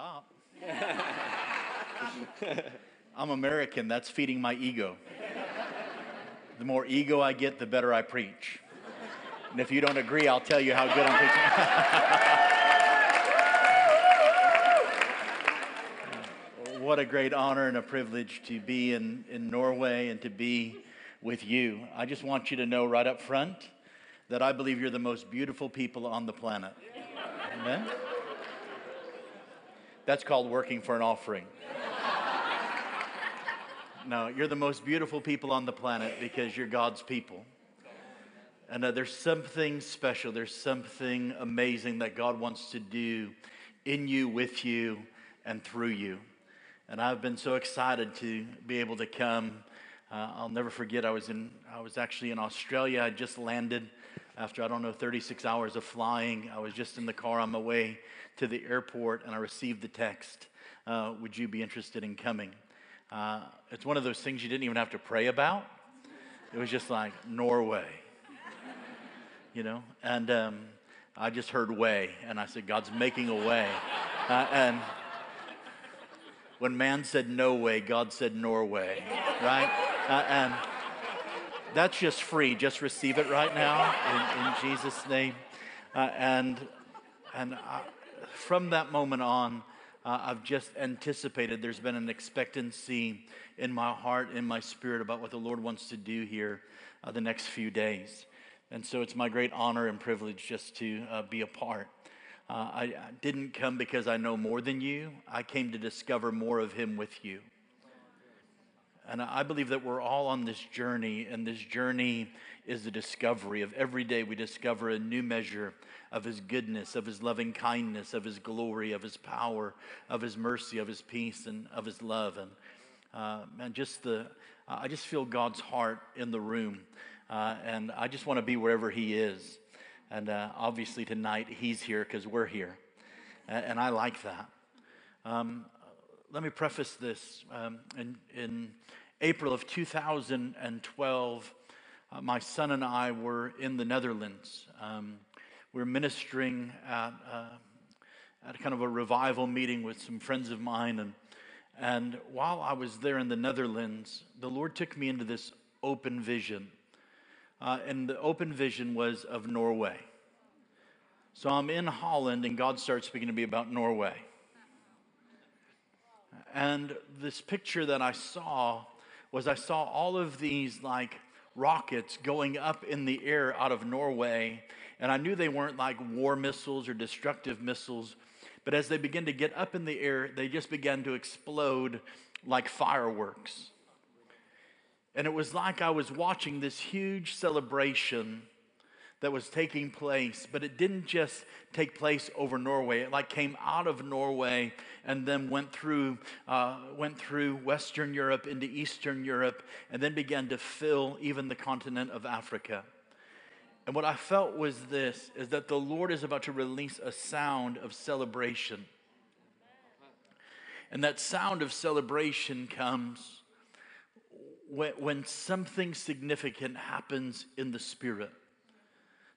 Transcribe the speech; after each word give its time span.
stop. 0.00 0.32
I'm 3.16 3.30
American. 3.30 3.86
That's 3.86 4.08
feeding 4.08 4.40
my 4.40 4.54
ego. 4.54 4.96
The 6.58 6.64
more 6.64 6.86
ego 6.86 7.20
I 7.20 7.34
get, 7.34 7.58
the 7.58 7.66
better 7.66 7.92
I 7.92 8.00
preach. 8.00 8.60
And 9.50 9.60
if 9.60 9.70
you 9.70 9.82
don't 9.82 9.98
agree, 9.98 10.26
I'll 10.26 10.40
tell 10.40 10.60
you 10.60 10.74
how 10.74 10.86
good 10.94 11.06
I'm 11.06 11.18
preaching. 16.64 16.82
what 16.82 16.98
a 16.98 17.04
great 17.04 17.34
honor 17.34 17.68
and 17.68 17.76
a 17.76 17.82
privilege 17.82 18.40
to 18.46 18.58
be 18.58 18.94
in, 18.94 19.26
in 19.30 19.50
Norway 19.50 20.08
and 20.08 20.18
to 20.22 20.30
be 20.30 20.78
with 21.20 21.44
you. 21.44 21.80
I 21.94 22.06
just 22.06 22.24
want 22.24 22.50
you 22.50 22.56
to 22.56 22.64
know 22.64 22.86
right 22.86 23.06
up 23.06 23.20
front 23.20 23.68
that 24.30 24.40
I 24.40 24.52
believe 24.52 24.80
you're 24.80 24.88
the 24.88 24.98
most 24.98 25.30
beautiful 25.30 25.68
people 25.68 26.06
on 26.06 26.24
the 26.24 26.32
planet. 26.32 26.72
Amen? 27.60 27.84
That's 30.06 30.24
called 30.24 30.50
working 30.50 30.80
for 30.80 30.96
an 30.96 31.02
offering. 31.02 31.46
No, 34.06 34.28
you're 34.28 34.48
the 34.48 34.56
most 34.56 34.84
beautiful 34.84 35.20
people 35.20 35.52
on 35.52 35.66
the 35.66 35.72
planet 35.72 36.14
because 36.20 36.56
you're 36.56 36.66
God's 36.66 37.02
people. 37.02 37.44
And 38.70 38.84
uh, 38.84 38.92
there's 38.92 39.14
something 39.14 39.80
special, 39.80 40.32
there's 40.32 40.54
something 40.54 41.34
amazing 41.38 41.98
that 41.98 42.16
God 42.16 42.40
wants 42.40 42.70
to 42.70 42.80
do 42.80 43.30
in 43.84 44.08
you, 44.08 44.28
with 44.28 44.64
you, 44.64 44.98
and 45.44 45.62
through 45.62 45.88
you. 45.88 46.18
And 46.88 47.00
I've 47.00 47.20
been 47.20 47.36
so 47.36 47.56
excited 47.56 48.14
to 48.16 48.46
be 48.66 48.78
able 48.78 48.96
to 48.96 49.06
come. 49.06 49.62
Uh, 50.10 50.30
I'll 50.34 50.48
never 50.48 50.70
forget, 50.70 51.04
I 51.04 51.10
was, 51.10 51.28
in, 51.28 51.50
I 51.72 51.80
was 51.80 51.98
actually 51.98 52.30
in 52.30 52.38
Australia. 52.38 53.02
I 53.02 53.10
just 53.10 53.38
landed 53.38 53.88
after, 54.36 54.62
I 54.62 54.68
don't 54.68 54.82
know, 54.82 54.92
36 54.92 55.44
hours 55.44 55.76
of 55.76 55.84
flying. 55.84 56.50
I 56.54 56.58
was 56.58 56.72
just 56.72 56.98
in 56.98 57.06
the 57.06 57.12
car 57.12 57.40
on 57.40 57.50
my 57.50 57.58
way 57.58 57.98
to 58.36 58.46
the 58.46 58.62
airport, 58.68 59.24
and 59.24 59.34
I 59.34 59.38
received 59.38 59.82
the 59.82 59.88
text 59.88 60.46
uh, 60.86 61.12
Would 61.20 61.36
you 61.36 61.46
be 61.48 61.62
interested 61.62 62.04
in 62.04 62.14
coming? 62.14 62.50
Uh, 63.12 63.42
it's 63.70 63.84
one 63.84 63.96
of 63.96 64.04
those 64.04 64.20
things 64.20 64.42
you 64.42 64.48
didn't 64.48 64.64
even 64.64 64.76
have 64.76 64.90
to 64.90 64.98
pray 64.98 65.26
about. 65.26 65.64
It 66.52 66.58
was 66.58 66.70
just 66.70 66.90
like, 66.90 67.12
Norway 67.28 67.86
you 69.54 69.62
know? 69.62 69.82
And 70.02 70.30
um, 70.30 70.60
I 71.16 71.30
just 71.30 71.50
heard 71.50 71.70
way, 71.70 72.10
and 72.26 72.40
I 72.40 72.46
said, 72.46 72.66
God's 72.66 72.90
making 72.90 73.28
a 73.28 73.34
way. 73.34 73.68
Uh, 74.28 74.46
and 74.52 74.80
when 76.58 76.76
man 76.76 77.04
said 77.04 77.28
no 77.28 77.54
way, 77.54 77.80
God 77.80 78.12
said 78.12 78.34
Norway, 78.34 79.02
right? 79.42 79.70
Uh, 80.08 80.24
and 80.28 80.54
that's 81.74 81.98
just 81.98 82.22
free. 82.22 82.54
Just 82.54 82.82
receive 82.82 83.18
it 83.18 83.28
right 83.30 83.54
now 83.54 83.94
in, 84.10 84.46
in 84.46 84.76
Jesus' 84.76 85.08
name. 85.08 85.34
Uh, 85.94 86.10
and 86.16 86.68
and 87.34 87.54
I, 87.54 87.82
from 88.34 88.70
that 88.70 88.90
moment 88.90 89.22
on, 89.22 89.62
uh, 90.04 90.18
I've 90.22 90.42
just 90.42 90.70
anticipated. 90.76 91.62
There's 91.62 91.78
been 91.78 91.94
an 91.94 92.08
expectancy 92.08 93.20
in 93.58 93.72
my 93.72 93.92
heart, 93.92 94.32
in 94.34 94.44
my 94.44 94.60
spirit, 94.60 95.00
about 95.00 95.20
what 95.20 95.30
the 95.30 95.38
Lord 95.38 95.62
wants 95.62 95.88
to 95.90 95.96
do 95.96 96.24
here 96.24 96.62
uh, 97.04 97.12
the 97.12 97.20
next 97.20 97.46
few 97.46 97.70
days. 97.70 98.26
And 98.70 98.84
so 98.84 99.02
it's 99.02 99.14
my 99.14 99.28
great 99.28 99.52
honor 99.52 99.88
and 99.88 99.98
privilege 99.98 100.44
just 100.46 100.76
to 100.76 101.04
uh, 101.10 101.22
be 101.22 101.42
a 101.42 101.46
part. 101.46 101.88
Uh, 102.48 102.52
I, 102.52 102.82
I 102.82 103.10
didn't 103.20 103.54
come 103.54 103.78
because 103.78 104.08
I 104.08 104.16
know 104.16 104.36
more 104.36 104.60
than 104.60 104.80
you, 104.80 105.10
I 105.28 105.42
came 105.42 105.72
to 105.72 105.78
discover 105.78 106.32
more 106.32 106.58
of 106.58 106.72
Him 106.72 106.96
with 106.96 107.24
you. 107.24 107.40
And 109.10 109.20
I 109.20 109.42
believe 109.42 109.70
that 109.70 109.84
we're 109.84 110.00
all 110.00 110.28
on 110.28 110.44
this 110.44 110.60
journey, 110.72 111.26
and 111.28 111.44
this 111.44 111.58
journey 111.58 112.30
is 112.64 112.84
the 112.84 112.92
discovery 112.92 113.62
of 113.62 113.72
every 113.72 114.04
day 114.04 114.22
we 114.22 114.36
discover 114.36 114.88
a 114.88 115.00
new 115.00 115.20
measure 115.20 115.74
of 116.12 116.22
His 116.22 116.40
goodness, 116.40 116.94
of 116.94 117.06
His 117.06 117.20
loving 117.20 117.52
kindness, 117.52 118.14
of 118.14 118.22
His 118.22 118.38
glory, 118.38 118.92
of 118.92 119.02
His 119.02 119.16
power, 119.16 119.74
of 120.08 120.20
His 120.20 120.36
mercy, 120.36 120.78
of 120.78 120.86
His 120.86 121.02
peace, 121.02 121.46
and 121.46 121.66
of 121.74 121.86
His 121.86 122.00
love. 122.02 122.38
And 122.38 122.50
uh, 123.12 123.46
man, 123.58 123.72
just 123.72 124.04
the, 124.04 124.28
I 124.68 124.86
just 124.86 125.04
feel 125.04 125.24
God's 125.24 125.58
heart 125.58 125.98
in 126.14 126.30
the 126.30 126.40
room. 126.40 126.78
Uh, 127.28 127.56
and 127.64 127.90
I 127.90 128.06
just 128.06 128.26
want 128.26 128.38
to 128.38 128.42
be 128.42 128.56
wherever 128.56 128.90
He 128.90 129.18
is. 129.18 129.58
And 130.08 130.28
uh, 130.28 130.50
obviously, 130.56 131.04
tonight 131.04 131.48
He's 131.48 131.82
here 131.82 132.04
because 132.04 132.28
we're 132.28 132.46
here. 132.46 132.78
And, 133.48 133.64
and, 133.64 133.80
I 133.80 133.88
like 133.88 134.22
that. 134.22 134.48
Um, 135.24 135.66
let 136.32 136.44
me 136.44 136.50
preface 136.50 136.92
this. 136.92 137.44
Um, 137.52 137.80
in, 137.98 138.16
in, 138.36 138.70
April 139.22 139.52
of 139.52 139.66
2012, 139.66 141.54
uh, 142.10 142.20
my 142.22 142.38
son 142.38 142.70
and 142.70 142.82
I 142.82 143.10
were 143.12 143.52
in 143.58 143.76
the 143.76 143.84
Netherlands. 143.84 144.64
Um, 144.80 145.18
we 145.74 145.82
are 145.82 145.86
ministering 145.86 146.72
at, 146.88 147.12
uh, 147.30 147.48
at 148.48 148.58
kind 148.60 148.72
of 148.74 148.80
a 148.80 148.88
revival 148.88 149.46
meeting 149.46 149.82
with 149.82 150.00
some 150.00 150.20
friends 150.20 150.50
of 150.50 150.62
mine. 150.62 151.00
And, 151.00 151.12
and 151.78 152.18
while 152.32 152.62
I 152.62 152.72
was 152.72 152.96
there 152.96 153.18
in 153.18 153.28
the 153.28 153.36
Netherlands, 153.36 154.24
the 154.40 154.48
Lord 154.48 154.74
took 154.74 154.96
me 154.96 155.10
into 155.10 155.24
this 155.24 155.52
open 155.82 156.18
vision 156.20 156.72
uh, 157.60 157.78
and 157.86 158.08
the 158.08 158.18
open 158.20 158.54
vision 158.54 158.94
was 158.94 159.24
of 159.24 159.46
Norway. 159.46 159.98
So 161.34 161.50
I'm 161.50 161.68
in 161.68 161.86
Holland, 161.86 162.44
and 162.44 162.56
God 162.56 162.80
starts 162.80 163.06
speaking 163.06 163.28
to 163.28 163.34
me 163.34 163.42
about 163.42 163.70
Norway. 163.70 164.14
And 166.54 166.96
this 167.20 167.40
picture 167.40 167.86
that 167.86 168.02
I 168.02 168.12
saw 168.12 168.84
was 169.32 169.46
I 169.46 169.54
saw 169.54 169.84
all 169.84 170.16
of 170.16 170.38
these 170.38 170.82
like 170.82 171.16
rockets 171.54 172.18
going 172.22 172.58
up 172.58 172.84
in 172.84 173.04
the 173.04 173.20
air 173.24 173.56
out 173.58 173.72
of 173.72 173.86
Norway. 173.86 174.62
And 174.98 175.10
I 175.10 175.16
knew 175.16 175.34
they 175.34 175.48
weren't 175.48 175.76
like 175.76 175.96
war 176.12 176.36
missiles 176.36 176.88
or 176.88 176.94
destructive 176.94 177.60
missiles. 177.60 178.16
But 178.64 178.74
as 178.74 178.88
they 178.88 178.98
began 178.98 179.26
to 179.26 179.32
get 179.32 179.56
up 179.56 179.74
in 179.74 179.84
the 179.84 180.00
air, 180.00 180.30
they 180.34 180.48
just 180.48 180.70
began 180.70 181.02
to 181.04 181.14
explode 181.14 182.00
like 182.46 182.68
fireworks. 182.68 183.70
And 185.14 185.26
it 185.26 185.32
was 185.32 185.54
like 185.54 185.82
I 185.82 185.90
was 185.90 186.10
watching 186.10 186.60
this 186.60 186.78
huge 186.78 187.34
celebration 187.34 188.42
that 189.20 189.30
was 189.30 189.48
taking 189.50 189.90
place, 189.90 190.46
but 190.50 190.64
it 190.64 190.78
didn't 190.78 191.06
just 191.06 191.44
take 191.72 191.98
place 191.98 192.30
over 192.34 192.56
Norway. 192.56 193.00
It 193.00 193.10
like 193.10 193.28
came 193.28 193.56
out 193.60 193.86
of 193.86 194.04
Norway 194.04 194.72
and 195.04 195.26
then 195.26 195.50
went 195.50 195.72
through, 195.72 196.18
uh, 196.48 196.78
went 196.96 197.18
through 197.18 197.56
Western 197.56 198.14
Europe 198.14 198.46
into 198.46 198.66
Eastern 198.66 199.24
Europe, 199.24 199.62
and 199.92 200.02
then 200.02 200.14
began 200.14 200.48
to 200.48 200.58
fill 200.58 201.18
even 201.20 201.48
the 201.48 201.54
continent 201.54 202.10
of 202.10 202.24
Africa. 202.24 202.82
And 203.86 203.94
what 203.94 204.04
I 204.04 204.14
felt 204.14 204.56
was 204.56 204.78
this: 204.84 205.30
is 205.34 205.48
that 205.48 205.68
the 205.68 205.78
Lord 205.78 206.10
is 206.10 206.22
about 206.22 206.44
to 206.44 206.52
release 206.52 206.98
a 206.98 207.12
sound 207.12 207.76
of 207.76 207.92
celebration, 207.92 208.86
and 210.90 211.04
that 211.04 211.20
sound 211.20 211.60
of 211.60 211.72
celebration 211.72 212.68
comes 212.68 213.42
when, 214.70 214.92
when 214.92 215.24
something 215.24 215.92
significant 215.92 216.76
happens 216.76 217.44
in 217.58 217.70
the 217.70 217.78
spirit. 217.78 218.30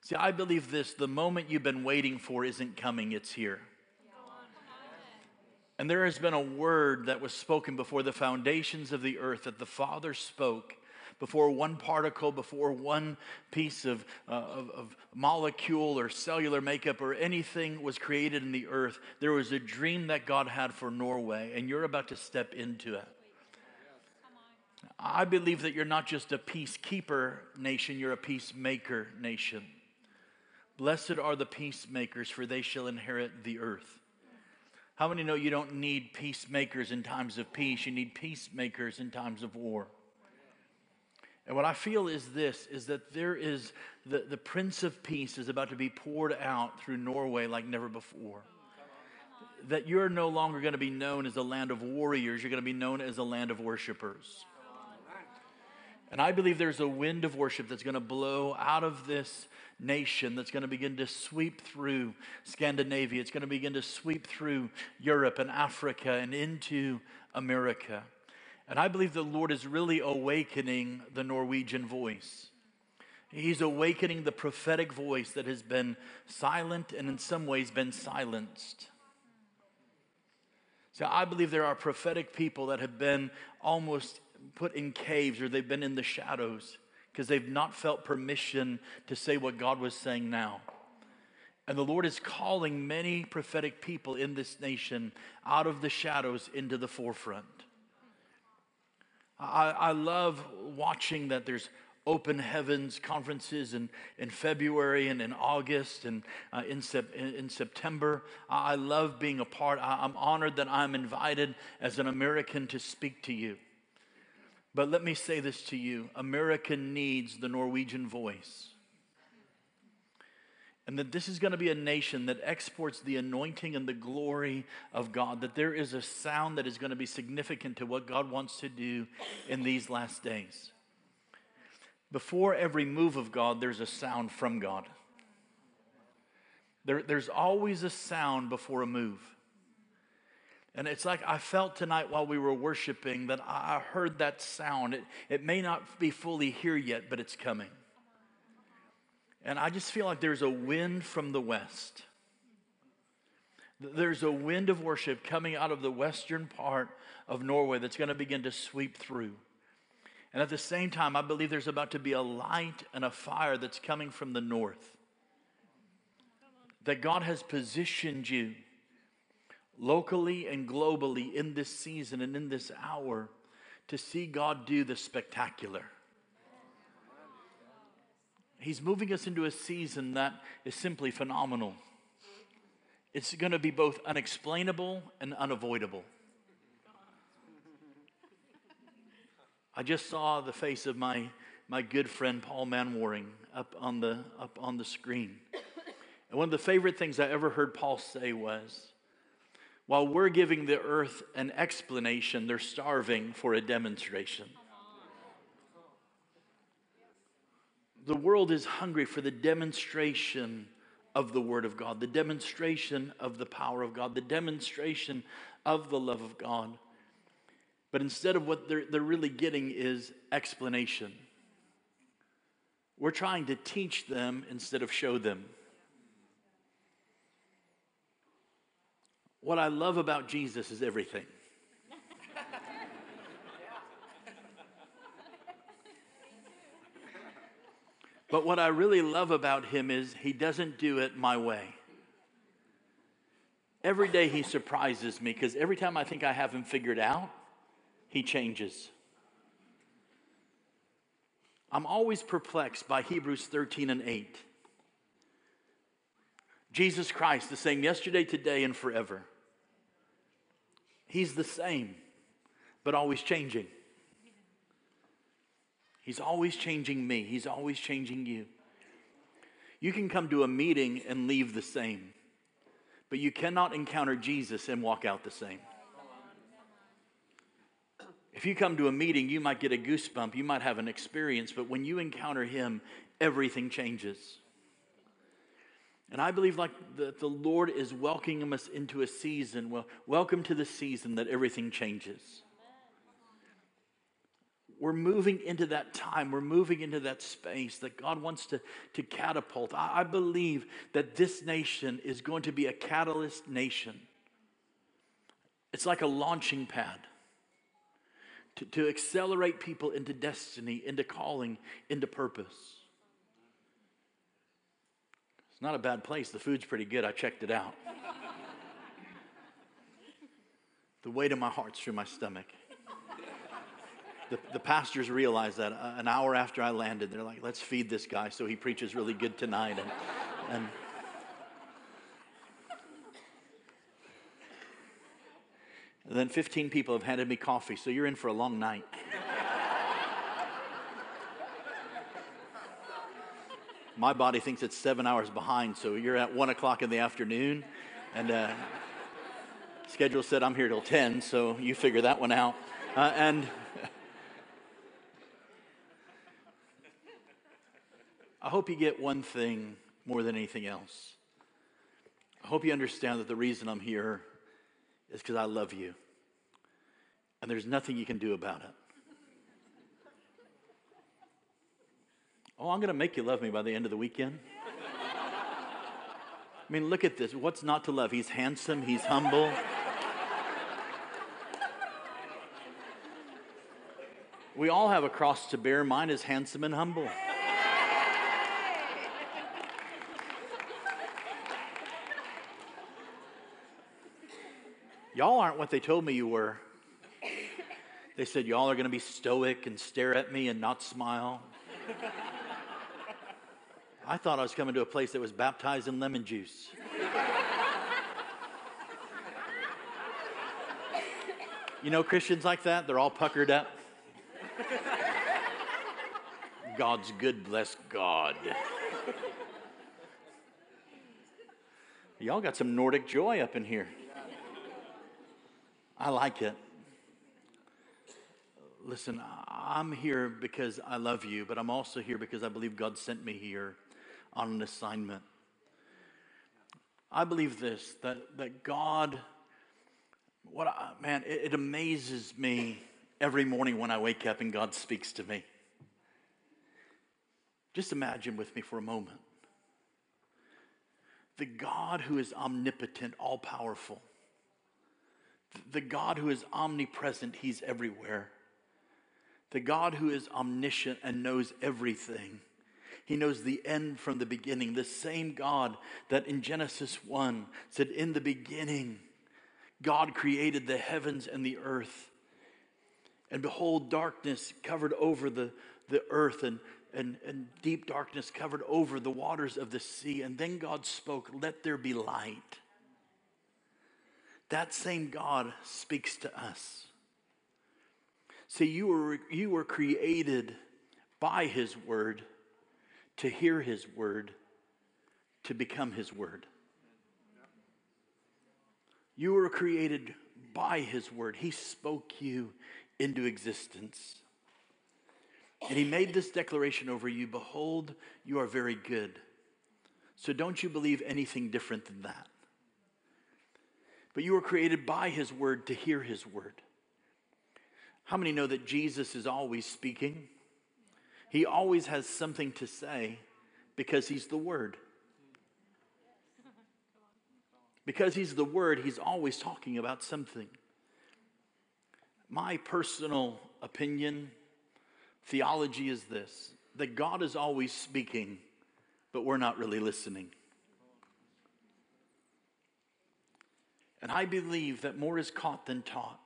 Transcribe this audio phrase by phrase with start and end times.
[0.04, 3.60] See, I believe this the moment you've been waiting for isn't coming, it's here.
[5.78, 9.44] And there has been a word that was spoken before the foundations of the earth
[9.44, 10.76] that the Father spoke
[11.18, 13.16] before one particle, before one
[13.50, 18.66] piece of, uh, of, of, molecule or cellular makeup or anything was created in the
[18.66, 18.98] earth.
[19.20, 22.94] There was a dream that God had for Norway, and you're about to step into
[22.94, 23.08] it.
[24.98, 29.64] I believe that you're not just a peacekeeper nation, you're a peacemaker nation.
[30.76, 34.00] Blessed are the peacemakers, for they shall inherit the earth.
[34.96, 37.86] How many know you don't need peacemakers in times of peace?
[37.86, 39.88] You need peacemakers in times of war.
[41.46, 43.72] And what I feel is this is that there is
[44.06, 47.88] the, the Prince of Peace is about to be poured out through Norway like never
[47.88, 48.40] before.
[49.68, 52.62] That you're no longer going to be known as a land of warriors, you're going
[52.62, 54.44] to be known as a land of worshipers.
[56.14, 59.48] And I believe there's a wind of worship that's going to blow out of this
[59.80, 62.14] nation that's going to begin to sweep through
[62.44, 63.20] Scandinavia.
[63.20, 64.70] It's going to begin to sweep through
[65.00, 67.00] Europe and Africa and into
[67.34, 68.04] America.
[68.68, 72.46] And I believe the Lord is really awakening the Norwegian voice.
[73.32, 75.96] He's awakening the prophetic voice that has been
[76.26, 78.86] silent and in some ways been silenced.
[80.92, 84.20] So I believe there are prophetic people that have been almost
[84.54, 86.78] put in caves or they've been in the shadows
[87.12, 90.60] because they've not felt permission to say what God was saying now.
[91.66, 95.12] And the Lord is calling many prophetic people in this nation
[95.46, 97.44] out of the shadows into the forefront.
[99.38, 100.44] I, I love
[100.76, 101.70] watching that there's
[102.06, 103.88] open heavens conferences in,
[104.18, 108.24] in February and in August and uh, in, sep- in September.
[108.50, 109.78] I love being a part.
[109.80, 113.56] I, I'm honored that I'm invited as an American to speak to you.
[114.74, 118.68] But let me say this to you America needs the Norwegian voice.
[120.86, 123.94] And that this is going to be a nation that exports the anointing and the
[123.94, 125.40] glory of God.
[125.40, 128.60] That there is a sound that is going to be significant to what God wants
[128.60, 129.06] to do
[129.48, 130.72] in these last days.
[132.12, 134.86] Before every move of God, there's a sound from God.
[136.84, 139.20] There, there's always a sound before a move.
[140.74, 144.94] And it's like I felt tonight while we were worshiping that I heard that sound.
[144.94, 147.68] It, it may not be fully here yet, but it's coming.
[149.44, 152.02] And I just feel like there's a wind from the west.
[153.80, 156.88] There's a wind of worship coming out of the western part
[157.28, 159.32] of Norway that's going to begin to sweep through.
[160.32, 163.10] And at the same time, I believe there's about to be a light and a
[163.10, 164.96] fire that's coming from the north.
[166.84, 168.54] That God has positioned you
[169.78, 173.28] locally and globally in this season and in this hour
[173.88, 175.84] to see God do the spectacular.
[178.58, 180.34] He's moving us into a season that
[180.64, 181.74] is simply phenomenal.
[183.12, 186.02] It's going to be both unexplainable and unavoidable.
[189.76, 191.28] I just saw the face of my,
[191.68, 195.36] my good friend Paul Manwaring up on, the, up on the screen.
[196.30, 198.93] And one of the favorite things I ever heard Paul say was,
[199.86, 204.46] while we're giving the earth an explanation, they're starving for a demonstration.
[208.06, 210.66] The world is hungry for the demonstration
[211.14, 215.22] of the Word of God, the demonstration of the power of God, the demonstration
[215.64, 216.76] of the love of God.
[217.92, 221.12] But instead of what they're, they're really getting is explanation.
[222.98, 225.44] We're trying to teach them instead of show them.
[229.44, 231.26] What I love about Jesus is everything.
[238.30, 241.74] but what I really love about him is he doesn't do it my way.
[243.84, 247.28] Every day he surprises me because every time I think I have him figured out,
[248.08, 248.88] he changes.
[251.70, 254.38] I'm always perplexed by Hebrews 13 and 8.
[256.72, 259.22] Jesus Christ, the same yesterday, today, and forever.
[261.06, 261.94] He's the same,
[262.82, 263.66] but always changing.
[266.00, 268.46] He's always changing me, He's always changing you.
[269.80, 272.10] You can come to a meeting and leave the same,
[273.10, 275.58] but you cannot encounter Jesus and walk out the same.
[278.32, 280.88] If you come to a meeting, you might get a goosebump, you might have an
[280.88, 282.80] experience, but when you encounter Him,
[283.20, 284.38] everything changes.
[286.10, 289.70] And I believe like that the Lord is welcoming us into a season.
[289.70, 292.42] Well, welcome to the season that everything changes.
[294.80, 296.30] We're moving into that time.
[296.30, 298.60] We're moving into that space that God wants to,
[298.94, 299.72] to catapult.
[299.72, 303.98] I, I believe that this nation is going to be a catalyst nation.
[305.72, 306.98] It's like a launching pad
[308.56, 311.58] to, to accelerate people into destiny, into calling,
[311.88, 312.83] into purpose.
[315.54, 316.30] It's not a bad place.
[316.30, 317.04] The food's pretty good.
[317.04, 317.74] I checked it out.
[321.04, 322.46] the weight of my heart's through my stomach.
[324.30, 327.88] The, the pastors realized that uh, an hour after I landed, they're like, let's feed
[327.88, 329.78] this guy so he preaches really good tonight.
[329.78, 329.90] And,
[330.50, 330.68] and
[336.08, 338.84] And then 15 people have handed me coffee, so you're in for a long night.
[343.96, 347.64] My body thinks it's seven hours behind, so you're at one o'clock in the afternoon,
[348.12, 348.52] and uh,
[349.86, 352.56] schedule said I'm here till 10, so you figure that one out.
[352.96, 353.46] Uh, and
[358.42, 361.12] I hope you get one thing more than anything else.
[362.42, 364.22] I hope you understand that the reason I'm here
[365.12, 365.94] is because I love you,
[367.40, 368.83] and there's nothing you can do about it.
[372.58, 374.38] Oh, I'm going to make you love me by the end of the weekend.
[376.68, 377.34] I mean, look at this.
[377.34, 378.10] What's not to love?
[378.10, 379.52] He's handsome, he's humble.
[384.56, 385.82] We all have a cross to bear.
[385.82, 387.08] Mine is handsome and humble.
[395.12, 396.56] Y'all aren't what they told me you were.
[398.16, 401.42] They said, Y'all are going to be stoic and stare at me and not smile.
[404.06, 406.68] I thought I was coming to a place that was baptized in lemon juice.
[411.82, 413.66] you know, Christians like that, they're all puckered up.
[416.76, 418.36] God's good, bless God.
[422.18, 423.88] Y'all got some Nordic joy up in here.
[425.98, 426.54] I like it.
[428.84, 432.98] Listen, I'm here because I love you, but I'm also here because I believe God
[432.98, 433.76] sent me here
[434.36, 435.22] on an assignment.
[437.10, 439.18] I believe this that, that God,
[440.50, 442.82] what I, man, it, it amazes me
[443.20, 445.44] every morning when I wake up and God speaks to me.
[447.72, 449.18] Just imagine with me for a moment
[451.36, 454.00] the God who is omnipotent, all powerful,
[455.72, 458.28] the God who is omnipresent, He's everywhere,
[459.50, 462.40] the God who is omniscient and knows everything.
[463.04, 464.74] He knows the end from the beginning.
[464.74, 465.76] The same God
[466.08, 468.98] that in Genesis 1 said, In the beginning,
[469.82, 472.10] God created the heavens and the earth.
[473.30, 475.50] And behold, darkness covered over the,
[475.88, 476.60] the earth, and,
[476.94, 480.22] and, and deep darkness covered over the waters of the sea.
[480.22, 482.58] And then God spoke, Let there be light.
[484.48, 486.86] That same God speaks to us.
[488.48, 490.54] See, you were, you were created
[491.20, 492.22] by His Word
[493.18, 494.32] to hear His Word,
[495.44, 496.46] to become His Word.
[499.16, 500.14] You were created
[500.52, 501.36] by His Word.
[501.36, 502.52] He spoke you
[502.98, 504.16] into existence.
[505.68, 507.94] And He made this declaration over you Behold,
[508.24, 509.18] you are very good.
[510.16, 512.28] So don't you believe anything different than that.
[514.14, 516.62] But you were created by His Word to hear His Word.
[518.04, 520.28] How many know that Jesus is always speaking?
[521.34, 523.18] He always has something to say
[523.74, 524.76] because He's the Word.
[527.84, 530.46] Because He's the Word, He's always talking about something.
[532.30, 534.30] My personal opinion,
[535.24, 538.38] theology is this that God is always speaking,
[539.12, 540.28] but we're not really listening.
[544.00, 546.20] And I believe that more is caught than taught.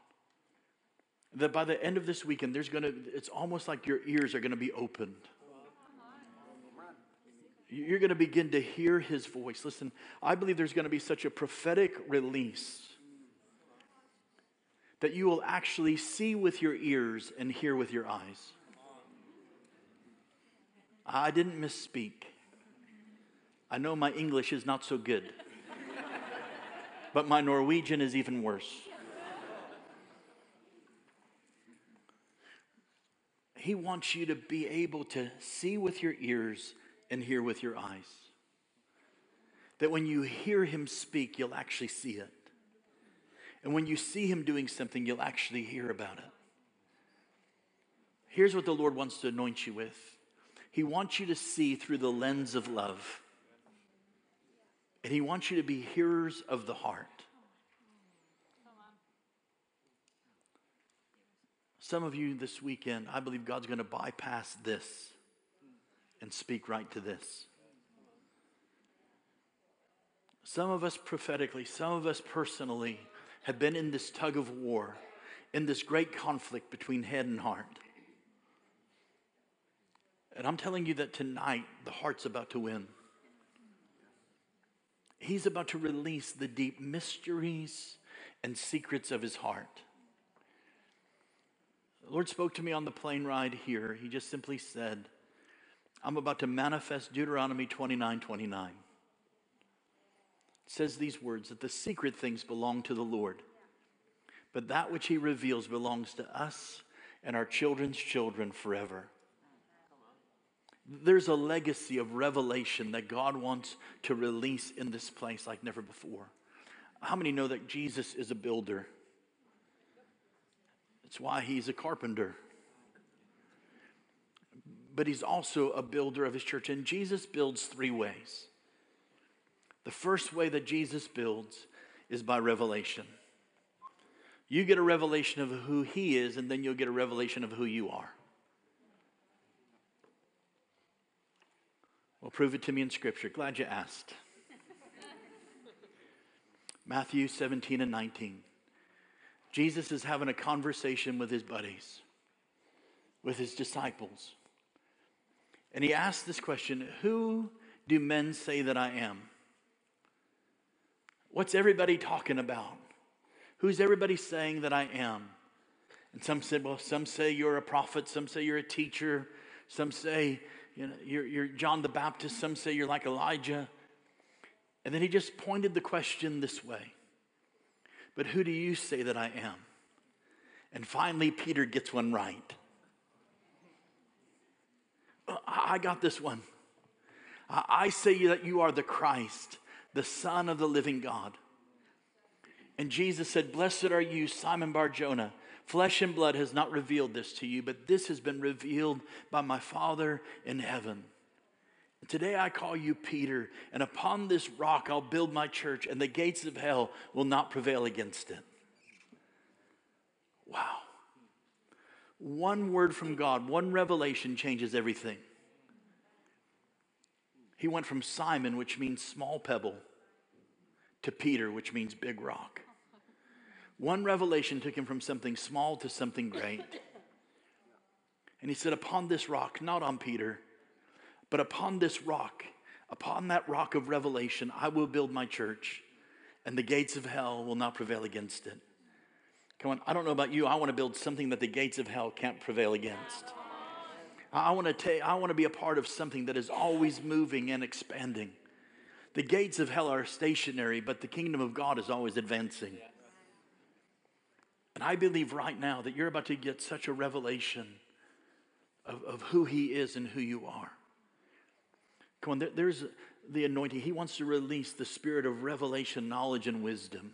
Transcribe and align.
That 1.34 1.52
by 1.52 1.64
the 1.64 1.82
end 1.82 1.96
of 1.96 2.06
this 2.06 2.24
weekend, 2.24 2.54
there's 2.54 2.68
going 2.68 2.84
to, 2.84 2.94
it's 3.14 3.28
almost 3.28 3.68
like 3.68 3.86
your 3.86 4.00
ears 4.06 4.34
are 4.34 4.40
going 4.40 4.50
to 4.50 4.56
be 4.56 4.72
opened. 4.72 5.14
You're 7.68 7.98
going 7.98 8.08
to 8.08 8.14
begin 8.14 8.50
to 8.52 8.60
hear 8.60 8.98
his 8.98 9.26
voice. 9.26 9.64
Listen, 9.64 9.92
I 10.22 10.34
believe 10.34 10.56
there's 10.56 10.72
going 10.72 10.84
to 10.84 10.90
be 10.90 10.98
such 10.98 11.26
a 11.26 11.30
prophetic 11.30 11.96
release 12.08 12.82
that 15.00 15.12
you 15.12 15.26
will 15.26 15.42
actually 15.44 15.96
see 15.96 16.34
with 16.34 16.62
your 16.62 16.74
ears 16.74 17.30
and 17.38 17.52
hear 17.52 17.76
with 17.76 17.92
your 17.92 18.08
eyes. 18.08 18.52
I 21.06 21.30
didn't 21.30 21.60
misspeak. 21.60 22.24
I 23.70 23.76
know 23.76 23.94
my 23.94 24.12
English 24.12 24.52
is 24.52 24.64
not 24.64 24.82
so 24.82 24.96
good 24.96 25.30
but 27.12 27.28
my 27.28 27.40
Norwegian 27.40 28.00
is 28.00 28.14
even 28.14 28.42
worse. 28.42 28.70
He 33.58 33.74
wants 33.74 34.14
you 34.14 34.26
to 34.26 34.34
be 34.34 34.66
able 34.68 35.04
to 35.06 35.30
see 35.40 35.78
with 35.78 36.02
your 36.02 36.14
ears 36.20 36.74
and 37.10 37.22
hear 37.22 37.42
with 37.42 37.62
your 37.62 37.76
eyes. 37.76 38.06
That 39.80 39.90
when 39.90 40.06
you 40.06 40.22
hear 40.22 40.64
him 40.64 40.86
speak, 40.86 41.38
you'll 41.38 41.54
actually 41.54 41.88
see 41.88 42.12
it. 42.12 42.32
And 43.64 43.74
when 43.74 43.86
you 43.86 43.96
see 43.96 44.26
him 44.26 44.44
doing 44.44 44.68
something, 44.68 45.04
you'll 45.04 45.22
actually 45.22 45.62
hear 45.62 45.90
about 45.90 46.18
it. 46.18 46.24
Here's 48.28 48.54
what 48.54 48.64
the 48.64 48.74
Lord 48.74 48.94
wants 48.94 49.20
to 49.22 49.28
anoint 49.28 49.66
you 49.66 49.72
with 49.72 49.98
He 50.70 50.84
wants 50.84 51.18
you 51.18 51.26
to 51.26 51.34
see 51.34 51.74
through 51.74 51.98
the 51.98 52.12
lens 52.12 52.54
of 52.54 52.68
love. 52.68 53.20
And 55.02 55.12
He 55.12 55.20
wants 55.20 55.50
you 55.50 55.56
to 55.56 55.62
be 55.64 55.80
hearers 55.80 56.42
of 56.48 56.66
the 56.66 56.74
heart. 56.74 57.06
Some 61.88 62.04
of 62.04 62.14
you 62.14 62.34
this 62.34 62.60
weekend, 62.60 63.06
I 63.10 63.20
believe 63.20 63.46
God's 63.46 63.64
going 63.64 63.78
to 63.78 63.84
bypass 63.84 64.54
this 64.62 64.84
and 66.20 66.30
speak 66.30 66.68
right 66.68 66.90
to 66.90 67.00
this. 67.00 67.46
Some 70.44 70.68
of 70.68 70.84
us 70.84 70.98
prophetically, 71.02 71.64
some 71.64 71.94
of 71.94 72.06
us 72.06 72.20
personally 72.20 73.00
have 73.40 73.58
been 73.58 73.74
in 73.74 73.90
this 73.90 74.10
tug 74.10 74.36
of 74.36 74.50
war, 74.50 74.98
in 75.54 75.64
this 75.64 75.82
great 75.82 76.14
conflict 76.14 76.70
between 76.70 77.04
head 77.04 77.24
and 77.24 77.40
heart. 77.40 77.78
And 80.36 80.46
I'm 80.46 80.58
telling 80.58 80.84
you 80.84 80.92
that 80.92 81.14
tonight, 81.14 81.64
the 81.86 81.90
heart's 81.90 82.26
about 82.26 82.50
to 82.50 82.60
win. 82.60 82.86
He's 85.18 85.46
about 85.46 85.68
to 85.68 85.78
release 85.78 86.32
the 86.32 86.48
deep 86.48 86.82
mysteries 86.82 87.96
and 88.44 88.58
secrets 88.58 89.10
of 89.10 89.22
his 89.22 89.36
heart. 89.36 89.80
The 92.08 92.14
Lord 92.14 92.28
spoke 92.30 92.54
to 92.54 92.62
me 92.62 92.72
on 92.72 92.86
the 92.86 92.90
plane 92.90 93.24
ride 93.24 93.52
here. 93.66 93.98
He 94.00 94.08
just 94.08 94.30
simply 94.30 94.56
said, 94.56 95.04
I'm 96.02 96.16
about 96.16 96.38
to 96.38 96.46
manifest 96.46 97.12
Deuteronomy 97.12 97.66
29 97.66 98.20
29. 98.20 98.70
It 98.70 98.74
says 100.66 100.96
these 100.96 101.20
words 101.20 101.50
that 101.50 101.60
the 101.60 101.68
secret 101.68 102.16
things 102.16 102.44
belong 102.44 102.82
to 102.84 102.94
the 102.94 103.02
Lord, 103.02 103.42
but 104.54 104.68
that 104.68 104.90
which 104.90 105.06
He 105.06 105.18
reveals 105.18 105.66
belongs 105.66 106.14
to 106.14 106.24
us 106.34 106.80
and 107.22 107.36
our 107.36 107.44
children's 107.44 107.98
children 107.98 108.52
forever. 108.52 109.04
There's 110.86 111.28
a 111.28 111.34
legacy 111.34 111.98
of 111.98 112.14
revelation 112.14 112.92
that 112.92 113.08
God 113.08 113.36
wants 113.36 113.76
to 114.04 114.14
release 114.14 114.70
in 114.70 114.90
this 114.90 115.10
place 115.10 115.46
like 115.46 115.62
never 115.62 115.82
before. 115.82 116.30
How 117.02 117.16
many 117.16 117.32
know 117.32 117.48
that 117.48 117.68
Jesus 117.68 118.14
is 118.14 118.30
a 118.30 118.34
builder? 118.34 118.86
It's 121.08 121.18
why 121.18 121.40
he's 121.40 121.70
a 121.70 121.72
carpenter. 121.72 122.36
But 124.94 125.06
he's 125.06 125.22
also 125.22 125.70
a 125.70 125.80
builder 125.80 126.26
of 126.26 126.34
his 126.34 126.44
church. 126.44 126.68
And 126.68 126.84
Jesus 126.84 127.24
builds 127.24 127.64
three 127.64 127.90
ways. 127.90 128.48
The 129.84 129.90
first 129.90 130.34
way 130.34 130.50
that 130.50 130.66
Jesus 130.66 131.08
builds 131.08 131.66
is 132.10 132.22
by 132.22 132.40
revelation. 132.40 133.06
You 134.50 134.66
get 134.66 134.76
a 134.76 134.82
revelation 134.82 135.40
of 135.40 135.48
who 135.48 135.80
he 135.80 136.18
is, 136.18 136.36
and 136.36 136.50
then 136.50 136.62
you'll 136.62 136.74
get 136.74 136.88
a 136.88 136.92
revelation 136.92 137.42
of 137.42 137.52
who 137.52 137.64
you 137.64 137.88
are. 137.88 138.12
Well, 142.20 142.30
prove 142.30 142.54
it 142.54 142.60
to 142.64 142.72
me 142.72 142.82
in 142.82 142.90
Scripture. 142.90 143.30
Glad 143.30 143.58
you 143.58 143.64
asked. 143.64 144.12
Matthew 146.86 147.28
17 147.28 147.80
and 147.80 147.90
19. 147.90 148.40
Jesus 149.52 149.92
is 149.92 150.04
having 150.04 150.28
a 150.28 150.34
conversation 150.34 151.18
with 151.18 151.30
his 151.30 151.42
buddies, 151.42 152.00
with 153.22 153.38
his 153.38 153.54
disciples. 153.54 154.34
And 155.72 155.82
he 155.82 155.94
asks 155.94 156.22
this 156.22 156.40
question 156.40 156.88
Who 157.02 157.50
do 157.86 158.00
men 158.00 158.34
say 158.34 158.62
that 158.62 158.76
I 158.76 158.90
am? 158.90 159.22
What's 161.30 161.54
everybody 161.54 161.98
talking 161.98 162.38
about? 162.38 162.76
Who's 163.58 163.80
everybody 163.80 164.16
saying 164.16 164.62
that 164.62 164.72
I 164.72 164.88
am? 164.92 165.28
And 166.12 166.22
some 166.22 166.42
said, 166.42 166.64
Well, 166.64 166.78
some 166.78 167.06
say 167.06 167.30
you're 167.30 167.56
a 167.56 167.62
prophet, 167.62 168.08
some 168.08 168.28
say 168.28 168.42
you're 168.42 168.58
a 168.58 168.62
teacher, 168.62 169.28
some 169.68 169.92
say 169.92 170.40
you 170.78 170.86
know, 170.86 170.94
you're, 171.04 171.26
you're 171.26 171.48
John 171.48 171.82
the 171.82 171.88
Baptist, 171.88 172.38
some 172.38 172.54
say 172.54 172.72
you're 172.72 172.86
like 172.86 173.04
Elijah. 173.04 173.68
And 174.84 174.94
then 174.94 175.02
he 175.02 175.08
just 175.08 175.36
pointed 175.36 175.74
the 175.74 175.80
question 175.80 176.40
this 176.40 176.64
way 176.64 176.92
But 178.18 178.26
who 178.26 178.42
do 178.42 178.50
you 178.50 178.74
say 178.74 179.04
that 179.04 179.16
I 179.16 179.26
am? 179.26 179.54
And 180.72 180.84
finally, 180.84 181.30
Peter 181.30 181.64
gets 181.64 181.92
one 181.92 182.12
right. 182.12 182.52
I 185.46 185.78
got 185.78 186.00
this 186.00 186.20
one. 186.20 186.42
I 187.48 187.90
say 187.90 188.26
that 188.26 188.44
you 188.44 188.62
are 188.62 188.72
the 188.72 188.82
Christ, 188.82 189.58
the 189.94 190.02
Son 190.02 190.48
of 190.48 190.58
the 190.58 190.66
living 190.66 190.98
God. 190.98 191.38
And 192.76 192.90
Jesus 192.90 193.30
said, 193.30 193.52
Blessed 193.52 193.92
are 193.92 194.00
you, 194.00 194.26
Simon 194.26 194.72
Bar 194.72 194.88
Jonah. 194.88 195.32
Flesh 195.66 196.02
and 196.02 196.12
blood 196.12 196.34
has 196.34 196.52
not 196.52 196.72
revealed 196.72 197.14
this 197.14 197.32
to 197.34 197.46
you, 197.46 197.62
but 197.62 197.86
this 197.86 198.08
has 198.08 198.18
been 198.18 198.40
revealed 198.40 199.00
by 199.30 199.42
my 199.42 199.60
Father 199.60 200.22
in 200.44 200.58
heaven. 200.58 201.04
Today 202.06 202.36
I 202.36 202.48
call 202.48 202.76
you 202.76 202.94
Peter, 202.94 203.50
and 203.72 203.82
upon 203.82 204.28
this 204.28 204.48
rock 204.50 204.88
I'll 204.88 205.00
build 205.00 205.32
my 205.32 205.46
church, 205.48 205.86
and 205.86 206.00
the 206.00 206.06
gates 206.06 206.44
of 206.44 206.56
hell 206.56 206.90
will 207.12 207.24
not 207.24 207.50
prevail 207.50 207.84
against 207.84 208.30
it. 208.30 208.38
Wow. 210.46 210.76
One 212.18 212.72
word 212.72 212.94
from 212.94 213.16
God, 213.16 213.48
one 213.48 213.72
revelation 213.72 214.36
changes 214.36 214.74
everything. 214.74 215.18
He 217.56 217.68
went 217.68 217.86
from 217.86 218.02
Simon, 218.02 218.56
which 218.56 218.78
means 218.78 219.02
small 219.02 219.40
pebble, 219.40 219.74
to 221.02 221.12
Peter, 221.12 221.50
which 221.50 221.72
means 221.72 221.94
big 221.94 222.20
rock. 222.20 222.62
One 223.78 224.04
revelation 224.04 224.60
took 224.60 224.76
him 224.76 224.86
from 224.86 225.00
something 225.00 225.36
small 225.36 225.76
to 225.78 225.88
something 225.88 226.30
great. 226.30 226.64
And 228.40 228.50
he 228.50 228.54
said, 228.54 228.72
Upon 228.72 229.08
this 229.08 229.28
rock, 229.28 229.60
not 229.60 229.82
on 229.82 229.98
Peter, 229.98 230.40
but 231.30 231.40
upon 231.40 231.78
this 231.78 232.02
rock, 232.02 232.44
upon 232.90 233.28
that 233.28 233.48
rock 233.48 233.74
of 233.74 233.88
revelation, 233.88 234.52
I 234.58 234.68
will 234.68 234.86
build 234.86 235.10
my 235.12 235.26
church, 235.26 235.82
and 236.46 236.56
the 236.56 236.62
gates 236.62 236.96
of 236.96 237.06
hell 237.06 237.44
will 237.44 237.56
not 237.56 237.74
prevail 237.74 238.04
against 238.04 238.46
it. 238.46 238.58
Come 239.58 239.72
on, 239.72 239.80
I 239.86 239.92
don't 239.92 240.04
know 240.04 240.12
about 240.12 240.32
you. 240.32 240.46
I 240.46 240.54
want 240.54 240.68
to 240.68 240.76
build 240.76 240.96
something 240.96 241.30
that 241.30 241.40
the 241.40 241.48
gates 241.48 241.78
of 241.78 241.88
hell 241.88 242.10
can't 242.10 242.40
prevail 242.40 242.74
against. 242.74 243.24
I 244.32 244.52
want 244.52 244.66
to 244.66 244.72
take, 244.72 245.02
I 245.02 245.14
want 245.14 245.30
to 245.30 245.34
be 245.34 245.44
a 245.44 245.50
part 245.50 245.78
of 245.78 245.86
something 245.86 246.26
that 246.26 246.36
is 246.36 246.50
always 246.50 247.02
moving 247.02 247.50
and 247.50 247.64
expanding. 247.64 248.30
The 249.14 249.22
gates 249.22 249.58
of 249.58 249.70
hell 249.70 249.88
are 249.88 250.04
stationary, 250.04 250.80
but 250.80 251.00
the 251.00 251.06
kingdom 251.06 251.40
of 251.40 251.54
God 251.54 251.78
is 251.78 251.90
always 251.90 252.16
advancing. 252.16 252.76
And 254.74 254.84
I 254.84 254.96
believe 254.96 255.32
right 255.32 255.58
now 255.58 255.82
that 255.82 255.96
you're 255.96 256.06
about 256.06 256.26
to 256.26 256.36
get 256.36 256.62
such 256.62 256.86
a 256.86 256.92
revelation 256.92 257.66
of, 258.86 259.02
of 259.02 259.22
who 259.22 259.44
He 259.44 259.66
is 259.66 259.96
and 259.96 260.06
who 260.06 260.20
you 260.20 260.46
are. 260.46 260.70
Come 262.20 262.32
on, 262.32 262.38
there, 262.38 262.50
there's 262.54 262.84
the 263.30 263.44
anointing. 263.44 263.80
He 263.80 263.92
wants 263.92 264.16
to 264.16 264.24
release 264.24 264.72
the 264.72 264.84
spirit 264.84 265.26
of 265.26 265.42
revelation, 265.42 266.08
knowledge, 266.08 266.46
and 266.46 266.62
wisdom. 266.62 267.12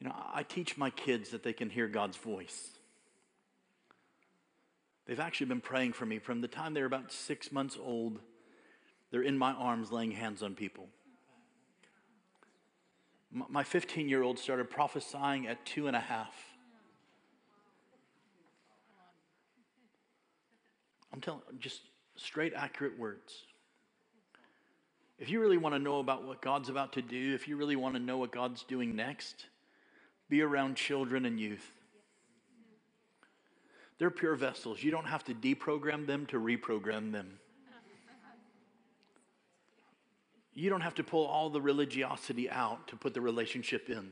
You 0.00 0.08
know, 0.08 0.14
I 0.34 0.42
teach 0.42 0.76
my 0.76 0.90
kids 0.90 1.30
that 1.30 1.44
they 1.44 1.52
can 1.52 1.70
hear 1.70 1.86
God's 1.86 2.16
voice. 2.16 2.70
They've 5.06 5.20
actually 5.20 5.46
been 5.46 5.60
praying 5.60 5.92
for 5.92 6.06
me 6.06 6.18
from 6.18 6.40
the 6.40 6.48
time 6.48 6.74
they're 6.74 6.86
about 6.86 7.12
six 7.12 7.52
months 7.52 7.76
old. 7.80 8.18
They're 9.10 9.22
in 9.22 9.36
my 9.38 9.52
arms 9.52 9.92
laying 9.92 10.10
hands 10.10 10.42
on 10.42 10.54
people. 10.54 10.88
My 13.30 13.62
15 13.62 14.08
year 14.08 14.22
old 14.22 14.38
started 14.38 14.70
prophesying 14.70 15.46
at 15.46 15.64
two 15.64 15.86
and 15.86 15.96
a 15.96 16.00
half. 16.00 16.51
I'm 21.12 21.20
telling 21.20 21.40
just 21.58 21.80
straight, 22.16 22.52
accurate 22.54 22.98
words. 22.98 23.44
If 25.18 25.30
you 25.30 25.40
really 25.40 25.58
want 25.58 25.74
to 25.74 25.78
know 25.78 26.00
about 26.00 26.24
what 26.24 26.40
God's 26.40 26.68
about 26.68 26.94
to 26.94 27.02
do, 27.02 27.34
if 27.34 27.46
you 27.46 27.56
really 27.56 27.76
want 27.76 27.94
to 27.94 28.00
know 28.00 28.18
what 28.18 28.32
God's 28.32 28.64
doing 28.64 28.96
next, 28.96 29.46
be 30.28 30.42
around 30.42 30.76
children 30.76 31.26
and 31.26 31.38
youth. 31.38 31.70
They're 33.98 34.10
pure 34.10 34.34
vessels. 34.34 34.82
You 34.82 34.90
don't 34.90 35.06
have 35.06 35.22
to 35.24 35.34
deprogram 35.34 36.06
them 36.06 36.26
to 36.26 36.40
reprogram 36.40 37.12
them. 37.12 37.38
You 40.54 40.68
don't 40.70 40.80
have 40.80 40.96
to 40.96 41.04
pull 41.04 41.24
all 41.26 41.50
the 41.50 41.60
religiosity 41.60 42.50
out 42.50 42.88
to 42.88 42.96
put 42.96 43.14
the 43.14 43.20
relationship 43.20 43.88
in. 43.88 44.10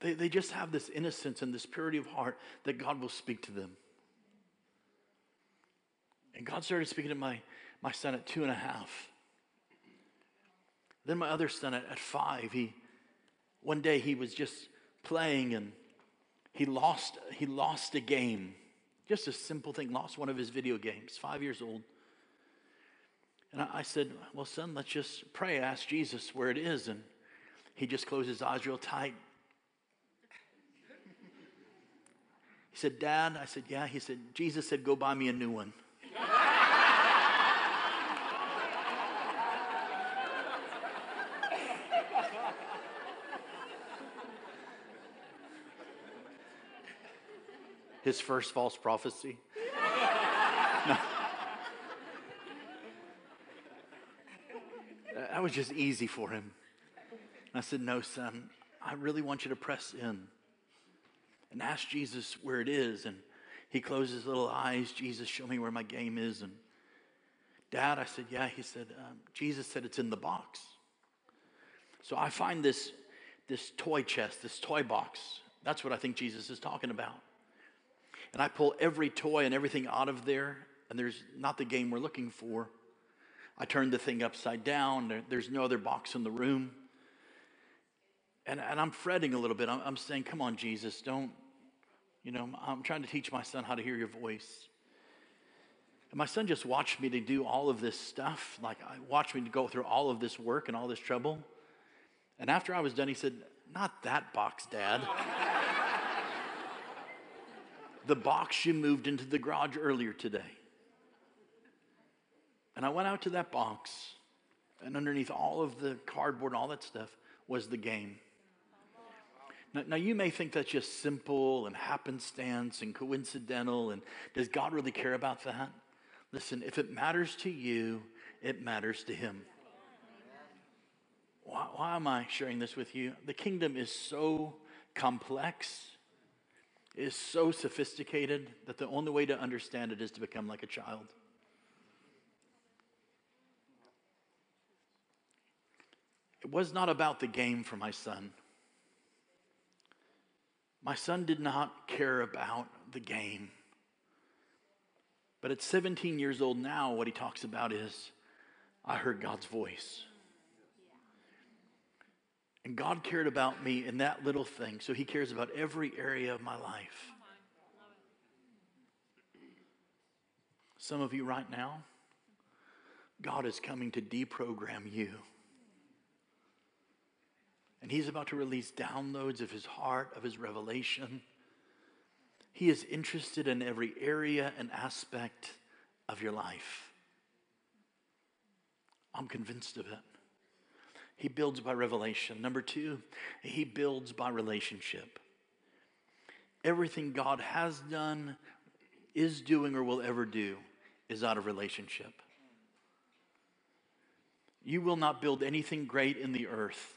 They, 0.00 0.12
they 0.12 0.28
just 0.28 0.52
have 0.52 0.70
this 0.70 0.88
innocence 0.88 1.42
and 1.42 1.52
this 1.52 1.66
purity 1.66 1.98
of 1.98 2.06
heart 2.06 2.38
that 2.64 2.78
God 2.78 3.00
will 3.00 3.08
speak 3.08 3.42
to 3.42 3.52
them. 3.52 3.70
And 6.38 6.46
God 6.46 6.62
started 6.62 6.86
speaking 6.86 7.10
to 7.10 7.16
my, 7.16 7.40
my 7.82 7.90
son 7.90 8.14
at 8.14 8.24
two 8.24 8.42
and 8.42 8.50
a 8.50 8.54
half. 8.54 9.08
Then 11.04 11.18
my 11.18 11.28
other 11.28 11.48
son 11.48 11.74
at, 11.74 11.84
at 11.90 11.98
five, 11.98 12.52
he 12.52 12.74
one 13.60 13.80
day 13.80 13.98
he 13.98 14.14
was 14.14 14.32
just 14.32 14.54
playing 15.02 15.54
and 15.54 15.72
he 16.52 16.64
lost 16.64 17.18
he 17.32 17.44
lost 17.44 17.94
a 17.96 18.00
game. 18.00 18.54
Just 19.08 19.26
a 19.26 19.32
simple 19.32 19.72
thing, 19.72 19.92
lost 19.92 20.16
one 20.16 20.28
of 20.28 20.36
his 20.36 20.50
video 20.50 20.78
games, 20.78 21.16
five 21.16 21.42
years 21.42 21.60
old. 21.60 21.82
And 23.52 23.62
I, 23.62 23.82
said, 23.82 24.10
Well, 24.34 24.44
son, 24.44 24.74
let's 24.74 24.88
just 24.88 25.32
pray, 25.32 25.58
ask 25.58 25.88
Jesus 25.88 26.34
where 26.34 26.50
it 26.50 26.58
is. 26.58 26.88
And 26.88 27.02
he 27.74 27.86
just 27.86 28.06
closed 28.06 28.28
his 28.28 28.42
eyes 28.42 28.66
real 28.66 28.76
tight. 28.76 29.14
He 32.70 32.76
said, 32.76 32.98
Dad, 32.98 33.38
I 33.40 33.46
said, 33.46 33.64
Yeah. 33.68 33.86
He 33.86 33.98
said, 33.98 34.18
Jesus 34.34 34.68
said, 34.68 34.84
Go 34.84 34.94
buy 34.94 35.14
me 35.14 35.28
a 35.28 35.32
new 35.32 35.50
one. 35.50 35.72
His 48.08 48.22
first 48.22 48.52
false 48.52 48.74
prophecy. 48.74 49.36
That 55.14 55.42
was 55.42 55.52
just 55.52 55.72
easy 55.72 56.06
for 56.06 56.30
him. 56.30 56.52
And 57.10 57.56
I 57.56 57.60
said, 57.60 57.82
No, 57.82 58.00
son, 58.00 58.48
I 58.82 58.94
really 58.94 59.20
want 59.20 59.44
you 59.44 59.50
to 59.50 59.56
press 59.56 59.94
in 60.00 60.20
and 61.52 61.60
ask 61.60 61.86
Jesus 61.86 62.38
where 62.42 62.62
it 62.62 62.68
is. 62.68 63.04
And 63.04 63.16
he 63.68 63.82
closed 63.82 64.14
his 64.14 64.24
little 64.24 64.48
eyes. 64.48 64.90
Jesus, 64.90 65.28
show 65.28 65.46
me 65.46 65.58
where 65.58 65.70
my 65.70 65.82
game 65.82 66.16
is. 66.16 66.40
And 66.40 66.52
Dad, 67.70 67.98
I 67.98 68.04
said, 68.06 68.24
Yeah. 68.30 68.48
He 68.48 68.62
said, 68.62 68.86
um, 68.98 69.18
Jesus 69.34 69.66
said 69.66 69.84
it's 69.84 69.98
in 69.98 70.08
the 70.08 70.16
box. 70.16 70.60
So 72.02 72.16
I 72.16 72.30
find 72.30 72.64
this, 72.64 72.90
this 73.48 73.70
toy 73.76 74.02
chest, 74.02 74.42
this 74.42 74.58
toy 74.58 74.82
box. 74.82 75.20
That's 75.62 75.84
what 75.84 75.92
I 75.92 75.96
think 75.96 76.16
Jesus 76.16 76.48
is 76.48 76.58
talking 76.58 76.88
about. 76.88 77.20
And 78.32 78.42
I 78.42 78.48
pull 78.48 78.74
every 78.78 79.10
toy 79.10 79.44
and 79.44 79.54
everything 79.54 79.86
out 79.86 80.08
of 80.08 80.24
there, 80.24 80.58
and 80.90 80.98
there's 80.98 81.22
not 81.36 81.58
the 81.58 81.64
game 81.64 81.90
we're 81.90 81.98
looking 81.98 82.30
for. 82.30 82.68
I 83.56 83.64
turn 83.64 83.90
the 83.90 83.98
thing 83.98 84.22
upside 84.22 84.62
down. 84.64 85.08
There, 85.08 85.22
there's 85.28 85.50
no 85.50 85.64
other 85.64 85.78
box 85.78 86.14
in 86.14 86.22
the 86.22 86.30
room. 86.30 86.70
And, 88.46 88.60
and 88.60 88.80
I'm 88.80 88.90
fretting 88.90 89.34
a 89.34 89.38
little 89.38 89.56
bit. 89.56 89.68
I'm, 89.68 89.80
I'm 89.84 89.96
saying, 89.96 90.24
come 90.24 90.40
on, 90.40 90.56
Jesus, 90.56 91.02
don't, 91.02 91.30
you 92.22 92.32
know, 92.32 92.48
I'm 92.66 92.82
trying 92.82 93.02
to 93.02 93.08
teach 93.08 93.32
my 93.32 93.42
son 93.42 93.64
how 93.64 93.74
to 93.74 93.82
hear 93.82 93.96
your 93.96 94.08
voice. 94.08 94.68
And 96.10 96.18
my 96.18 96.24
son 96.24 96.46
just 96.46 96.64
watched 96.64 97.00
me 97.00 97.10
to 97.10 97.20
do 97.20 97.44
all 97.44 97.68
of 97.68 97.80
this 97.80 97.98
stuff. 97.98 98.58
Like, 98.62 98.78
I 98.82 98.96
watched 99.08 99.34
me 99.34 99.42
to 99.42 99.50
go 99.50 99.68
through 99.68 99.84
all 99.84 100.10
of 100.10 100.20
this 100.20 100.38
work 100.38 100.68
and 100.68 100.76
all 100.76 100.88
this 100.88 100.98
trouble. 100.98 101.38
And 102.38 102.48
after 102.48 102.74
I 102.74 102.80
was 102.80 102.94
done, 102.94 103.08
he 103.08 103.14
said, 103.14 103.34
Not 103.74 104.02
that 104.04 104.32
box, 104.32 104.66
Dad. 104.66 105.02
the 108.08 108.16
box 108.16 108.64
you 108.64 108.74
moved 108.74 109.06
into 109.06 109.24
the 109.24 109.38
garage 109.38 109.76
earlier 109.78 110.12
today. 110.12 110.40
And 112.74 112.84
I 112.84 112.88
went 112.88 113.06
out 113.06 113.22
to 113.22 113.30
that 113.30 113.52
box, 113.52 113.90
and 114.82 114.96
underneath 114.96 115.30
all 115.30 115.62
of 115.62 115.78
the 115.80 115.96
cardboard 116.06 116.52
and 116.52 116.60
all 116.60 116.68
that 116.68 116.82
stuff 116.82 117.10
was 117.46 117.68
the 117.68 117.76
game. 117.76 118.16
Now, 119.74 119.82
now, 119.86 119.96
you 119.96 120.14
may 120.14 120.30
think 120.30 120.52
that's 120.52 120.70
just 120.70 121.02
simple 121.02 121.66
and 121.66 121.76
happenstance 121.76 122.80
and 122.80 122.94
coincidental, 122.94 123.90
and 123.90 124.00
does 124.32 124.48
God 124.48 124.72
really 124.72 124.90
care 124.90 125.12
about 125.12 125.44
that? 125.44 125.70
Listen, 126.32 126.62
if 126.64 126.78
it 126.78 126.90
matters 126.90 127.36
to 127.36 127.50
you, 127.50 128.02
it 128.42 128.62
matters 128.62 129.04
to 129.04 129.14
Him. 129.14 129.42
Why, 131.44 131.66
why 131.74 131.96
am 131.96 132.06
I 132.06 132.26
sharing 132.30 132.58
this 132.58 132.76
with 132.76 132.94
you? 132.94 133.12
The 133.26 133.34
kingdom 133.34 133.76
is 133.76 133.92
so 133.92 134.54
complex, 134.94 135.97
is 136.98 137.14
so 137.14 137.52
sophisticated 137.52 138.48
that 138.66 138.76
the 138.76 138.88
only 138.88 139.12
way 139.12 139.24
to 139.24 139.38
understand 139.38 139.92
it 139.92 140.00
is 140.00 140.10
to 140.10 140.20
become 140.20 140.48
like 140.48 140.64
a 140.64 140.66
child. 140.66 141.06
It 146.42 146.50
was 146.50 146.74
not 146.74 146.88
about 146.88 147.20
the 147.20 147.28
game 147.28 147.62
for 147.62 147.76
my 147.76 147.92
son. 147.92 148.32
My 150.82 150.96
son 150.96 151.24
did 151.24 151.38
not 151.38 151.86
care 151.86 152.20
about 152.20 152.66
the 152.92 153.00
game. 153.00 153.50
But 155.40 155.52
at 155.52 155.62
17 155.62 156.18
years 156.18 156.42
old 156.42 156.58
now, 156.58 156.94
what 156.94 157.06
he 157.06 157.12
talks 157.12 157.44
about 157.44 157.72
is 157.72 158.10
I 158.84 158.96
heard 158.96 159.20
God's 159.20 159.46
voice. 159.46 160.02
And 162.68 162.76
God 162.76 163.02
cared 163.02 163.26
about 163.26 163.64
me 163.64 163.86
in 163.86 163.96
that 163.96 164.26
little 164.26 164.44
thing, 164.44 164.80
so 164.80 164.92
he 164.92 165.06
cares 165.06 165.32
about 165.32 165.48
every 165.56 165.90
area 165.96 166.34
of 166.34 166.42
my 166.42 166.54
life. 166.54 167.12
Some 170.76 171.00
of 171.00 171.14
you 171.14 171.24
right 171.24 171.50
now, 171.50 171.82
God 173.22 173.46
is 173.46 173.58
coming 173.58 173.90
to 173.92 174.02
deprogram 174.02 174.82
you. 174.92 175.14
And 177.80 177.90
he's 177.90 178.06
about 178.06 178.26
to 178.26 178.36
release 178.36 178.70
downloads 178.70 179.40
of 179.40 179.50
his 179.50 179.64
heart, 179.64 180.12
of 180.14 180.22
his 180.22 180.36
revelation. 180.36 181.22
He 182.52 182.68
is 182.68 182.84
interested 182.84 183.48
in 183.48 183.62
every 183.62 183.94
area 183.98 184.52
and 184.58 184.70
aspect 184.72 185.52
of 186.06 186.20
your 186.20 186.32
life. 186.32 186.92
I'm 189.14 189.26
convinced 189.26 189.78
of 189.78 189.86
it. 189.86 190.17
He 191.18 191.28
builds 191.28 191.58
by 191.58 191.72
revelation. 191.72 192.40
Number 192.40 192.62
two, 192.62 193.02
he 193.42 193.64
builds 193.64 194.12
by 194.12 194.28
relationship. 194.30 195.18
Everything 196.64 197.12
God 197.12 197.40
has 197.40 197.80
done, 197.90 198.36
is 199.16 199.40
doing, 199.40 199.74
or 199.74 199.82
will 199.82 200.00
ever 200.00 200.24
do 200.24 200.56
is 201.08 201.24
out 201.24 201.36
of 201.36 201.44
relationship. 201.44 202.12
You 204.64 204.80
will 204.80 204.96
not 204.96 205.20
build 205.20 205.42
anything 205.42 205.86
great 205.86 206.16
in 206.16 206.32
the 206.32 206.46
earth 206.46 206.94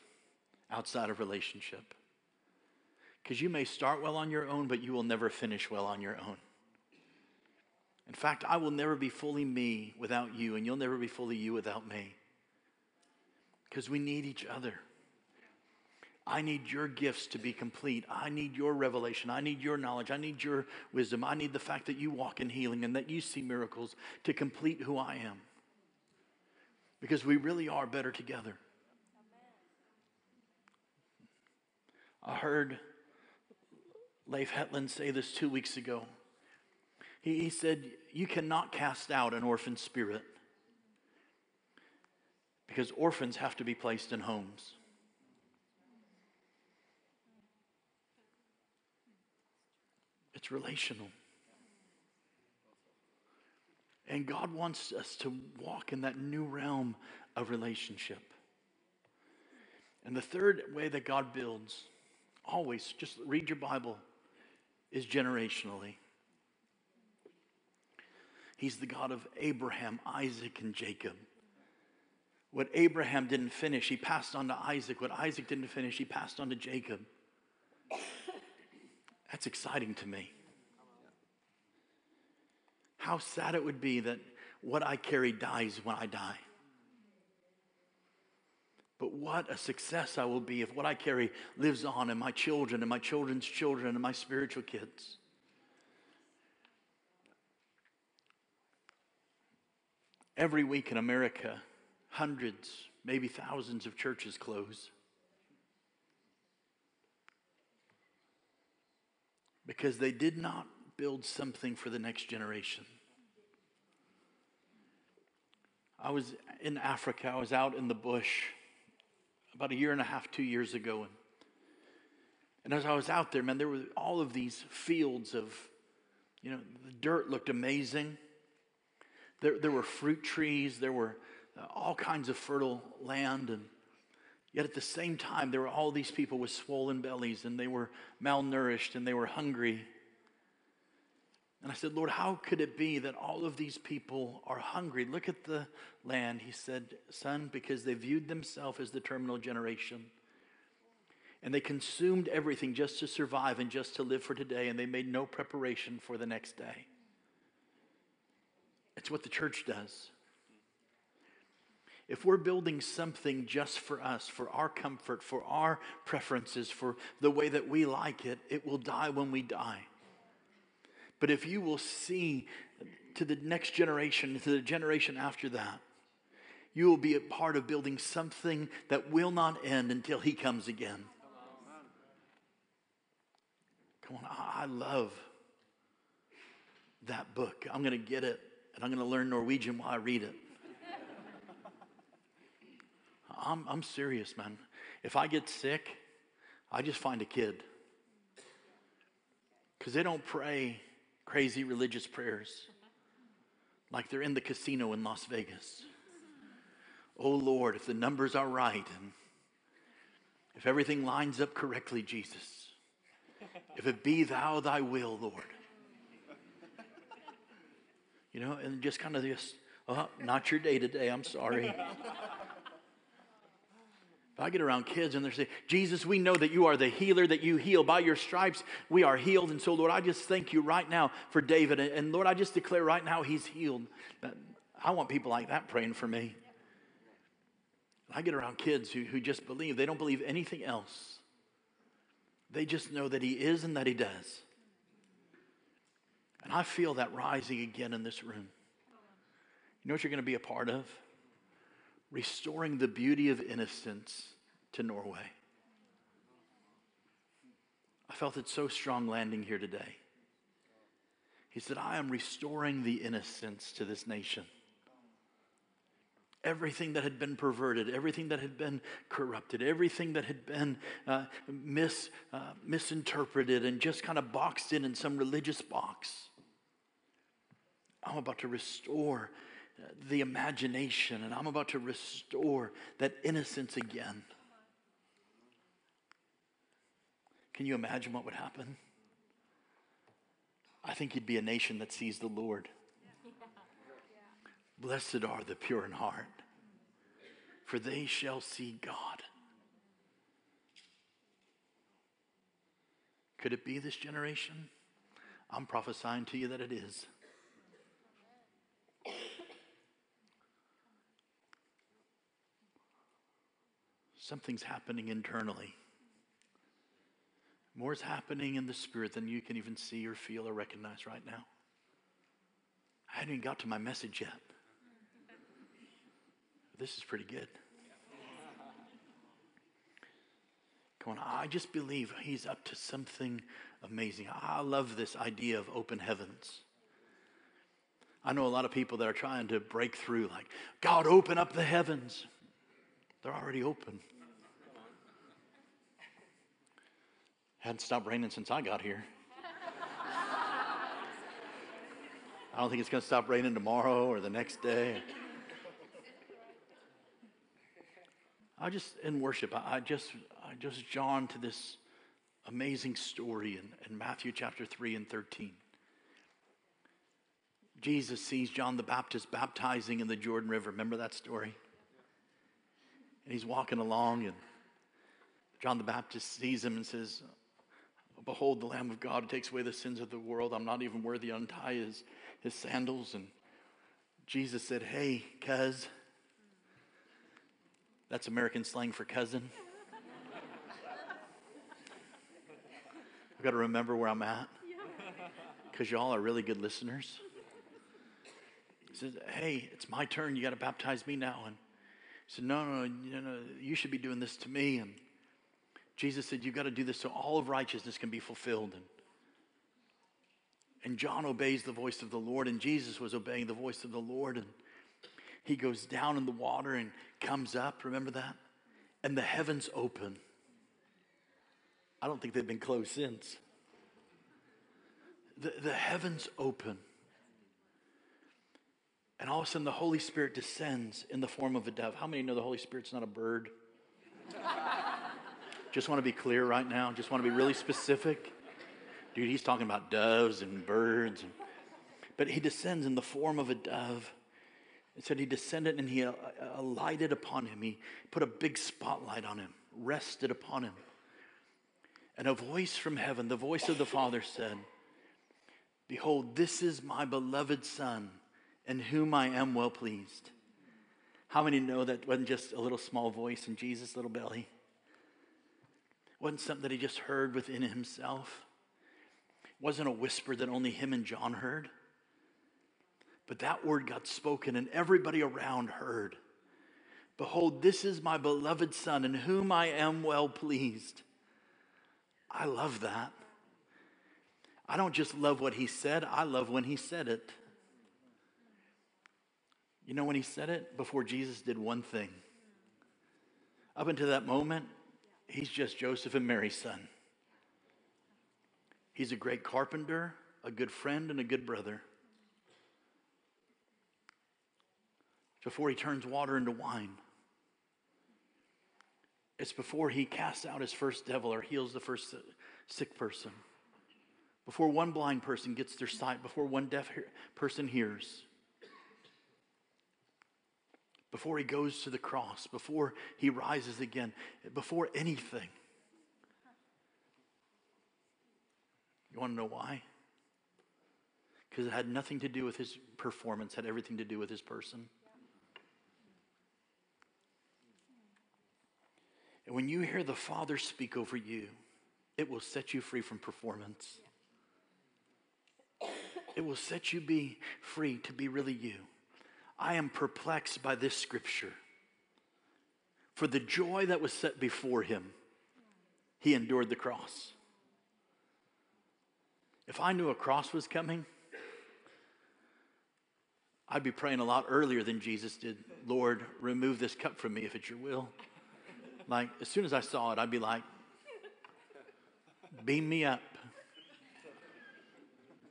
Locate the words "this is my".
456.36-457.06, 477.62-478.18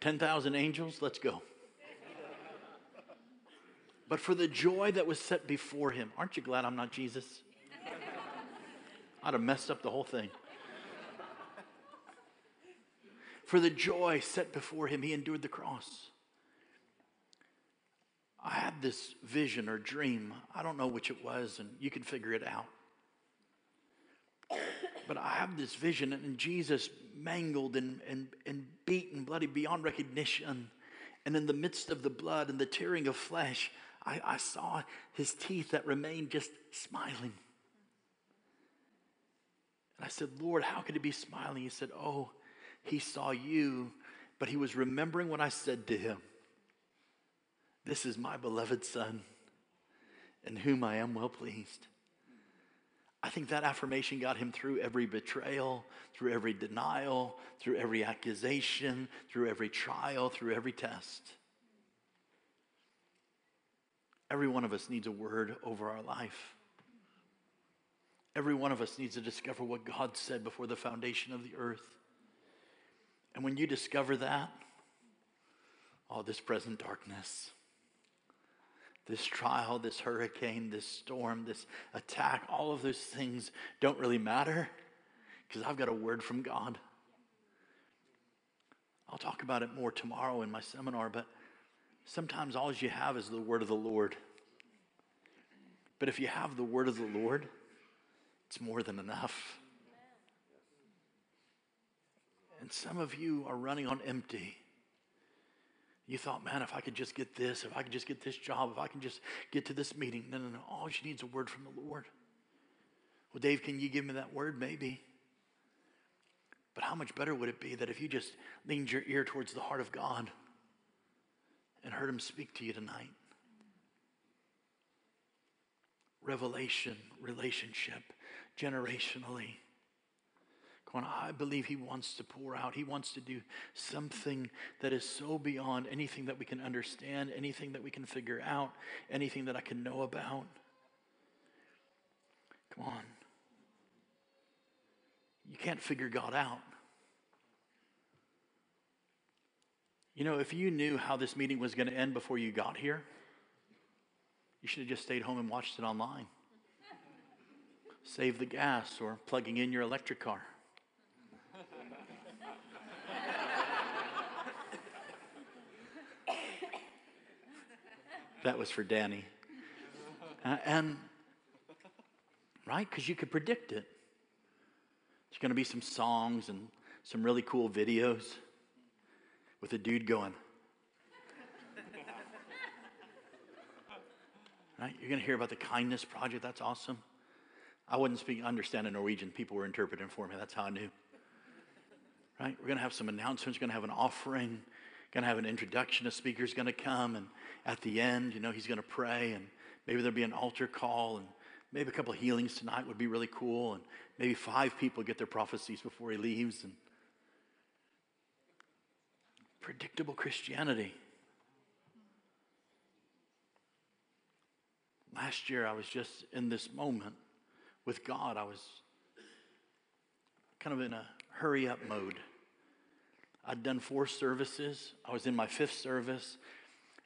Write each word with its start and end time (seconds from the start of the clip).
10,000 0.00 0.54
angels, 0.54 0.98
let's 1.00 1.18
go. 1.18 1.42
But 4.10 4.18
for 4.18 4.34
the 4.34 4.48
joy 4.48 4.90
that 4.92 5.06
was 5.06 5.20
set 5.20 5.46
before 5.46 5.92
him, 5.92 6.12
aren't 6.18 6.36
you 6.36 6.42
glad 6.42 6.64
I'm 6.64 6.74
not 6.74 6.90
Jesus? 6.90 7.24
I'd 9.22 9.34
have 9.34 9.42
messed 9.42 9.70
up 9.70 9.82
the 9.82 9.90
whole 9.90 10.02
thing. 10.02 10.30
For 13.46 13.60
the 13.60 13.70
joy 13.70 14.18
set 14.18 14.52
before 14.52 14.88
him, 14.88 15.02
he 15.02 15.12
endured 15.12 15.42
the 15.42 15.48
cross. 15.48 16.08
I 18.44 18.54
had 18.54 18.82
this 18.82 19.14
vision 19.22 19.68
or 19.68 19.78
dream. 19.78 20.34
I 20.52 20.64
don't 20.64 20.76
know 20.76 20.88
which 20.88 21.10
it 21.10 21.24
was, 21.24 21.60
and 21.60 21.68
you 21.78 21.90
can 21.90 22.02
figure 22.02 22.32
it 22.32 22.44
out. 22.44 22.66
But 25.06 25.18
I 25.18 25.28
have 25.28 25.56
this 25.56 25.76
vision, 25.76 26.12
and 26.12 26.36
Jesus 26.36 26.90
mangled 27.16 27.76
and, 27.76 28.00
and, 28.08 28.26
and 28.44 28.66
beaten, 28.86 29.22
bloody 29.22 29.46
beyond 29.46 29.84
recognition. 29.84 30.68
And 31.24 31.36
in 31.36 31.46
the 31.46 31.52
midst 31.52 31.90
of 31.90 32.02
the 32.02 32.10
blood 32.10 32.48
and 32.48 32.58
the 32.58 32.66
tearing 32.66 33.06
of 33.06 33.14
flesh, 33.14 33.70
I, 34.04 34.20
I 34.24 34.36
saw 34.38 34.82
his 35.12 35.34
teeth 35.34 35.72
that 35.72 35.86
remained 35.86 36.30
just 36.30 36.50
smiling. 36.72 37.32
And 39.98 40.04
I 40.04 40.08
said, 40.08 40.30
Lord, 40.40 40.62
how 40.62 40.80
could 40.80 40.94
he 40.94 40.98
be 40.98 41.12
smiling? 41.12 41.62
He 41.62 41.68
said, 41.68 41.90
Oh, 41.94 42.30
he 42.82 42.98
saw 42.98 43.30
you, 43.30 43.90
but 44.38 44.48
he 44.48 44.56
was 44.56 44.74
remembering 44.74 45.28
what 45.28 45.40
I 45.40 45.50
said 45.50 45.86
to 45.88 45.96
him. 45.96 46.18
This 47.84 48.06
is 48.06 48.16
my 48.16 48.36
beloved 48.36 48.84
Son, 48.84 49.22
in 50.44 50.56
whom 50.56 50.82
I 50.84 50.96
am 50.96 51.14
well 51.14 51.28
pleased. 51.28 51.86
I 53.22 53.28
think 53.28 53.48
that 53.48 53.64
affirmation 53.64 54.18
got 54.18 54.38
him 54.38 54.50
through 54.50 54.80
every 54.80 55.04
betrayal, 55.04 55.84
through 56.14 56.32
every 56.32 56.54
denial, 56.54 57.36
through 57.60 57.76
every 57.76 58.02
accusation, 58.02 59.08
through 59.30 59.50
every 59.50 59.68
trial, 59.68 60.30
through 60.30 60.54
every 60.54 60.72
test. 60.72 61.32
Every 64.30 64.48
one 64.48 64.64
of 64.64 64.72
us 64.72 64.88
needs 64.88 65.06
a 65.06 65.12
word 65.12 65.56
over 65.64 65.90
our 65.90 66.02
life. 66.02 66.54
Every 68.36 68.54
one 68.54 68.70
of 68.70 68.80
us 68.80 68.98
needs 68.98 69.14
to 69.14 69.20
discover 69.20 69.64
what 69.64 69.84
God 69.84 70.16
said 70.16 70.44
before 70.44 70.66
the 70.66 70.76
foundation 70.76 71.32
of 71.32 71.42
the 71.42 71.56
earth. 71.56 71.82
And 73.34 73.42
when 73.42 73.56
you 73.56 73.66
discover 73.66 74.16
that, 74.18 74.50
all 76.08 76.20
oh, 76.20 76.22
this 76.22 76.40
present 76.40 76.78
darkness, 76.78 77.50
this 79.06 79.24
trial, 79.24 79.78
this 79.78 80.00
hurricane, 80.00 80.70
this 80.70 80.86
storm, 80.86 81.44
this 81.44 81.66
attack, 81.94 82.44
all 82.48 82.72
of 82.72 82.82
those 82.82 82.98
things 82.98 83.50
don't 83.80 83.98
really 83.98 84.18
matter 84.18 84.68
because 85.48 85.62
I've 85.62 85.76
got 85.76 85.88
a 85.88 85.92
word 85.92 86.22
from 86.22 86.42
God. 86.42 86.78
I'll 89.08 89.18
talk 89.18 89.42
about 89.42 89.62
it 89.62 89.74
more 89.74 89.90
tomorrow 89.90 90.42
in 90.42 90.50
my 90.50 90.60
seminar, 90.60 91.08
but 91.08 91.26
sometimes 92.04 92.56
all 92.56 92.72
you 92.72 92.88
have 92.88 93.16
is 93.16 93.28
the 93.28 93.40
word 93.40 93.62
of 93.62 93.68
the 93.68 93.74
Lord. 93.74 94.16
But 95.98 96.08
if 96.08 96.18
you 96.18 96.26
have 96.26 96.56
the 96.56 96.64
word 96.64 96.88
of 96.88 96.96
the 96.96 97.18
Lord, 97.18 97.46
it's 98.48 98.60
more 98.60 98.82
than 98.82 98.98
enough. 98.98 99.58
And 102.60 102.72
some 102.72 102.98
of 102.98 103.14
you 103.14 103.44
are 103.46 103.56
running 103.56 103.86
on 103.86 104.00
empty. 104.06 104.56
You 106.06 106.18
thought, 106.18 106.44
man, 106.44 106.60
if 106.62 106.74
I 106.74 106.80
could 106.80 106.94
just 106.94 107.14
get 107.14 107.36
this, 107.36 107.64
if 107.64 107.76
I 107.76 107.82
could 107.82 107.92
just 107.92 108.06
get 108.06 108.22
this 108.22 108.36
job, 108.36 108.70
if 108.72 108.78
I 108.78 108.88
can 108.88 109.00
just 109.00 109.20
get 109.52 109.66
to 109.66 109.72
this 109.72 109.96
meeting. 109.96 110.24
No, 110.30 110.38
no, 110.38 110.48
no. 110.48 110.58
All 110.68 110.88
she 110.88 111.06
needs 111.06 111.22
is 111.22 111.28
a 111.28 111.32
word 111.32 111.48
from 111.48 111.64
the 111.64 111.80
Lord. 111.80 112.06
Well, 113.32 113.40
Dave, 113.40 113.62
can 113.62 113.78
you 113.78 113.88
give 113.88 114.04
me 114.04 114.14
that 114.14 114.34
word? 114.34 114.58
Maybe. 114.58 115.00
But 116.74 116.84
how 116.84 116.94
much 116.94 117.14
better 117.14 117.34
would 117.34 117.48
it 117.48 117.60
be 117.60 117.76
that 117.76 117.88
if 117.90 118.00
you 118.00 118.08
just 118.08 118.32
leaned 118.66 118.90
your 118.90 119.02
ear 119.06 119.24
towards 119.24 119.52
the 119.52 119.60
heart 119.60 119.80
of 119.80 119.92
God 119.92 120.30
and 121.84 121.92
heard 121.92 122.08
him 122.08 122.20
speak 122.20 122.54
to 122.54 122.64
you 122.64 122.72
tonight? 122.72 123.10
Revelation, 126.22 126.96
relationship, 127.20 128.02
generationally. 128.58 129.54
Come 130.90 131.04
on, 131.04 131.10
I 131.22 131.32
believe 131.32 131.66
He 131.66 131.76
wants 131.76 132.14
to 132.14 132.24
pour 132.24 132.56
out. 132.56 132.74
He 132.74 132.84
wants 132.84 133.12
to 133.12 133.20
do 133.20 133.40
something 133.74 134.50
that 134.80 134.92
is 134.92 135.08
so 135.08 135.38
beyond 135.38 135.86
anything 135.90 136.26
that 136.26 136.38
we 136.38 136.44
can 136.44 136.60
understand, 136.60 137.32
anything 137.36 137.72
that 137.72 137.82
we 137.82 137.90
can 137.90 138.04
figure 138.04 138.42
out, 138.44 138.72
anything 139.10 139.44
that 139.44 139.56
I 139.56 139.60
can 139.60 139.82
know 139.82 140.02
about. 140.02 140.46
Come 142.74 142.84
on. 142.84 143.02
You 145.50 145.58
can't 145.58 145.80
figure 145.80 146.08
God 146.08 146.34
out. 146.34 146.58
You 150.20 150.26
know, 150.26 150.38
if 150.38 150.52
you 150.52 150.70
knew 150.70 150.98
how 150.98 151.16
this 151.16 151.34
meeting 151.34 151.58
was 151.58 151.74
going 151.74 151.88
to 151.88 151.94
end 151.94 152.12
before 152.12 152.36
you 152.36 152.52
got 152.52 152.76
here, 152.76 153.02
you 154.60 154.68
should 154.68 154.80
have 154.80 154.88
just 154.90 155.02
stayed 155.02 155.22
home 155.22 155.38
and 155.38 155.48
watched 155.48 155.78
it 155.78 155.82
online. 155.82 156.26
Save 158.04 158.38
the 158.38 158.44
gas 158.44 159.00
or 159.00 159.18
plugging 159.24 159.56
in 159.56 159.72
your 159.72 159.80
electric 159.80 160.20
car. 160.20 160.42
That 168.44 168.58
was 168.58 168.70
for 168.70 168.84
Danny. 168.84 169.24
Uh, 170.44 170.58
and, 170.66 170.98
right? 172.66 172.86
Because 172.90 173.08
you 173.08 173.14
could 173.14 173.30
predict 173.30 173.72
it. 173.72 173.88
There's 175.30 175.38
going 175.40 175.48
to 175.48 175.54
be 175.54 175.64
some 175.64 175.80
songs 175.80 176.50
and 176.50 176.68
some 177.04 177.22
really 177.22 177.40
cool 177.40 177.70
videos 177.70 178.34
with 179.60 179.72
a 179.72 179.78
dude 179.78 180.06
going. 180.06 180.34
right? 184.78 184.94
You're 185.00 185.08
going 185.08 185.20
to 185.20 185.26
hear 185.26 185.34
about 185.34 185.50
the 185.50 185.56
Kindness 185.56 186.04
Project. 186.04 186.42
That's 186.42 186.60
awesome. 186.60 186.98
I 187.88 187.96
wouldn't 187.96 188.20
speak, 188.20 188.42
understand 188.44 188.86
a 188.86 188.90
Norwegian. 188.90 189.30
People 189.30 189.56
were 189.56 189.66
interpreting 189.66 190.08
for 190.08 190.26
me. 190.26 190.34
That's 190.38 190.54
how 190.54 190.64
I 190.64 190.70
knew. 190.70 190.88
Right? 192.38 192.56
We're 192.60 192.66
going 192.66 192.78
to 192.78 192.82
have 192.82 192.92
some 192.92 193.08
announcements. 193.08 193.58
Going 193.58 193.70
to 193.70 193.74
have 193.74 193.84
an 193.84 193.90
offering 193.90 194.60
going 195.12 195.22
to 195.22 195.28
have 195.28 195.38
an 195.38 195.46
introduction. 195.46 196.06
A 196.06 196.10
speaker's 196.10 196.54
going 196.54 196.66
to 196.66 196.72
come, 196.72 197.16
and 197.16 197.26
at 197.66 197.80
the 197.80 198.00
end, 198.00 198.32
you 198.34 198.40
know, 198.40 198.52
he's 198.52 198.66
going 198.66 198.78
to 198.78 198.82
pray, 198.82 199.32
and 199.32 199.46
maybe 199.86 200.02
there'll 200.02 200.14
be 200.14 200.22
an 200.22 200.32
altar 200.32 200.66
call, 200.66 201.18
and 201.18 201.26
maybe 201.72 201.88
a 201.88 201.92
couple 201.92 202.12
of 202.12 202.18
healings 202.18 202.54
tonight 202.54 202.86
would 202.86 202.98
be 202.98 203.08
really 203.08 203.28
cool, 203.32 203.74
and 203.74 203.82
maybe 204.18 204.34
five 204.34 204.76
people 204.78 205.02
get 205.02 205.18
their 205.18 205.26
prophecies 205.26 205.80
before 205.80 206.12
he 206.12 206.16
leaves, 206.16 206.62
and 206.62 206.72
predictable 209.60 210.14
Christianity. 210.14 210.94
Last 215.14 215.50
year, 215.50 215.66
I 215.66 215.72
was 215.72 215.86
just 215.86 216.24
in 216.32 216.48
this 216.48 216.72
moment 216.72 217.14
with 217.84 218.04
God. 218.04 218.36
I 218.36 218.44
was 218.44 218.60
kind 220.60 220.72
of 220.72 220.80
in 220.80 220.92
a 220.92 221.04
hurry 221.30 221.68
up 221.68 221.78
mode. 221.88 222.16
I'd 223.46 223.62
done 223.62 223.80
four 223.80 224.06
services. 224.06 224.92
I 225.04 225.12
was 225.12 225.26
in 225.26 225.34
my 225.34 225.46
fifth 225.46 225.72
service, 225.72 226.36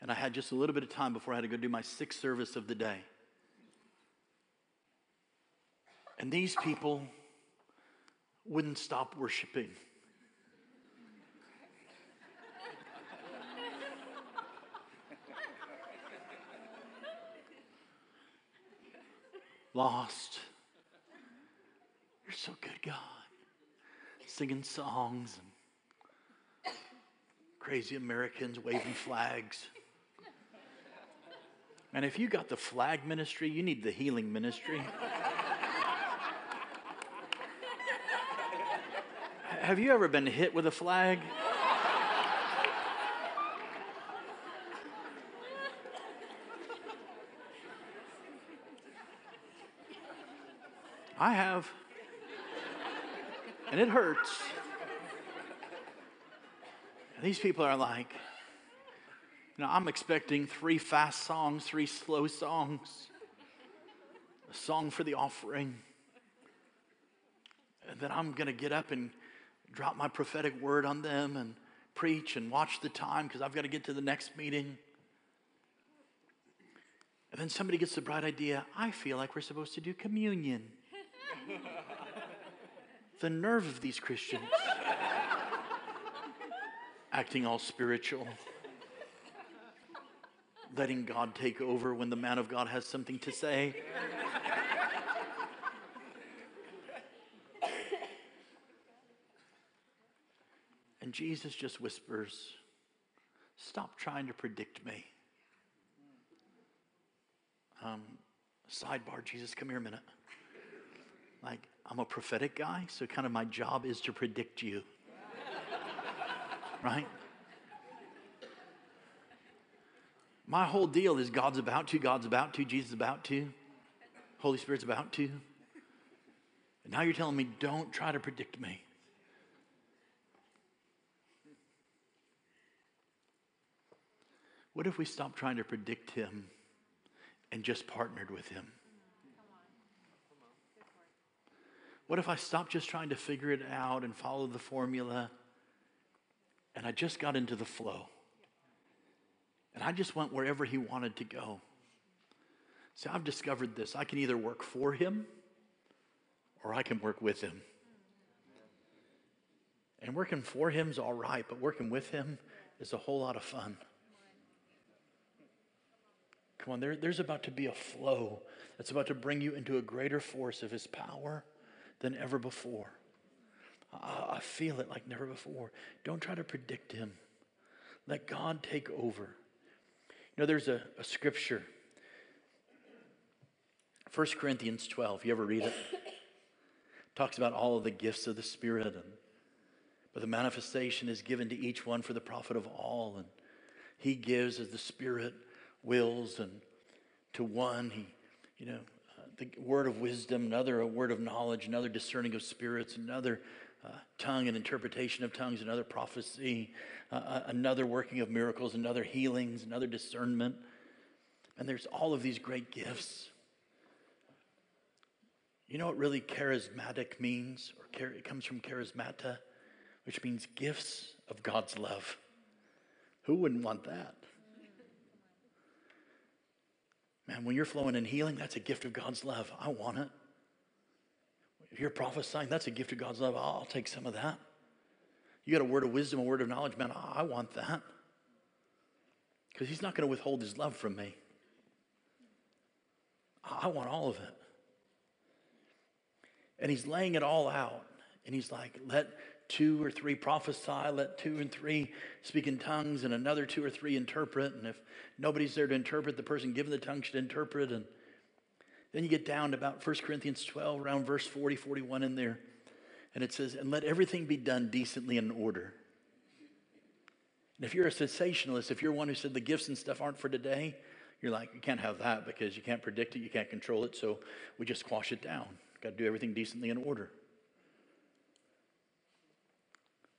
and 0.01 0.11
I 0.11 0.15
had 0.15 0.35
just 0.35 0.53
a 0.53 0.55
little 0.55 0.75
bit 0.75 0.83
of 0.83 0.91
time 0.91 1.13
before 1.13 1.33
I 1.33 1.39
had 1.39 1.43
to 1.43 1.49
go 1.49 1.57
do 1.57 1.69
my 1.69 1.83
sixth 1.83 2.21
service 2.21 2.57
of 2.57 2.67
the 2.67 2.75
day. 2.75 2.99
And 6.19 6.31
these 6.31 6.55
people 6.63 7.03
wouldn't 8.47 8.79
stop 8.79 9.17
worshiping. 9.17 9.71
Lost. 19.75 20.39
You're 22.25 22.33
so 22.33 22.53
good, 22.61 22.81
God. 22.85 22.95
Singing 24.27 24.63
songs 24.63 25.39
and 26.65 26.75
crazy 27.59 27.97
Americans 27.97 28.59
waving 28.59 28.95
flags. 28.95 29.67
And 31.93 32.05
if 32.05 32.19
you 32.19 32.29
got 32.29 32.49
the 32.49 32.57
flag 32.57 33.07
ministry, 33.07 33.49
you 33.49 33.63
need 33.63 33.85
the 33.85 33.91
healing 33.91 34.33
ministry. 34.33 34.83
Have 39.61 39.79
you 39.79 39.93
ever 39.93 40.09
been 40.09 40.27
hit 40.27 40.55
with 40.55 40.67
a 40.67 40.71
flag? 40.71 41.21
I 51.25 51.33
have. 51.33 51.67
And 53.73 53.81
it 53.81 53.89
hurts. 53.89 54.43
And 57.17 57.25
these 57.25 57.39
people 57.39 57.65
are 57.65 57.79
like, 57.79 58.13
know, 59.57 59.67
I'm 59.71 59.89
expecting 59.89 60.47
three 60.47 60.77
fast 60.77 61.23
songs, 61.23 61.65
three 61.65 61.87
slow 61.87 62.27
songs, 62.27 63.09
a 64.51 64.55
song 64.55 64.91
for 64.91 65.03
the 65.03 65.15
offering. 65.15 65.77
And 67.89 67.99
then 67.99 68.11
I'm 68.13 68.33
going 68.33 68.49
to 68.49 68.53
get 68.53 68.73
up 68.73 68.91
and 68.91 69.09
drop 69.73 69.97
my 69.97 70.09
prophetic 70.09 70.61
word 70.61 70.85
on 70.85 71.01
them 71.01 71.39
and 71.39 71.55
preach 71.95 72.37
and 72.37 72.51
watch 72.51 72.81
the 72.83 72.91
time 72.91 73.29
because 73.29 73.41
I've 73.41 73.55
got 73.55 73.63
to 73.63 73.69
get 73.69 73.85
to 73.85 73.95
the 73.95 74.03
next 74.03 74.37
meeting. 74.37 74.77
And 77.33 77.41
then 77.41 77.49
somebody 77.49 77.79
gets 77.79 77.95
the 77.95 78.03
bright 78.03 78.25
idea 78.25 78.67
I 78.77 78.91
feel 78.91 79.17
like 79.17 79.35
we're 79.35 79.41
supposed 79.41 79.73
to 79.77 79.81
do 79.81 79.95
communion. 79.95 80.65
the 83.21 83.31
nerve 83.31 83.67
of 83.67 83.81
these 83.81 84.01
Christians 84.01 84.43
acting 87.13 87.47
all 87.47 87.59
spiritual, 87.59 88.27
letting 90.77 91.05
God 91.05 91.35
take 91.35 91.61
over 91.61 91.95
when 91.95 92.11
the 92.11 92.17
man 92.17 92.39
of 92.39 92.49
God 92.49 92.69
has 92.69 92.85
something 92.85 93.19
to 93.21 93.33
say. 93.33 93.75
And 101.01 101.13
Jesus 101.13 101.55
just 101.55 101.81
whispers, 101.81 102.55
Stop 103.57 103.99
trying 103.99 104.27
to 104.27 104.35
predict 104.35 104.85
me. 104.85 105.05
Um, 107.83 108.03
sidebar, 108.71 109.25
Jesus, 109.25 109.55
come 109.55 109.69
here 109.69 109.79
a 109.79 109.81
minute. 109.81 110.01
Like, 111.45 111.69
I'm 111.87 111.99
a 111.99 112.05
prophetic 112.05 112.57
guy, 112.57 112.87
so 112.89 113.07
kind 113.07 113.27
of 113.27 113.33
my 113.33 113.45
job 113.45 113.85
is 113.85 114.01
to 114.03 114.13
predict 114.13 114.63
you. 114.63 114.83
right? 116.83 117.07
My 120.47 120.65
whole 120.65 120.87
deal 120.87 121.19
is 121.19 121.31
God's 121.31 121.59
about 121.59 121.89
to, 121.89 121.99
God's 121.99 122.27
about 122.27 122.55
to, 122.55 122.65
Jesus 122.65 122.93
about 122.93 123.25
to, 123.25 123.53
Holy 124.39 124.59
Spirit's 124.59 124.85
about 124.85 125.13
to. 125.13 125.25
And 126.85 126.93
now 126.93 127.03
you're 127.03 127.15
telling 127.15 127.37
me, 127.37 127.49
don't 127.61 127.93
try 127.93 128.13
to 128.13 128.21
predict 128.21 128.61
me. 128.61 128.83
What 134.75 134.87
if 134.87 134.99
we 134.99 135.05
stopped 135.05 135.37
trying 135.37 135.57
to 135.57 135.65
predict 135.65 136.11
him 136.11 136.47
and 137.53 137.63
just 137.63 137.87
partnered 137.87 138.31
with 138.31 138.49
him? 138.49 138.67
What 142.07 142.19
if 142.19 142.29
I 142.29 142.37
stopped 142.37 142.73
just 142.73 142.89
trying 142.89 143.09
to 143.09 143.17
figure 143.17 143.51
it 143.51 143.63
out 143.71 144.05
and 144.05 144.15
follow 144.15 144.47
the 144.47 144.59
formula 144.59 145.31
and 146.77 146.87
I 146.87 146.93
just 146.93 147.19
got 147.19 147.37
into 147.37 147.57
the 147.57 147.65
flow? 147.65 148.07
And 149.75 149.83
I 149.83 149.93
just 149.93 150.15
went 150.15 150.33
wherever 150.33 150.65
he 150.65 150.79
wanted 150.79 151.17
to 151.17 151.25
go. 151.25 151.61
See, 152.95 153.09
I've 153.13 153.25
discovered 153.25 153.75
this. 153.75 153.97
I 153.97 154.05
can 154.05 154.19
either 154.19 154.37
work 154.37 154.63
for 154.63 154.93
him 154.93 155.27
or 156.63 156.75
I 156.75 156.83
can 156.83 157.01
work 157.01 157.21
with 157.21 157.41
him. 157.41 157.63
And 160.01 160.15
working 160.15 160.43
for 160.43 160.71
him 160.71 160.91
is 160.91 160.99
all 160.99 161.15
right, 161.15 161.47
but 161.49 161.61
working 161.61 161.89
with 161.89 162.11
him 162.11 162.39
is 162.79 162.93
a 162.93 162.99
whole 162.99 163.21
lot 163.21 163.37
of 163.37 163.43
fun. 163.43 163.79
Come 166.59 166.75
on, 166.75 166.81
there, 166.81 166.97
there's 166.97 167.21
about 167.21 167.43
to 167.45 167.51
be 167.51 167.67
a 167.67 167.73
flow 167.73 168.43
that's 168.77 168.91
about 168.91 169.07
to 169.09 169.15
bring 169.15 169.41
you 169.41 169.55
into 169.55 169.79
a 169.79 169.83
greater 169.83 170.21
force 170.21 170.63
of 170.63 170.71
his 170.71 170.87
power 170.87 171.45
than 172.05 172.15
ever 172.19 172.39
before. 172.39 172.91
I, 173.91 174.39
feel 174.41 174.79
it 174.79 174.91
like 174.91 175.09
never 175.09 175.25
before. 175.25 175.73
Don't 176.05 176.21
try 176.21 176.35
to 176.35 176.45
predict 176.45 176.93
him. 176.93 177.13
Let 178.07 178.27
God 178.27 178.63
take 178.63 178.91
over. 178.91 179.31
You 180.11 180.43
know, 180.43 180.45
there's 180.45 180.69
a, 180.69 180.83
a 180.99 181.05
scripture, 181.05 181.63
1 184.15 184.27
Corinthians 184.39 184.87
12. 184.87 185.25
You 185.25 185.33
ever 185.33 185.47
read 185.47 185.63
it? 185.63 185.73
Talks 187.17 187.39
about 187.39 187.55
all 187.55 187.79
of 187.79 187.85
the 187.85 187.91
gifts 187.91 188.27
of 188.27 188.37
the 188.37 188.43
Spirit, 188.43 188.89
and 188.89 189.05
but 190.13 190.21
the 190.21 190.27
manifestation 190.27 191.09
is 191.09 191.23
given 191.23 191.49
to 191.49 191.57
each 191.57 191.87
one 191.87 192.03
for 192.03 192.13
the 192.13 192.21
profit 192.21 192.59
of 192.59 192.67
all, 192.67 193.15
and 193.17 193.25
He 193.97 194.15
gives 194.15 194.61
as 194.61 194.69
the 194.69 194.77
Spirit 194.77 195.33
wills, 195.83 196.39
and 196.39 196.51
to 197.33 197.45
one 197.45 197.89
He, 197.89 198.07
you 198.59 198.67
know, 198.67 198.81
the 199.39 199.49
word 199.59 199.87
of 199.87 200.01
wisdom, 200.01 200.47
another 200.47 200.81
a 200.81 200.87
word 200.87 201.11
of 201.11 201.21
knowledge, 201.21 201.67
another 201.67 201.89
discerning 201.89 202.35
of 202.35 202.43
spirits, 202.43 202.97
another 202.97 203.41
uh, 203.85 203.89
tongue 204.19 204.49
and 204.49 204.57
interpretation 204.57 205.25
of 205.25 205.33
tongues, 205.33 205.61
another 205.61 205.85
prophecy, 205.85 206.73
uh, 207.13 207.17
uh, 207.17 207.43
another 207.47 207.87
working 207.87 208.21
of 208.21 208.31
miracles, 208.31 208.75
another 208.75 209.03
healings, 209.03 209.63
another 209.63 209.87
discernment. 209.87 210.55
And 211.59 211.69
there's 211.69 211.87
all 211.87 212.15
of 212.15 212.23
these 212.23 212.39
great 212.39 212.71
gifts. 212.71 213.29
You 215.69 215.79
know 215.79 215.87
what 215.87 215.99
really 215.99 216.21
charismatic 216.21 217.21
means? 217.21 217.73
Or 217.79 218.07
it 218.07 218.25
comes 218.25 218.45
from 218.45 218.61
charismata, 218.61 219.39
which 220.05 220.23
means 220.23 220.47
gifts 220.55 221.13
of 221.29 221.43
God's 221.43 221.79
love. 221.79 222.17
Who 223.23 223.35
wouldn't 223.37 223.65
want 223.65 223.85
that? 223.85 224.15
Man, 227.27 227.45
when 227.45 227.57
you're 227.57 227.65
flowing 227.65 227.95
in 227.95 228.05
healing, 228.05 228.37
that's 228.37 228.57
a 228.57 228.61
gift 228.61 228.85
of 228.85 228.93
God's 228.93 229.25
love. 229.25 229.51
I 229.59 229.69
want 229.69 229.99
it. 229.99 230.09
If 231.71 231.81
you're 231.81 231.91
prophesying, 231.91 232.49
that's 232.49 232.67
a 232.67 232.71
gift 232.71 232.93
of 232.93 232.99
God's 232.99 233.21
love. 233.21 233.35
I'll 233.35 233.67
take 233.69 233.89
some 233.89 234.07
of 234.07 234.15
that. 234.15 234.39
You 235.45 235.53
got 235.53 235.61
a 235.61 235.65
word 235.65 235.85
of 235.85 235.91
wisdom, 235.93 236.21
a 236.21 236.23
word 236.23 236.41
of 236.41 236.49
knowledge, 236.49 236.77
man, 236.77 236.93
I 236.95 237.23
want 237.23 237.53
that. 237.55 237.83
Because 239.53 239.69
He's 239.69 239.83
not 239.83 239.95
going 239.95 240.07
to 240.07 240.11
withhold 240.11 240.41
His 240.41 240.57
love 240.57 240.77
from 240.77 240.97
me. 240.97 241.17
I 243.45 243.69
want 243.69 243.89
all 243.89 244.09
of 244.09 244.17
it. 244.17 244.35
And 246.59 246.71
He's 246.71 246.87
laying 246.87 247.15
it 247.15 247.23
all 247.23 247.49
out. 247.49 247.85
And 248.25 248.35
He's 248.35 248.51
like, 248.53 248.79
let 248.87 249.09
two 249.49 249.83
or 249.83 249.91
three 249.91 250.15
prophesy, 250.15 250.91
let 250.93 251.19
two 251.19 251.39
and 251.39 251.51
three 251.51 251.93
speak 252.23 252.47
in 252.47 252.59
tongues, 252.59 253.05
and 253.05 253.13
another 253.15 253.47
two 253.47 253.65
or 253.65 253.71
three 253.71 253.97
interpret. 253.97 254.55
And 254.55 254.67
if 254.67 254.77
nobody's 255.19 255.55
there 255.55 255.67
to 255.67 255.75
interpret, 255.75 256.17
the 256.17 256.23
person 256.23 256.53
given 256.53 256.71
the 256.71 256.79
tongue 256.79 257.03
should 257.03 257.17
interpret. 257.17 257.73
And 257.73 257.85
then 258.93 259.03
you 259.03 259.09
get 259.09 259.27
down 259.27 259.51
to 259.51 259.57
about 259.57 259.85
1 259.85 259.97
Corinthians 259.97 260.45
12, 260.45 260.81
around 260.81 261.07
verse 261.07 261.27
40, 261.27 261.57
41 261.57 262.03
in 262.03 262.15
there. 262.15 262.39
And 263.15 263.23
it 263.23 263.33
says, 263.33 263.55
And 263.55 263.71
let 263.71 263.85
everything 263.85 264.27
be 264.27 264.37
done 264.37 264.71
decently 264.71 265.19
in 265.19 265.31
order. 265.31 265.75
And 267.59 267.65
if 267.65 267.75
you're 267.75 267.87
a 267.87 267.91
cessationist, 267.91 268.71
if 268.71 268.83
you're 268.83 268.93
one 268.93 269.09
who 269.09 269.15
said 269.15 269.35
the 269.35 269.41
gifts 269.41 269.69
and 269.69 269.79
stuff 269.79 270.01
aren't 270.01 270.19
for 270.19 270.29
today, 270.29 270.75
you're 271.21 271.33
like, 271.33 271.55
you 271.55 271.61
can't 271.61 271.81
have 271.81 271.99
that 271.99 272.27
because 272.27 272.57
you 272.57 272.63
can't 272.63 272.83
predict 272.83 273.17
it, 273.17 273.21
you 273.21 273.31
can't 273.31 273.49
control 273.49 273.85
it, 273.85 273.97
so 273.97 274.19
we 274.59 274.67
just 274.67 274.85
quash 274.85 275.13
it 275.13 275.23
down. 275.23 275.47
Got 275.81 275.91
to 275.91 275.97
do 275.97 276.07
everything 276.07 276.35
decently 276.35 276.71
in 276.71 276.77
order. 276.77 277.11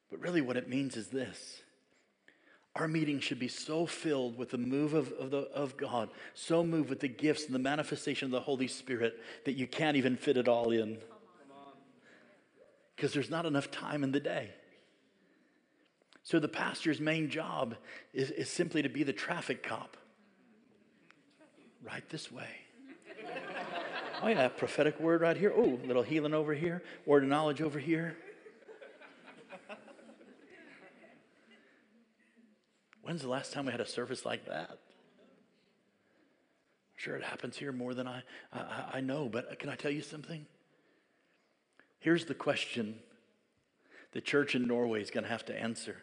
But 0.09 0.19
really, 0.19 0.41
what 0.41 0.57
it 0.57 0.69
means 0.69 0.95
is 0.95 1.07
this 1.07 1.61
our 2.75 2.87
meeting 2.89 3.19
should 3.21 3.39
be 3.39 3.47
so 3.47 3.85
filled 3.85 4.37
with 4.37 4.49
the 4.49 4.57
move 4.57 4.93
of, 4.93 5.11
of, 5.13 5.31
the, 5.31 5.37
of 5.53 5.77
God, 5.77 6.09
so 6.33 6.61
moved 6.63 6.89
with 6.89 6.99
the 6.99 7.07
gifts 7.07 7.45
and 7.45 7.55
the 7.55 7.59
manifestation 7.59 8.25
of 8.25 8.31
the 8.31 8.41
Holy 8.41 8.67
Spirit 8.67 9.21
that 9.45 9.53
you 9.53 9.65
can't 9.65 9.95
even 9.95 10.17
fit 10.17 10.35
it 10.35 10.49
all 10.49 10.71
in. 10.71 10.97
Because 12.95 13.13
there's 13.13 13.29
not 13.29 13.45
enough 13.45 13.71
time 13.71 14.03
in 14.03 14.11
the 14.11 14.19
day. 14.19 14.49
So 16.23 16.39
the 16.39 16.49
pastor's 16.49 16.99
main 16.99 17.29
job 17.29 17.75
is, 18.13 18.31
is 18.31 18.49
simply 18.49 18.81
to 18.81 18.89
be 18.89 19.03
the 19.03 19.13
traffic 19.13 19.63
cop. 19.63 19.95
Right 21.81 22.07
this 22.09 22.31
way. 22.31 22.49
Oh, 24.21 24.27
yeah, 24.27 24.47
prophetic 24.47 24.99
word 24.99 25.21
right 25.21 25.37
here. 25.37 25.53
Oh, 25.55 25.79
little 25.85 26.01
healing 26.01 26.33
over 26.33 26.53
here, 26.53 26.81
word 27.05 27.23
of 27.23 27.29
knowledge 27.29 27.61
over 27.61 27.79
here. 27.79 28.17
When's 33.05 33.21
the 33.21 33.29
last 33.29 33.53
time 33.53 33.67
we 33.67 33.71
had 33.71 33.81
a 33.81 33.85
service 33.85 34.25
like 34.25 34.47
that? 34.47 34.79
Sure, 36.95 37.15
it 37.15 37.23
happens 37.23 37.55
here 37.55 37.71
more 37.71 37.93
than 37.93 38.07
I, 38.07 38.23
I, 38.51 38.85
I 38.93 39.01
know, 39.01 39.29
but 39.29 39.59
can 39.59 39.69
I 39.69 39.75
tell 39.75 39.91
you 39.91 40.01
something? 40.01 40.43
Here's 41.99 42.25
the 42.25 42.33
question 42.33 42.95
the 44.11 44.21
church 44.21 44.55
in 44.55 44.67
Norway 44.67 45.03
is 45.03 45.11
going 45.11 45.23
to 45.23 45.29
have 45.29 45.45
to 45.45 45.55
answer. 45.55 45.97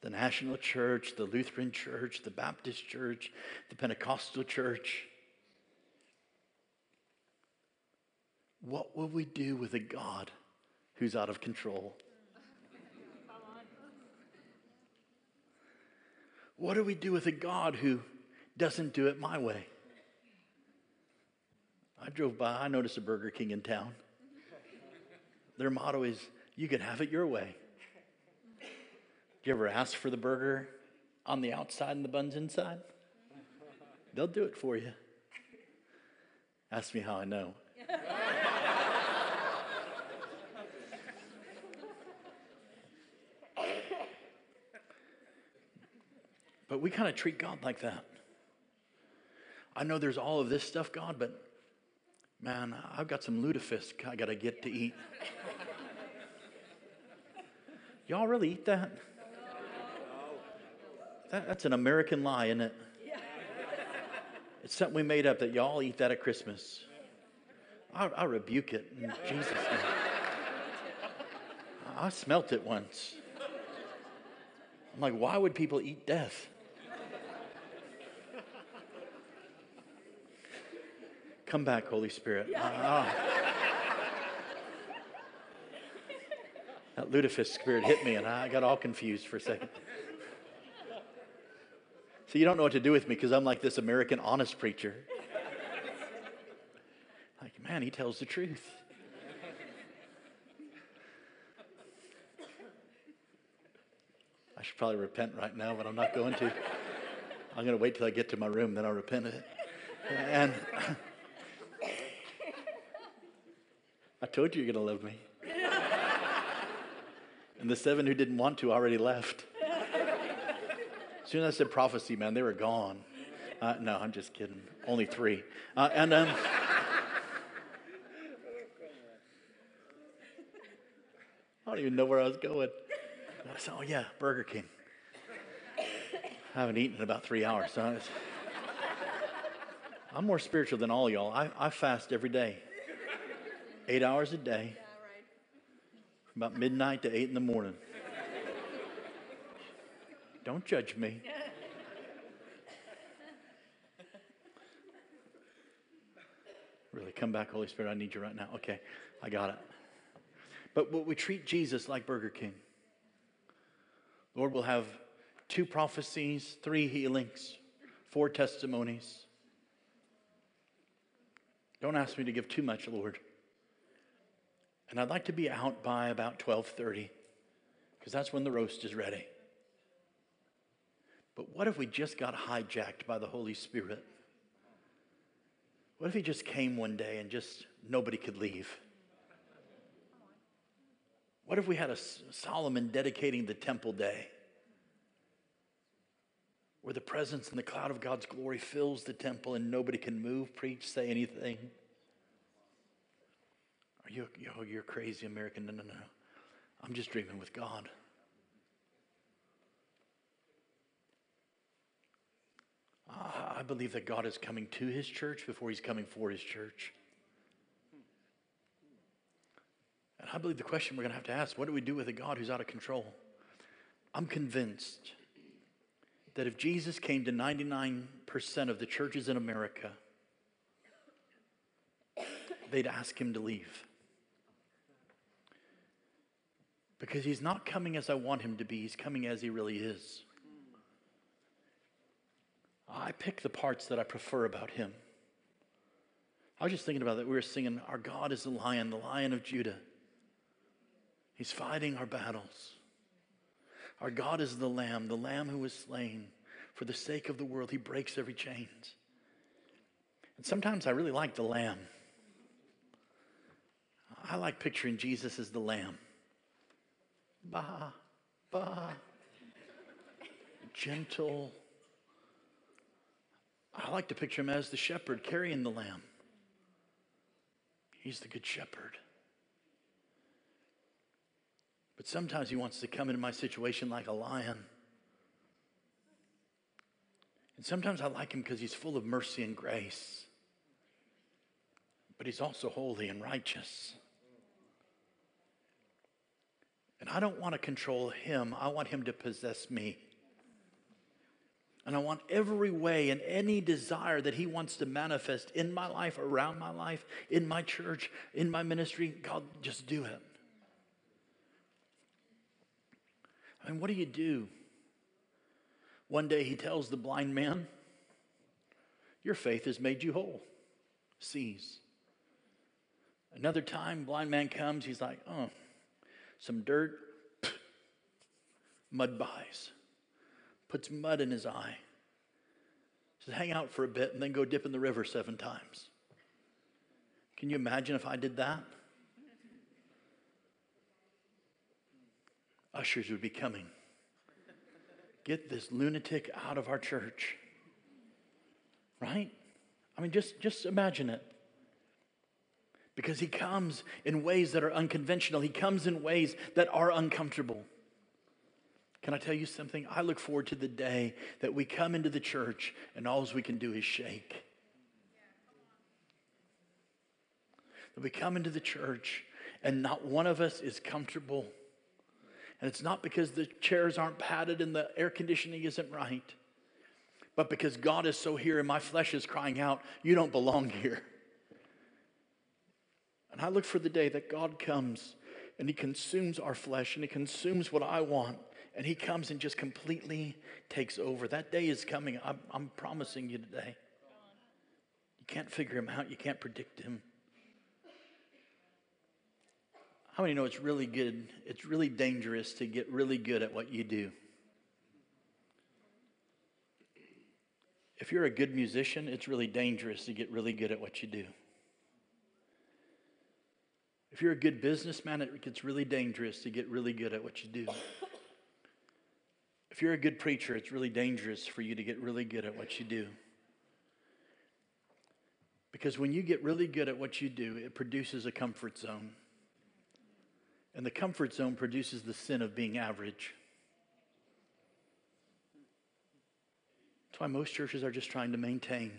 The 0.00 0.10
National 0.10 0.56
Church, 0.56 1.14
the 1.16 1.26
Lutheran 1.26 1.70
Church, 1.70 2.22
the 2.24 2.30
Baptist 2.30 2.88
Church, 2.88 3.30
the 3.70 3.76
Pentecostal 3.76 4.42
Church. 4.42 5.04
What 8.62 8.96
will 8.96 9.08
we 9.08 9.24
do 9.24 9.54
with 9.54 9.74
a 9.74 9.78
God 9.78 10.32
who's 10.96 11.14
out 11.14 11.28
of 11.28 11.40
control? 11.40 11.96
What 16.56 16.74
do 16.74 16.84
we 16.84 16.94
do 16.94 17.12
with 17.12 17.26
a 17.26 17.32
God 17.32 17.76
who 17.76 18.00
doesn't 18.56 18.92
do 18.94 19.06
it 19.08 19.18
my 19.18 19.38
way? 19.38 19.66
I 22.00 22.10
drove 22.10 22.38
by, 22.38 22.58
I 22.58 22.68
noticed 22.68 22.98
a 22.98 23.00
Burger 23.00 23.30
King 23.30 23.50
in 23.50 23.62
town. 23.62 23.92
Their 25.58 25.70
motto 25.70 26.02
is, 26.02 26.18
you 26.56 26.68
can 26.68 26.80
have 26.80 27.00
it 27.00 27.10
your 27.10 27.26
way. 27.26 27.56
You 29.44 29.52
ever 29.52 29.68
ask 29.68 29.94
for 29.94 30.10
the 30.10 30.16
burger 30.16 30.68
on 31.26 31.40
the 31.42 31.52
outside 31.52 31.96
and 31.96 32.04
the 32.04 32.08
buns 32.08 32.34
inside? 32.34 32.80
They'll 34.14 34.26
do 34.26 34.44
it 34.44 34.56
for 34.56 34.76
you. 34.76 34.92
Ask 36.72 36.94
me 36.94 37.00
how 37.00 37.16
I 37.16 37.24
know. 37.24 37.54
But 46.74 46.80
we 46.80 46.90
kind 46.90 47.08
of 47.08 47.14
treat 47.14 47.38
God 47.38 47.58
like 47.62 47.82
that. 47.82 48.04
I 49.76 49.84
know 49.84 49.96
there's 49.98 50.18
all 50.18 50.40
of 50.40 50.48
this 50.48 50.64
stuff, 50.64 50.90
God, 50.90 51.20
but 51.20 51.40
man, 52.42 52.74
I've 52.98 53.06
got 53.06 53.22
some 53.22 53.40
lutefisk 53.44 54.04
I 54.04 54.16
got 54.16 54.24
to 54.24 54.34
get 54.34 54.60
to 54.62 54.68
eat. 54.72 54.92
Y'all 58.08 58.26
really 58.26 58.50
eat 58.50 58.64
that? 58.64 58.90
that? 61.30 61.46
That's 61.46 61.64
an 61.64 61.74
American 61.74 62.24
lie, 62.24 62.46
isn't 62.46 62.62
it? 62.62 62.74
It's 64.64 64.74
something 64.74 64.96
we 64.96 65.04
made 65.04 65.26
up 65.26 65.38
that 65.38 65.52
y'all 65.52 65.80
eat 65.80 65.98
that 65.98 66.10
at 66.10 66.20
Christmas. 66.20 66.80
I, 67.94 68.06
I 68.08 68.24
rebuke 68.24 68.72
it 68.72 68.92
in 69.00 69.12
Jesus' 69.28 69.52
name. 69.52 69.78
I 71.96 72.08
smelt 72.08 72.52
it 72.52 72.66
once. 72.66 73.14
I'm 74.92 75.00
like, 75.00 75.14
why 75.14 75.36
would 75.36 75.54
people 75.54 75.80
eat 75.80 76.04
death? 76.04 76.48
Come 81.54 81.62
back, 81.62 81.86
Holy 81.86 82.08
Spirit. 82.08 82.52
Uh, 82.52 83.08
that 86.96 87.12
lutefisk 87.12 87.46
spirit 87.46 87.84
hit 87.84 88.04
me, 88.04 88.16
and 88.16 88.26
I 88.26 88.48
got 88.48 88.64
all 88.64 88.76
confused 88.76 89.28
for 89.28 89.36
a 89.36 89.40
second. 89.40 89.68
So 92.26 92.40
you 92.40 92.44
don't 92.44 92.56
know 92.56 92.64
what 92.64 92.72
to 92.72 92.80
do 92.80 92.90
with 92.90 93.08
me 93.08 93.14
because 93.14 93.30
I'm 93.30 93.44
like 93.44 93.62
this 93.62 93.78
American 93.78 94.18
honest 94.18 94.58
preacher. 94.58 94.96
Like, 97.40 97.52
man, 97.62 97.82
he 97.82 97.90
tells 97.90 98.18
the 98.18 98.26
truth. 98.26 98.68
I 104.58 104.62
should 104.64 104.76
probably 104.76 104.96
repent 104.96 105.34
right 105.40 105.56
now, 105.56 105.72
but 105.76 105.86
I'm 105.86 105.94
not 105.94 106.16
going 106.16 106.34
to. 106.34 106.52
I'm 107.56 107.64
going 107.64 107.76
to 107.78 107.80
wait 107.80 107.94
till 107.94 108.08
I 108.08 108.10
get 108.10 108.28
to 108.30 108.36
my 108.36 108.48
room, 108.48 108.74
then 108.74 108.84
I'll 108.84 108.90
repent 108.90 109.28
of 109.28 109.34
it. 109.34 109.44
And 110.10 110.52
I 114.24 114.26
told 114.26 114.56
you 114.56 114.62
you're 114.62 114.72
going 114.72 114.86
to 114.86 114.90
love 114.90 115.02
me. 115.04 115.20
And 117.60 117.68
the 117.68 117.76
seven 117.76 118.06
who 118.06 118.14
didn't 118.14 118.38
want 118.38 118.56
to 118.60 118.72
already 118.72 118.96
left. 118.96 119.44
As 119.62 121.30
soon 121.30 121.44
as 121.44 121.54
I 121.54 121.58
said 121.58 121.70
prophecy, 121.70 122.16
man, 122.16 122.32
they 122.32 122.40
were 122.40 122.54
gone. 122.54 123.00
Uh, 123.60 123.74
no, 123.82 123.98
I'm 123.98 124.12
just 124.12 124.32
kidding. 124.32 124.62
Only 124.86 125.04
three. 125.04 125.44
Uh, 125.76 125.90
and 125.92 126.14
um, 126.14 126.28
I 131.66 131.70
don't 131.70 131.80
even 131.80 131.94
know 131.94 132.06
where 132.06 132.20
I 132.20 132.26
was 132.26 132.38
going. 132.38 132.70
I 133.54 133.58
said, 133.58 133.74
oh, 133.76 133.82
yeah, 133.82 134.04
Burger 134.18 134.44
King. 134.44 134.64
I 136.56 136.60
haven't 136.60 136.78
eaten 136.78 136.96
in 136.96 137.02
about 137.02 137.24
three 137.24 137.44
hours. 137.44 137.72
So 137.72 137.98
I'm 140.14 140.24
more 140.24 140.38
spiritual 140.38 140.78
than 140.78 140.90
all 140.90 141.10
y'all. 141.10 141.30
I, 141.30 141.50
I 141.58 141.68
fast 141.68 142.10
every 142.10 142.30
day, 142.30 142.62
eight 143.88 144.02
hours 144.02 144.32
a 144.32 144.36
day, 144.36 144.76
from 146.32 146.42
about 146.42 146.58
midnight 146.58 147.02
to 147.02 147.14
eight 147.14 147.28
in 147.28 147.34
the 147.34 147.40
morning. 147.40 147.74
Don't 150.44 150.64
judge 150.64 150.96
me. 150.96 151.20
Really, 156.92 157.12
come 157.12 157.32
back, 157.32 157.50
Holy 157.50 157.66
Spirit. 157.66 157.90
I 157.90 157.94
need 157.94 158.14
you 158.14 158.20
right 158.20 158.36
now. 158.36 158.48
Okay, 158.54 158.78
I 159.22 159.28
got 159.28 159.50
it. 159.50 159.56
But 160.74 161.06
we 161.06 161.14
treat 161.14 161.46
Jesus 161.46 161.88
like 161.88 162.06
Burger 162.06 162.30
King. 162.30 162.52
Lord, 164.36 164.52
we'll 164.52 164.62
have 164.62 164.86
two 165.48 165.64
prophecies, 165.64 166.56
three 166.62 166.88
healings, 166.88 167.56
four 168.10 168.28
testimonies. 168.28 169.26
Don't 171.80 171.96
ask 171.96 172.16
me 172.18 172.24
to 172.24 172.32
give 172.32 172.48
too 172.48 172.62
much, 172.62 172.88
Lord. 172.88 173.18
And 174.90 175.00
I'd 175.00 175.08
like 175.08 175.24
to 175.26 175.32
be 175.32 175.50
out 175.50 175.82
by 175.82 176.08
about 176.08 176.38
12:30 176.38 177.10
because 177.98 178.12
that's 178.12 178.32
when 178.32 178.44
the 178.44 178.52
roast 178.52 178.84
is 178.84 178.94
ready. 178.94 179.26
But 181.36 181.54
what 181.56 181.66
if 181.66 181.78
we 181.78 181.86
just 181.86 182.18
got 182.18 182.34
hijacked 182.34 183.06
by 183.06 183.18
the 183.18 183.26
Holy 183.26 183.54
Spirit? 183.54 184.04
What 185.98 186.08
if 186.08 186.14
he 186.14 186.22
just 186.22 186.44
came 186.44 186.76
one 186.76 186.96
day 186.96 187.18
and 187.18 187.30
just 187.30 187.66
nobody 187.88 188.16
could 188.16 188.36
leave? 188.36 188.68
What 191.46 191.58
if 191.58 191.66
we 191.66 191.76
had 191.76 191.90
a 191.90 191.96
Solomon 191.96 192.88
dedicating 192.88 193.46
the 193.46 193.54
temple 193.54 193.92
day? 193.92 194.28
Where 196.82 196.94
the 196.94 197.00
presence 197.00 197.48
and 197.48 197.58
the 197.58 197.62
cloud 197.62 197.90
of 197.90 198.00
God's 198.00 198.26
glory 198.26 198.58
fills 198.58 199.04
the 199.04 199.12
temple 199.12 199.54
and 199.54 199.70
nobody 199.70 199.98
can 199.98 200.20
move, 200.20 200.54
preach, 200.54 200.88
say 200.88 201.08
anything. 201.08 201.58
Are 204.04 204.10
you, 204.10 204.28
you're 204.66 204.82
crazy 204.82 205.26
American? 205.26 205.66
No, 205.66 205.72
no, 205.72 205.82
no. 205.82 205.94
I'm 206.82 206.92
just 206.92 207.10
dreaming 207.10 207.38
with 207.38 207.52
God. 207.52 207.88
I 213.08 213.62
believe 213.62 213.92
that 213.92 214.06
God 214.06 214.26
is 214.26 214.36
coming 214.36 214.66
to 214.72 214.86
his 214.86 215.06
church 215.06 215.46
before 215.46 215.70
he's 215.70 215.80
coming 215.80 216.04
for 216.04 216.30
his 216.30 216.40
church. 216.40 216.92
And 220.20 220.28
I 220.32 220.38
believe 220.38 220.56
the 220.56 220.64
question 220.64 220.96
we're 220.96 221.04
going 221.04 221.12
to 221.12 221.16
have 221.16 221.24
to 221.24 221.32
ask 221.32 221.56
what 221.56 221.66
do 221.66 221.72
we 221.72 221.80
do 221.80 221.94
with 221.94 222.08
a 222.08 222.12
God 222.12 222.38
who's 222.38 222.50
out 222.50 222.60
of 222.60 222.66
control? 222.66 223.06
I'm 224.14 224.26
convinced 224.26 225.12
that 226.34 226.46
if 226.46 226.56
Jesus 226.56 226.98
came 226.98 227.24
to 227.24 227.32
99% 227.32 228.02
of 228.68 228.78
the 228.78 228.86
churches 228.86 229.28
in 229.28 229.36
America, 229.36 229.92
they'd 232.70 232.86
ask 232.86 233.18
him 233.20 233.34
to 233.34 233.40
leave. 233.40 233.84
Because 236.98 237.24
he's 237.24 237.42
not 237.42 237.66
coming 237.66 237.96
as 237.96 238.08
I 238.08 238.14
want 238.14 238.42
him 238.42 238.56
to 238.56 238.64
be, 238.64 238.82
he's 238.82 238.96
coming 238.96 239.26
as 239.26 239.40
he 239.40 239.50
really 239.50 239.76
is. 239.78 240.22
I 242.88 243.12
pick 243.12 243.42
the 243.42 243.48
parts 243.48 243.86
that 243.86 243.98
I 243.98 244.04
prefer 244.04 244.44
about 244.44 244.70
him. 244.70 244.92
I 246.60 246.64
was 246.64 246.72
just 246.72 246.86
thinking 246.86 247.02
about 247.02 247.16
that. 247.16 247.26
We 247.26 247.34
were 247.34 247.42
singing, 247.42 247.80
Our 247.88 247.98
God 247.98 248.30
is 248.32 248.44
the 248.44 248.50
lion, 248.50 248.90
the 248.90 248.96
lion 248.96 249.32
of 249.32 249.42
Judah. 249.42 249.76
He's 251.34 251.50
fighting 251.50 251.96
our 251.96 252.06
battles. 252.06 252.74
Our 254.00 254.10
God 254.10 254.40
is 254.40 254.56
the 254.56 254.68
lamb, 254.68 255.08
the 255.08 255.16
lamb 255.16 255.48
who 255.48 255.58
was 255.58 255.72
slain 255.72 256.28
for 256.74 256.84
the 256.84 256.94
sake 256.94 257.28
of 257.28 257.38
the 257.38 257.44
world. 257.44 257.70
He 257.70 257.76
breaks 257.76 258.18
every 258.18 258.34
chains. 258.34 258.94
And 260.36 260.46
sometimes 260.46 260.86
I 260.86 260.90
really 260.90 261.10
like 261.10 261.34
the 261.34 261.42
lamb. 261.42 261.78
I 264.28 264.36
like 264.36 264.58
picturing 264.58 264.96
Jesus 264.96 265.38
as 265.38 265.50
the 265.50 265.60
lamb. 265.60 265.98
Ba, 267.44 267.92
ba. 268.50 268.94
Gentle. 270.72 271.52
I 273.76 273.90
like 273.90 274.08
to 274.08 274.14
picture 274.14 274.42
him 274.42 274.48
as 274.48 274.70
the 274.70 274.76
shepherd 274.76 275.22
carrying 275.22 275.62
the 275.62 275.70
lamb. 275.70 276.02
He's 278.00 278.20
the 278.20 278.28
good 278.28 278.44
shepherd. 278.44 278.98
But 281.96 282.06
sometimes 282.06 282.50
he 282.50 282.56
wants 282.56 282.80
to 282.80 282.86
come 282.86 283.08
into 283.08 283.20
my 283.20 283.30
situation 283.30 283.88
like 283.88 284.08
a 284.08 284.12
lion 284.12 284.58
And 287.56 287.64
sometimes 287.64 288.00
I 288.00 288.06
like 288.06 288.34
him 288.34 288.42
because 288.42 288.60
he's 288.60 288.74
full 288.74 288.96
of 288.96 289.04
mercy 289.04 289.42
and 289.42 289.56
grace, 289.56 290.24
but 292.18 292.26
he's 292.26 292.40
also 292.40 292.68
holy 292.68 293.08
and 293.08 293.22
righteous. 293.22 293.94
And 297.00 297.08
I 297.10 297.20
don't 297.20 297.40
want 297.40 297.52
to 297.52 297.58
control 297.58 298.10
him, 298.10 298.54
I 298.58 298.68
want 298.68 298.88
him 298.88 299.02
to 299.04 299.12
possess 299.12 299.70
me. 299.70 299.98
And 301.86 301.94
I 301.94 301.98
want 301.98 302.20
every 302.30 302.70
way 302.70 303.10
and 303.10 303.20
any 303.26 303.60
desire 303.60 304.20
that 304.20 304.34
He 304.34 304.46
wants 304.46 304.76
to 304.76 304.86
manifest 304.86 305.50
in 305.50 305.72
my 305.72 305.86
life, 305.86 306.18
around 306.18 306.58
my 306.58 306.70
life, 306.70 307.04
in 307.28 307.46
my 307.46 307.60
church, 307.60 308.10
in 308.32 308.50
my 308.50 308.62
ministry, 308.62 309.14
God, 309.22 309.42
just 309.60 309.86
do 309.86 310.04
it. 310.04 310.20
I 313.64 313.70
mean, 313.70 313.80
what 313.80 313.88
do 313.88 313.94
you 313.94 314.06
do? 314.06 314.48
One 316.08 316.26
day 316.26 316.42
He 316.42 316.56
tells 316.56 316.88
the 316.88 316.96
blind 316.96 317.34
man, 317.34 317.66
Your 319.22 319.34
faith 319.34 319.66
has 319.66 319.78
made 319.78 320.02
you 320.02 320.14
whole. 320.14 320.42
Sees. 321.18 321.80
Another 323.36 323.60
time, 323.60 324.04
blind 324.04 324.30
man 324.30 324.48
comes, 324.48 324.86
he's 324.86 325.02
like, 325.02 325.18
Oh, 325.28 325.50
some 326.44 326.60
dirt, 326.62 326.98
mud 328.92 329.18
buys 329.18 329.70
puts 330.74 330.90
mud 330.90 331.20
in 331.20 331.30
his 331.30 331.46
eye. 331.46 331.76
Says, 333.24 333.34
hang 333.34 333.52
out 333.52 333.70
for 333.70 333.84
a 333.84 333.88
bit 333.88 334.12
and 334.12 334.20
then 334.20 334.32
go 334.32 334.44
dip 334.44 334.66
in 334.66 334.72
the 334.72 334.80
river 334.80 335.04
seven 335.04 335.36
times. 335.36 335.88
Can 337.36 337.48
you 337.48 337.54
imagine 337.54 337.94
if 337.94 338.04
I 338.04 338.16
did 338.16 338.36
that? 338.38 338.58
Ushers 342.74 343.08
would 343.10 343.20
be 343.20 343.30
coming. 343.30 343.66
Get 345.22 345.48
this 345.48 345.68
lunatic 345.70 346.28
out 346.48 346.58
of 346.58 346.68
our 346.68 346.78
church. 346.80 347.36
Right? 348.98 349.30
I 349.96 350.00
mean, 350.00 350.10
just, 350.10 350.40
just 350.40 350.66
imagine 350.66 351.08
it. 351.08 351.22
Because 352.96 353.18
he 353.18 353.26
comes 353.26 353.82
in 354.04 354.22
ways 354.22 354.52
that 354.52 354.62
are 354.62 354.72
unconventional, 354.72 355.40
he 355.40 355.48
comes 355.48 355.86
in 355.86 356.02
ways 356.02 356.36
that 356.54 356.68
are 356.72 356.92
uncomfortable. 356.92 357.64
Can 359.02 359.12
I 359.12 359.18
tell 359.18 359.34
you 359.34 359.46
something? 359.46 359.86
I 359.90 360.00
look 360.00 360.18
forward 360.18 360.46
to 360.46 360.54
the 360.54 360.68
day 360.68 361.14
that 361.40 361.52
we 361.52 361.64
come 361.64 361.94
into 361.94 362.08
the 362.08 362.20
church 362.20 362.74
and 362.96 363.06
all 363.06 363.26
we 363.34 363.42
can 363.42 363.58
do 363.58 363.72
is 363.74 363.84
shake. 363.84 364.44
That 367.94 368.02
we 368.02 368.10
come 368.10 368.36
into 368.36 368.50
the 368.50 368.60
church 368.60 369.24
and 369.62 369.82
not 369.82 370.04
one 370.04 370.26
of 370.26 370.40
us 370.40 370.60
is 370.60 370.80
comfortable. 370.80 371.46
And 372.60 372.68
it's 372.68 372.82
not 372.82 373.02
because 373.02 373.32
the 373.32 373.46
chairs 373.60 373.98
aren't 373.98 374.18
padded 374.18 374.60
and 374.60 374.74
the 374.74 374.88
air 374.96 375.10
conditioning 375.10 375.64
isn't 375.64 375.90
right, 375.90 376.34
but 377.36 377.50
because 377.50 377.76
God 377.76 378.06
is 378.06 378.16
so 378.16 378.36
here 378.36 378.58
and 378.58 378.66
my 378.66 378.78
flesh 378.78 379.12
is 379.12 379.26
crying 379.26 379.60
out, 379.60 379.82
You 380.02 380.14
don't 380.14 380.32
belong 380.32 380.70
here. 380.70 381.02
And 383.34 383.42
I 383.42 383.48
look 383.48 383.66
for 383.66 383.78
the 383.78 383.90
day 383.90 384.08
that 384.08 384.30
God 384.30 384.58
comes 384.58 385.14
and 385.58 385.68
He 385.68 385.74
consumes 385.74 386.38
our 386.38 386.54
flesh 386.54 386.96
and 386.96 387.04
He 387.04 387.08
consumes 387.08 387.70
what 387.70 387.82
I 387.82 388.00
want 388.00 388.38
and 388.76 388.84
he 388.84 388.94
comes 388.94 389.30
and 389.30 389.38
just 389.38 389.56
completely 389.56 390.36
takes 390.68 390.98
over. 390.98 391.28
That 391.28 391.52
day 391.52 391.68
is 391.68 391.84
coming. 391.84 392.18
I'm, 392.24 392.38
I'm 392.50 392.70
promising 392.76 393.28
you 393.28 393.38
today. 393.38 393.76
You 395.20 395.26
can't 395.26 395.50
figure 395.50 395.78
him 395.78 395.88
out, 395.88 396.10
you 396.10 396.16
can't 396.16 396.40
predict 396.40 396.80
him. 396.80 397.00
How 400.12 400.22
many 400.22 400.34
know 400.34 400.44
it's 400.44 400.60
really 400.60 400.86
good? 400.86 401.28
It's 401.44 401.64
really 401.64 401.88
dangerous 401.88 402.52
to 402.54 402.66
get 402.66 402.90
really 402.90 403.18
good 403.18 403.42
at 403.42 403.52
what 403.52 403.72
you 403.72 403.82
do. 403.82 404.12
If 407.98 408.12
you're 408.12 408.24
a 408.24 408.30
good 408.30 408.54
musician, 408.54 409.08
it's 409.08 409.28
really 409.28 409.46
dangerous 409.46 410.04
to 410.06 410.12
get 410.12 410.30
really 410.30 410.52
good 410.52 410.70
at 410.70 410.80
what 410.80 411.02
you 411.02 411.08
do. 411.08 411.24
If 414.14 414.22
you're 414.22 414.30
a 414.30 414.36
good 414.36 414.60
businessman, 414.60 415.22
it 415.22 415.42
gets 415.42 415.64
really 415.64 415.84
dangerous 415.84 416.38
to 416.44 416.50
get 416.50 416.68
really 416.68 416.92
good 416.92 417.12
at 417.14 417.24
what 417.24 417.42
you 417.42 417.50
do. 417.50 417.66
If 419.72 419.82
you're 419.82 419.92
a 419.92 419.98
good 419.98 420.20
preacher, 420.20 420.54
it's 420.54 420.70
really 420.70 420.88
dangerous 420.88 421.48
for 421.48 421.62
you 421.62 421.74
to 421.74 421.82
get 421.82 422.00
really 422.00 422.24
good 422.24 422.44
at 422.44 422.56
what 422.56 422.78
you 422.78 422.84
do. 422.84 423.08
Because 425.72 425.98
when 425.98 426.12
you 426.12 426.22
get 426.22 426.44
really 426.44 426.68
good 426.68 426.88
at 426.88 426.96
what 426.96 427.20
you 427.20 427.28
do, 427.28 427.56
it 427.56 427.74
produces 427.74 428.24
a 428.24 428.30
comfort 428.30 428.78
zone. 428.78 429.10
And 430.76 430.86
the 430.86 430.92
comfort 430.92 431.34
zone 431.34 431.56
produces 431.56 432.02
the 432.02 432.14
sin 432.14 432.40
of 432.40 432.54
being 432.54 432.78
average. 432.78 433.34
That's 437.10 437.18
why 437.18 437.26
most 437.26 437.52
churches 437.52 437.82
are 437.82 437.90
just 437.90 438.12
trying 438.12 438.30
to 438.30 438.38
maintain. 438.38 438.92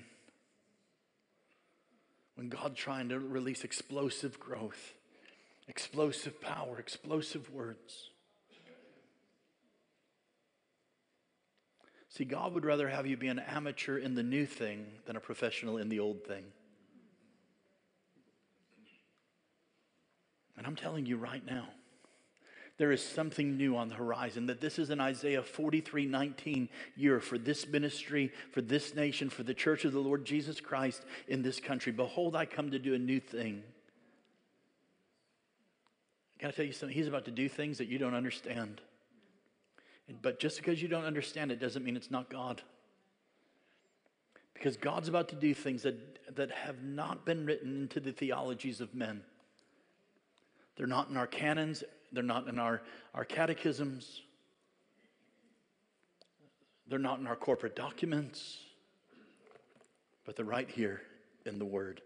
When 2.36 2.50
God's 2.50 2.78
trying 2.78 3.08
to 3.08 3.20
release 3.20 3.64
explosive 3.64 4.42
growth, 4.42 4.92
explosive 5.68 6.42
power, 6.42 6.80
explosive 6.80 7.52
words. 7.52 8.10
See, 12.10 12.24
God 12.24 12.54
would 12.54 12.64
rather 12.64 12.88
have 12.88 13.06
you 13.06 13.18
be 13.18 13.28
an 13.28 13.40
amateur 13.40 13.98
in 13.98 14.16
the 14.16 14.24
new 14.24 14.46
thing 14.46 14.86
than 15.06 15.18
a 15.18 15.20
professional 15.20 15.78
in 15.78 15.90
the 15.90 16.00
old 16.00 16.24
thing. 16.24 16.46
And 20.58 20.66
I'm 20.66 20.78
telling 20.78 21.06
you 21.06 21.18
right 21.18 21.46
now, 21.46 21.68
there 22.78 22.92
is 22.92 23.04
something 23.04 23.58
new 23.58 23.76
on 23.76 23.90
the 23.90 23.96
horizon. 23.96 24.46
That 24.46 24.62
this 24.62 24.80
is 24.80 24.90
an 24.90 25.00
Isaiah 25.00 25.44
43 25.44 26.06
19 26.06 26.70
year 26.96 27.20
for 27.20 27.38
this 27.38 27.68
ministry, 27.68 28.32
for 28.52 28.62
this 28.62 28.96
nation, 28.96 29.30
for 29.30 29.44
the 29.44 29.54
church 29.54 29.86
of 29.86 29.94
the 29.94 30.00
Lord 30.00 30.26
Jesus 30.26 30.60
Christ 30.60 31.04
in 31.28 31.42
this 31.42 31.60
country. 31.60 31.92
Behold, 31.92 32.36
I 32.36 32.46
come 32.46 32.72
to 32.72 32.80
do 32.80 32.94
a 32.94 33.00
new 33.00 33.20
thing. 33.20 33.64
I 36.44 36.52
tell 36.52 36.66
you 36.66 36.74
something? 36.74 36.96
He's 36.96 37.08
about 37.08 37.26
to 37.26 37.32
do 37.32 37.48
things 37.48 37.78
that 37.78 37.88
you 37.88 37.98
don't 37.98 38.14
understand. 38.14 38.82
But 40.22 40.40
just 40.40 40.58
because 40.58 40.82
you 40.82 40.88
don't 40.88 41.06
understand 41.06 41.52
it 41.52 41.60
doesn't 41.60 41.84
mean 41.84 41.96
it's 41.96 42.12
not 42.12 42.30
God. 42.30 42.62
Because 44.54 44.78
God's 44.78 45.08
about 45.08 45.30
to 45.30 45.36
do 45.36 45.54
things 45.54 45.84
that, 45.84 46.36
that 46.36 46.52
have 46.52 46.84
not 46.84 47.26
been 47.26 47.46
written 47.46 47.84
into 47.84 48.00
the 48.00 48.12
theologies 48.12 48.82
of 48.82 48.94
men. 48.94 49.22
They're 50.76 50.88
not 50.88 51.10
in 51.10 51.18
our 51.18 51.28
canons, 51.28 51.84
they're 52.12 52.24
not 52.24 52.48
in 52.48 52.60
our, 52.60 52.82
our 53.14 53.26
catechisms, 53.26 54.22
they're 56.88 57.00
not 57.00 57.20
in 57.20 57.28
our 57.28 57.36
corporate 57.36 57.76
documents, 57.76 58.58
but 60.26 60.36
they're 60.36 60.46
right 60.46 60.70
here 60.70 61.02
in 61.46 61.60
the 61.60 61.66
Word. 61.66 62.02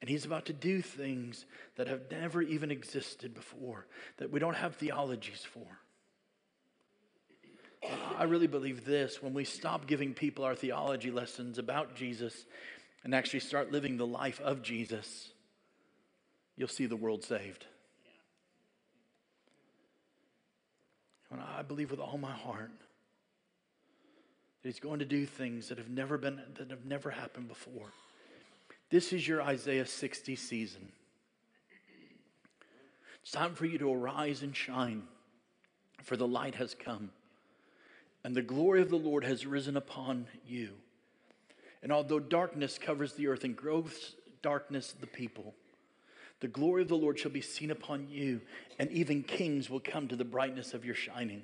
And 0.00 0.08
he's 0.08 0.24
about 0.24 0.46
to 0.46 0.52
do 0.52 0.80
things 0.80 1.44
that 1.76 1.88
have 1.88 2.10
never 2.10 2.40
even 2.40 2.70
existed 2.70 3.34
before, 3.34 3.86
that 4.18 4.30
we 4.30 4.38
don't 4.38 4.54
have 4.54 4.76
theologies 4.76 5.44
for. 5.52 5.66
I 8.16 8.24
really 8.24 8.46
believe 8.46 8.84
this 8.84 9.22
when 9.22 9.34
we 9.34 9.44
stop 9.44 9.86
giving 9.86 10.14
people 10.14 10.44
our 10.44 10.54
theology 10.54 11.10
lessons 11.10 11.58
about 11.58 11.94
Jesus 11.94 12.46
and 13.04 13.14
actually 13.14 13.40
start 13.40 13.72
living 13.72 13.96
the 13.96 14.06
life 14.06 14.40
of 14.40 14.62
Jesus, 14.62 15.30
you'll 16.56 16.68
see 16.68 16.86
the 16.86 16.96
world 16.96 17.24
saved. 17.24 17.66
And 21.30 21.40
I 21.40 21.62
believe 21.62 21.90
with 21.90 22.00
all 22.00 22.18
my 22.18 22.32
heart 22.32 22.70
that 24.62 24.68
he's 24.68 24.80
going 24.80 24.98
to 24.98 25.04
do 25.04 25.26
things 25.26 25.68
that 25.68 25.78
have 25.78 25.90
never 25.90 26.18
been 26.18 26.40
that 26.56 26.70
have 26.70 26.84
never 26.84 27.10
happened 27.10 27.48
before. 27.48 27.92
This 28.90 29.12
is 29.12 29.26
your 29.26 29.42
Isaiah 29.42 29.86
60 29.86 30.36
season. 30.36 30.92
It's 33.22 33.32
time 33.32 33.54
for 33.54 33.66
you 33.66 33.78
to 33.78 33.92
arise 33.92 34.42
and 34.42 34.56
shine, 34.56 35.02
for 36.02 36.16
the 36.16 36.26
light 36.26 36.54
has 36.54 36.74
come 36.74 37.10
and 38.24 38.36
the 38.36 38.42
glory 38.42 38.82
of 38.82 38.90
the 38.90 38.96
Lord 38.96 39.24
has 39.24 39.46
risen 39.46 39.76
upon 39.76 40.26
you. 40.46 40.70
And 41.82 41.92
although 41.92 42.20
darkness 42.20 42.78
covers 42.78 43.12
the 43.14 43.28
earth 43.28 43.44
and 43.44 43.56
gross 43.56 44.16
darkness 44.42 44.92
the 44.92 45.06
people, 45.06 45.54
the 46.40 46.48
glory 46.48 46.82
of 46.82 46.88
the 46.88 46.96
Lord 46.96 47.18
shall 47.18 47.30
be 47.30 47.40
seen 47.40 47.70
upon 47.70 48.08
you, 48.10 48.40
and 48.78 48.90
even 48.90 49.22
kings 49.22 49.70
will 49.70 49.80
come 49.80 50.08
to 50.08 50.16
the 50.16 50.24
brightness 50.24 50.74
of 50.74 50.84
your 50.84 50.94
shining. 50.94 51.42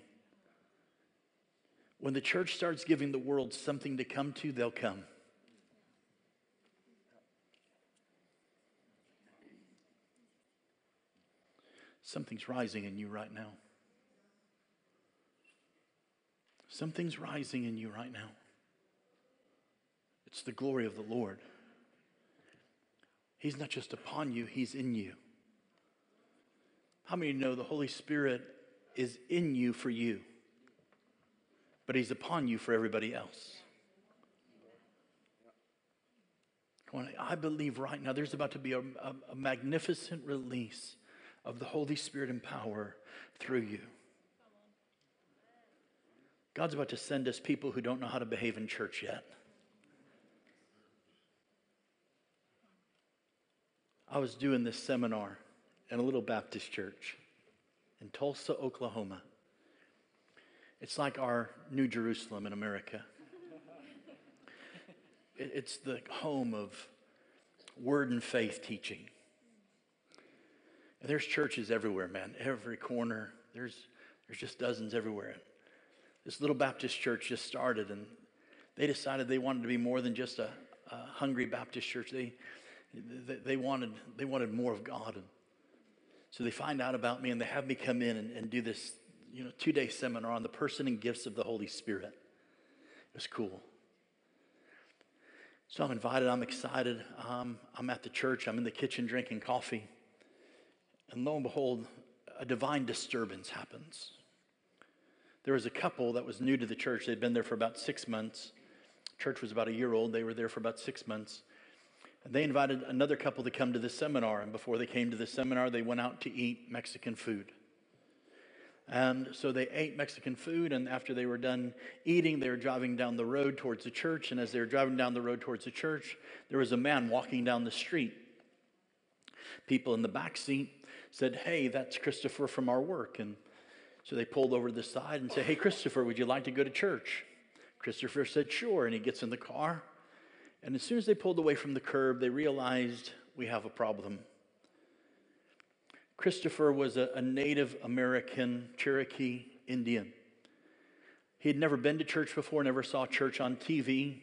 When 2.01 2.14
the 2.14 2.20
church 2.20 2.55
starts 2.55 2.84
giving 2.84 3.12
the 3.12 3.18
world 3.18 3.55
something 3.55 3.97
to 3.97 4.05
come 4.05 4.32
to, 4.34 4.53
they'll 4.53 4.70
come. 4.70 5.05
Something's 12.05 12.49
rising 12.49 12.85
in 12.85 12.97
you 12.97 13.09
right 13.09 13.33
now. 13.35 13.49
Something's 16.69 17.19
rising 17.19 17.65
in 17.65 17.77
you 17.77 17.89
right 17.89 18.13
now. 18.13 18.29
It's 20.27 20.43
the 20.43 20.53
glory 20.53 20.87
of 20.87 20.95
the 20.95 21.03
Lord. 21.03 21.39
He's 23.39 23.57
not 23.57 23.69
just 23.69 23.93
upon 23.93 24.33
you, 24.33 24.47
He's 24.47 24.75
in 24.75 24.95
you. 24.95 25.15
How 27.05 27.17
many 27.17 27.33
know 27.33 27.55
the 27.55 27.65
Holy 27.65 27.89
Spirit 27.89 28.43
is 28.95 29.19
in 29.29 29.55
you 29.55 29.73
for 29.73 29.91
you? 29.91 30.21
but 31.87 31.97
He's 31.97 32.11
upon 32.11 32.49
you 32.49 32.59
for 32.59 32.73
everybody 32.73 33.15
else. 33.15 33.57
I 37.19 37.35
believe 37.35 37.81
right 37.81 38.01
now 38.01 38.13
there's 38.13 38.35
about 38.35 38.53
to 38.53 38.61
be 38.61 38.73
a, 38.73 38.79
a, 38.79 39.15
a 39.33 39.35
magnificent 39.35 40.23
release 40.25 40.95
of 41.45 41.59
the 41.59 41.64
Holy 41.64 41.97
Spirit 41.97 42.30
and 42.30 42.42
power 42.42 42.97
through 43.38 43.61
you. 43.61 43.80
God's 46.55 46.74
about 46.74 46.88
to 46.90 46.97
send 46.97 47.26
us 47.26 47.40
people 47.40 47.72
who 47.72 47.80
don't 47.80 48.01
know 48.01 48.07
how 48.07 48.18
to 48.18 48.24
behave 48.24 48.57
in 48.57 48.66
church 48.66 49.03
yet. 49.03 49.24
I 54.09 54.18
was 54.18 54.36
doing 54.36 54.62
this 54.62 54.80
seminar 54.80 55.38
in 55.90 55.99
a 55.99 56.03
little 56.03 56.22
Baptist 56.22 56.70
church 56.70 57.16
in 58.01 58.11
Tulsa, 58.11 58.55
Oklahoma. 58.57 59.20
It's 60.80 60.99
like 60.99 61.18
our 61.18 61.51
New 61.70 61.88
Jerusalem 61.88 62.47
in 62.47 62.53
America. 62.53 63.03
It's 65.36 65.78
the 65.78 66.01
home 66.11 66.55
of 66.55 66.86
word 67.82 68.11
and 68.11 68.22
faith 68.22 68.62
teaching. 68.62 69.09
And 71.05 71.11
there's 71.11 71.27
churches 71.27 71.71
everywhere, 71.71 72.09
man. 72.09 72.35
Every 72.41 72.79
corner. 72.79 73.35
There's, 73.53 73.77
there's 74.27 74.39
just 74.39 74.59
dozens 74.59 74.95
everywhere. 74.95 75.35
This 76.25 76.41
little 76.41 76.57
Baptist 76.57 76.99
church 76.99 77.29
just 77.29 77.45
started, 77.45 77.91
and 77.91 78.07
they 78.75 78.87
decided 78.87 79.29
they 79.29 79.37
wanted 79.37 79.61
to 79.65 79.69
be 79.69 79.77
more 79.77 80.01
than 80.01 80.15
just 80.15 80.39
a, 80.39 80.49
a 80.91 80.97
hungry 81.13 81.45
Baptist 81.45 81.87
church. 81.87 82.11
They, 82.11 82.33
they, 82.95 83.35
they, 83.35 83.57
wanted, 83.59 83.93
they 84.17 84.25
wanted 84.25 84.55
more 84.55 84.73
of 84.73 84.83
God. 84.83 85.17
And 85.17 85.25
so 86.31 86.43
they 86.43 86.51
find 86.51 86.81
out 86.81 86.95
about 86.95 87.23
me, 87.23 87.29
and 87.29 87.39
they 87.39 87.45
have 87.45 87.67
me 87.67 87.75
come 87.75 88.01
in 88.01 88.17
and, 88.17 88.35
and 88.35 88.49
do 88.49 88.63
this 88.63 88.93
you 89.31 89.45
know, 89.45 89.51
two 89.59 89.73
day 89.73 89.89
seminar 89.89 90.33
on 90.33 90.43
the 90.43 90.49
person 90.49 90.87
and 90.87 90.99
gifts 90.99 91.27
of 91.27 91.35
the 91.35 91.43
Holy 91.43 91.67
Spirit. 91.67 92.15
It 92.15 93.15
was 93.15 93.27
cool. 93.27 93.61
So 95.69 95.85
I'm 95.85 95.91
invited, 95.91 96.29
I'm 96.29 96.43
excited. 96.43 97.05
Um, 97.29 97.59
I'm 97.77 97.91
at 97.91 98.03
the 98.03 98.09
church, 98.09 98.49
I'm 98.49 98.57
in 98.57 98.65
the 98.65 98.71
kitchen 98.71 99.05
drinking 99.05 99.41
coffee. 99.41 99.87
And 101.15 101.25
lo 101.25 101.35
and 101.35 101.45
behold, 101.45 101.87
a 102.41 102.45
divine 102.45 102.87
disturbance 102.87 103.49
happens. 103.49 104.11
There 105.45 105.55
was 105.55 105.65
a 105.65 105.71
couple 105.71 106.15
that 106.15 106.27
was 106.27 106.41
new 106.41 106.57
to 106.57 106.67
the 106.67 106.75
church. 106.75 107.07
They'd 107.07 107.21
been 107.21 107.35
there 107.35 107.45
for 107.45 107.55
about 107.55 107.79
six 107.79 108.09
months. 108.09 108.53
Church 109.19 109.41
was 109.41 109.53
about 109.53 109.69
a 109.69 109.73
year 109.73 109.93
old. 109.93 110.12
They 110.12 110.25
were 110.25 110.35
there 110.35 110.49
for 110.49 110.59
about 110.59 110.81
six 110.81 111.07
months. 111.07 111.43
And 112.25 112.35
they 112.35 112.43
invited 112.43 112.83
another 112.83 113.15
couple 113.15 113.45
to 113.45 113.51
come 113.51 113.73
to 113.75 113.79
the 113.79 113.89
seminar. 113.89 114.41
And 114.41 114.51
before 114.51 114.77
they 114.77 114.87
came 114.87 115.12
to 115.12 115.17
the 115.17 115.27
seminar, 115.27 115.71
they 115.71 115.83
went 115.83 116.01
out 116.01 116.21
to 116.23 116.35
eat 116.35 116.71
Mexican 116.71 117.15
food. 117.15 117.53
And 118.89 119.29
so 119.33 119.53
they 119.53 119.69
ate 119.69 119.97
Mexican 119.97 120.37
food, 120.37 120.73
and 120.73 120.89
after 120.89 121.15
they 121.15 121.25
were 121.25 121.39
done 121.39 121.73
eating, 122.05 122.39
they 122.39 122.51
were 122.51 122.57
driving 122.57 122.97
down 122.97 123.17
the 123.17 123.25
road 123.25 123.57
towards 123.57 123.85
the 123.85 123.91
church. 123.91 124.31
And 124.31 124.41
as 124.41 124.53
they 124.53 124.59
were 124.59 124.67
driving 124.67 124.97
down 124.97 125.15
the 125.15 125.23
road 125.23 125.41
towards 125.41 125.65
the 125.65 125.71
church, 125.71 126.19
there 126.51 126.59
was 126.59 126.73
a 126.73 126.77
man 126.77 127.09
walking 127.09 127.45
down 127.45 127.65
the 127.65 127.71
street. 127.71 128.15
People 129.67 129.95
in 129.95 130.03
the 130.03 130.09
back 130.09 130.37
seat 130.37 130.84
said, 131.15 131.37
Hey, 131.37 131.69
that's 131.69 131.97
Christopher 131.97 132.49
from 132.49 132.69
our 132.69 132.83
work. 132.83 133.21
And 133.21 133.37
so 134.03 134.17
they 134.17 134.25
pulled 134.25 134.53
over 134.53 134.69
to 134.69 134.75
the 134.75 134.83
side 134.83 135.23
and 135.23 135.31
said, 135.33 135.47
Hey, 135.47 135.55
Christopher, 135.55 136.05
would 136.05 136.19
you 136.19 136.27
like 136.27 136.45
to 136.45 136.51
go 136.51 136.65
to 136.65 136.71
church? 136.71 137.25
Christopher 137.79 138.25
said, 138.25 138.51
Sure. 138.51 138.85
And 138.85 138.93
he 138.93 139.01
gets 139.01 139.23
in 139.23 139.31
the 139.31 139.37
car. 139.37 139.83
And 140.62 140.75
as 140.75 140.83
soon 140.83 140.99
as 140.99 141.07
they 141.07 141.15
pulled 141.15 141.39
away 141.39 141.55
from 141.55 141.73
the 141.73 141.81
curb, 141.81 142.21
they 142.21 142.29
realized 142.29 143.12
we 143.37 143.47
have 143.47 143.65
a 143.65 143.71
problem. 143.71 144.19
Christopher 146.17 146.73
was 146.73 146.97
a, 146.97 147.11
a 147.15 147.23
Native 147.23 147.77
American 147.85 148.69
Cherokee 148.77 149.47
Indian. 149.69 150.12
He 151.39 151.49
had 151.49 151.59
never 151.59 151.77
been 151.77 151.99
to 151.99 152.05
church 152.05 152.35
before, 152.35 152.65
never 152.65 152.83
saw 152.83 153.07
church 153.07 153.41
on 153.41 153.57
TV. 153.57 154.19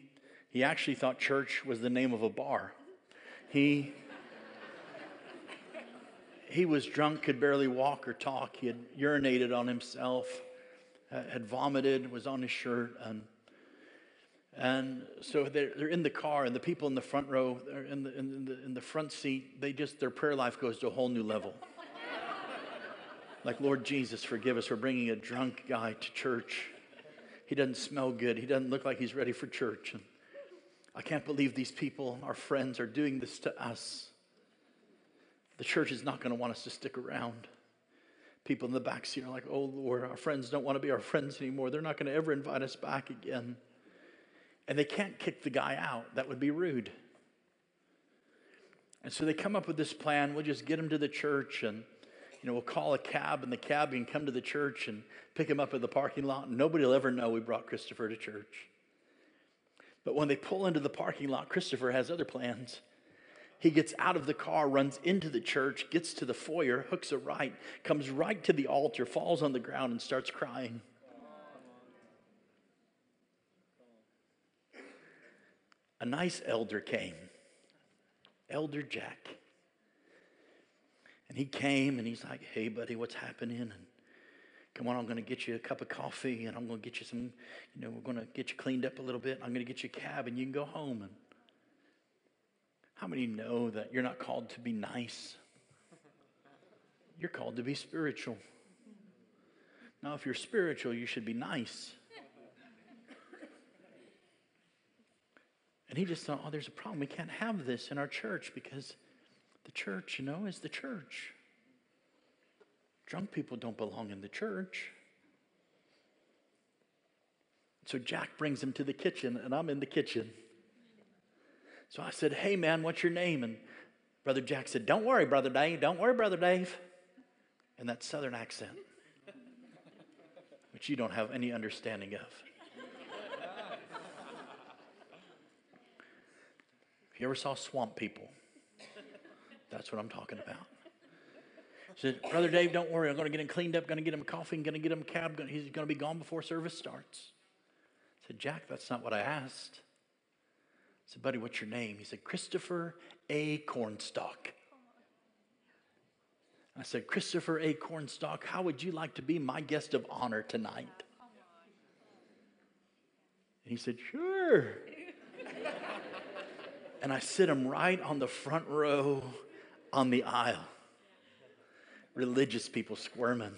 He 0.49 0.63
actually 0.63 0.95
thought 0.95 1.19
church 1.19 1.63
was 1.65 1.79
the 1.79 1.89
name 1.89 2.13
of 2.13 2.23
a 2.23 2.29
bar. 2.29 2.73
He, 3.49 3.93
he 6.51 6.65
was 6.65 6.85
drunk, 6.85 7.23
could 7.23 7.39
barely 7.39 7.67
walk 7.67 8.07
or 8.07 8.13
talk. 8.13 8.57
He 8.57 8.67
had 8.67 8.77
urinated 8.97 9.57
on 9.57 9.67
himself, 9.67 10.27
had 11.09 11.47
vomited, 11.47 12.11
was 12.11 12.27
on 12.27 12.41
his 12.41 12.51
shirt. 12.51 12.97
And, 13.05 13.21
and 14.57 15.03
so 15.21 15.45
they're, 15.45 15.71
they're 15.77 15.87
in 15.87 16.03
the 16.03 16.09
car, 16.09 16.43
and 16.43 16.53
the 16.53 16.59
people 16.59 16.89
in 16.89 16.95
the 16.95 17.01
front 17.01 17.29
row, 17.29 17.59
in 17.89 18.03
the, 18.03 18.17
in, 18.19 18.45
the, 18.45 18.65
in 18.65 18.73
the 18.73 18.81
front 18.81 19.13
seat, 19.13 19.61
they 19.61 19.71
just, 19.71 19.99
their 19.99 20.09
prayer 20.09 20.35
life 20.35 20.59
goes 20.59 20.77
to 20.79 20.87
a 20.87 20.91
whole 20.91 21.09
new 21.09 21.23
level. 21.23 21.53
Like, 23.43 23.59
Lord 23.59 23.83
Jesus, 23.83 24.23
forgive 24.23 24.55
us 24.55 24.67
for 24.67 24.75
bringing 24.75 25.09
a 25.09 25.15
drunk 25.15 25.63
guy 25.67 25.93
to 25.93 26.13
church. 26.13 26.67
He 27.47 27.55
doesn't 27.55 27.77
smell 27.77 28.11
good. 28.11 28.37
He 28.37 28.45
doesn't 28.45 28.69
look 28.69 28.85
like 28.85 28.99
he's 28.99 29.15
ready 29.15 29.31
for 29.31 29.47
church. 29.47 29.93
And 29.93 30.03
I 30.93 31.01
can't 31.01 31.25
believe 31.25 31.55
these 31.55 31.71
people, 31.71 32.19
our 32.21 32.35
friends, 32.35 32.79
are 32.79 32.85
doing 32.85 33.19
this 33.19 33.39
to 33.39 33.59
us. 33.59 34.10
The 35.61 35.65
church 35.65 35.91
is 35.91 36.03
not 36.03 36.19
going 36.19 36.31
to 36.31 36.35
want 36.35 36.49
us 36.49 36.63
to 36.63 36.71
stick 36.71 36.97
around. 36.97 37.47
People 38.45 38.67
in 38.67 38.73
the 38.73 38.79
back 38.79 39.05
seat 39.05 39.23
are 39.23 39.29
like, 39.29 39.43
oh 39.47 39.65
Lord, 39.65 40.03
our 40.03 40.17
friends 40.17 40.49
don't 40.49 40.63
want 40.63 40.75
to 40.75 40.79
be 40.79 40.89
our 40.89 40.99
friends 40.99 41.39
anymore. 41.39 41.69
They're 41.69 41.81
not 41.81 41.97
going 41.97 42.07
to 42.07 42.15
ever 42.15 42.33
invite 42.33 42.63
us 42.63 42.75
back 42.75 43.11
again. 43.11 43.55
And 44.67 44.79
they 44.79 44.83
can't 44.83 45.19
kick 45.19 45.43
the 45.43 45.51
guy 45.51 45.77
out. 45.79 46.15
That 46.15 46.27
would 46.27 46.39
be 46.39 46.49
rude. 46.49 46.91
And 49.03 49.13
so 49.13 49.23
they 49.23 49.35
come 49.35 49.55
up 49.55 49.67
with 49.67 49.77
this 49.77 49.93
plan. 49.93 50.33
We'll 50.33 50.43
just 50.43 50.65
get 50.65 50.79
him 50.79 50.89
to 50.89 50.97
the 50.97 51.07
church 51.07 51.61
and 51.61 51.83
you 52.41 52.47
know, 52.47 52.53
we'll 52.53 52.63
call 52.63 52.95
a 52.95 52.97
cab 52.97 53.43
and 53.43 53.53
the 53.53 53.57
cab 53.57 53.91
can 53.91 54.07
come 54.07 54.25
to 54.25 54.31
the 54.31 54.41
church 54.41 54.87
and 54.87 55.03
pick 55.35 55.47
him 55.47 55.59
up 55.59 55.75
at 55.75 55.81
the 55.81 55.87
parking 55.87 56.23
lot. 56.23 56.47
And 56.47 56.57
nobody 56.57 56.83
will 56.85 56.93
ever 56.95 57.11
know 57.11 57.29
we 57.29 57.39
brought 57.39 57.67
Christopher 57.67 58.09
to 58.09 58.17
church. 58.17 58.67
But 60.05 60.15
when 60.15 60.27
they 60.27 60.35
pull 60.35 60.65
into 60.65 60.79
the 60.79 60.89
parking 60.89 61.29
lot, 61.29 61.49
Christopher 61.49 61.91
has 61.91 62.09
other 62.09 62.25
plans. 62.25 62.81
He 63.61 63.69
gets 63.69 63.93
out 63.99 64.15
of 64.15 64.25
the 64.25 64.33
car, 64.33 64.67
runs 64.67 64.99
into 65.03 65.29
the 65.29 65.39
church, 65.39 65.85
gets 65.91 66.15
to 66.15 66.25
the 66.25 66.33
foyer, 66.33 66.87
hooks 66.89 67.11
a 67.11 67.19
right, 67.19 67.53
comes 67.83 68.09
right 68.09 68.43
to 68.43 68.53
the 68.53 68.65
altar, 68.65 69.05
falls 69.05 69.43
on 69.43 69.53
the 69.53 69.59
ground, 69.59 69.91
and 69.91 70.01
starts 70.01 70.31
crying. 70.31 70.81
A 75.99 76.05
nice 76.05 76.41
elder 76.43 76.79
came, 76.79 77.13
Elder 78.49 78.81
Jack. 78.81 79.37
And 81.29 81.37
he 81.37 81.45
came 81.45 81.99
and 81.99 82.07
he's 82.07 82.23
like, 82.23 82.41
hey, 82.55 82.67
buddy, 82.67 82.95
what's 82.95 83.13
happening? 83.13 83.61
And 83.61 83.73
come 84.73 84.87
on, 84.87 84.95
I'm 84.95 85.05
going 85.05 85.17
to 85.17 85.21
get 85.21 85.47
you 85.47 85.53
a 85.53 85.59
cup 85.59 85.81
of 85.81 85.87
coffee 85.87 86.45
and 86.45 86.57
I'm 86.57 86.67
going 86.67 86.81
to 86.81 86.83
get 86.83 86.99
you 86.99 87.05
some, 87.05 87.31
you 87.75 87.81
know, 87.81 87.91
we're 87.91 88.01
going 88.01 88.17
to 88.17 88.25
get 88.33 88.49
you 88.49 88.57
cleaned 88.57 88.87
up 88.87 88.97
a 88.97 89.03
little 89.03 89.21
bit. 89.21 89.39
I'm 89.43 89.53
going 89.53 89.63
to 89.63 89.71
get 89.71 89.83
you 89.83 89.89
a 89.95 89.99
cab 89.99 90.25
and 90.25 90.35
you 90.35 90.45
can 90.45 90.51
go 90.51 90.65
home. 90.65 91.03
And 91.03 91.11
how 93.01 93.07
many 93.07 93.25
know 93.25 93.71
that 93.71 93.91
you're 93.91 94.03
not 94.03 94.19
called 94.19 94.51
to 94.51 94.59
be 94.59 94.71
nice? 94.71 95.35
You're 97.19 97.31
called 97.31 97.55
to 97.55 97.63
be 97.63 97.73
spiritual. 97.73 98.37
Now, 100.03 100.13
if 100.13 100.23
you're 100.23 100.35
spiritual, 100.35 100.93
you 100.93 101.07
should 101.07 101.25
be 101.25 101.33
nice. 101.33 101.93
And 105.89 105.97
he 105.97 106.05
just 106.05 106.25
thought, 106.25 106.43
oh, 106.45 106.51
there's 106.51 106.67
a 106.67 106.71
problem. 106.71 106.99
We 106.99 107.07
can't 107.07 107.31
have 107.31 107.65
this 107.65 107.87
in 107.89 107.97
our 107.97 108.07
church 108.07 108.51
because 108.53 108.93
the 109.65 109.71
church, 109.71 110.19
you 110.19 110.25
know, 110.25 110.45
is 110.45 110.59
the 110.59 110.69
church. 110.69 111.33
Drunk 113.07 113.31
people 113.31 113.57
don't 113.57 113.77
belong 113.77 114.11
in 114.11 114.21
the 114.21 114.29
church. 114.29 114.91
So 117.87 117.97
Jack 117.97 118.37
brings 118.37 118.61
him 118.61 118.73
to 118.73 118.83
the 118.83 118.93
kitchen, 118.93 119.37
and 119.43 119.55
I'm 119.55 119.71
in 119.71 119.79
the 119.79 119.87
kitchen. 119.87 120.29
So 121.91 122.01
I 122.01 122.09
said, 122.09 122.31
Hey, 122.31 122.55
man, 122.55 122.83
what's 122.83 123.03
your 123.03 123.11
name? 123.11 123.43
And 123.43 123.57
Brother 124.23 124.39
Jack 124.39 124.69
said, 124.69 124.85
Don't 124.85 125.03
worry, 125.03 125.25
Brother 125.25 125.49
Dave. 125.49 125.81
Don't 125.81 125.99
worry, 125.99 126.13
Brother 126.13 126.37
Dave. 126.37 126.79
And 127.77 127.89
that 127.89 128.01
southern 128.01 128.33
accent, 128.33 128.71
which 130.71 130.87
you 130.87 130.95
don't 130.95 131.11
have 131.11 131.31
any 131.31 131.51
understanding 131.51 132.13
of. 132.13 132.21
If 137.13 137.19
you 137.19 137.27
ever 137.27 137.35
saw 137.35 137.55
swamp 137.55 137.97
people? 137.97 138.29
That's 139.69 139.91
what 139.91 139.99
I'm 139.99 140.09
talking 140.09 140.37
about. 140.37 140.65
He 141.95 142.01
said, 142.01 142.21
Brother 142.29 142.49
Dave, 142.49 142.71
don't 142.71 142.89
worry. 142.89 143.09
I'm 143.09 143.17
going 143.17 143.25
to 143.25 143.31
get 143.31 143.41
him 143.41 143.47
cleaned 143.47 143.75
up, 143.75 143.87
going 143.87 143.97
to 143.97 144.03
get 144.03 144.13
him 144.13 144.23
coffee, 144.23 144.57
going 144.57 144.73
to 144.73 144.79
get 144.79 144.93
him 144.93 145.03
cab. 145.03 145.41
He's 145.49 145.63
going 145.63 145.85
to 145.85 145.93
be 145.93 145.95
gone 145.95 146.19
before 146.19 146.41
service 146.41 146.77
starts. 146.77 147.31
I 148.23 148.27
said, 148.27 148.39
Jack, 148.39 148.63
that's 148.69 148.89
not 148.89 149.03
what 149.03 149.11
I 149.11 149.19
asked. 149.19 149.81
Said, 151.11 151.21
Buddy, 151.21 151.37
what's 151.37 151.59
your 151.59 151.69
name? 151.69 151.97
He 151.97 152.05
said, 152.05 152.23
Christopher 152.23 152.95
A. 153.29 153.57
Cornstalk. 153.57 154.53
I 156.79 156.83
said, 156.83 157.05
Christopher 157.05 157.59
A. 157.59 157.73
Cornstalk, 157.73 158.45
how 158.45 158.61
would 158.61 158.81
you 158.81 158.93
like 158.93 159.15
to 159.15 159.21
be 159.21 159.37
my 159.37 159.59
guest 159.59 159.93
of 159.93 160.05
honor 160.09 160.41
tonight? 160.41 161.03
And 163.65 163.71
he 163.71 163.75
said, 163.75 163.97
Sure. 164.09 164.67
and 167.01 167.11
I 167.11 167.19
sit 167.19 167.49
him 167.49 167.67
right 167.67 168.01
on 168.01 168.19
the 168.19 168.27
front 168.27 168.69
row 168.69 169.21
on 169.91 170.11
the 170.11 170.23
aisle. 170.23 170.63
Religious 172.15 172.69
people 172.69 172.95
squirming 172.95 173.55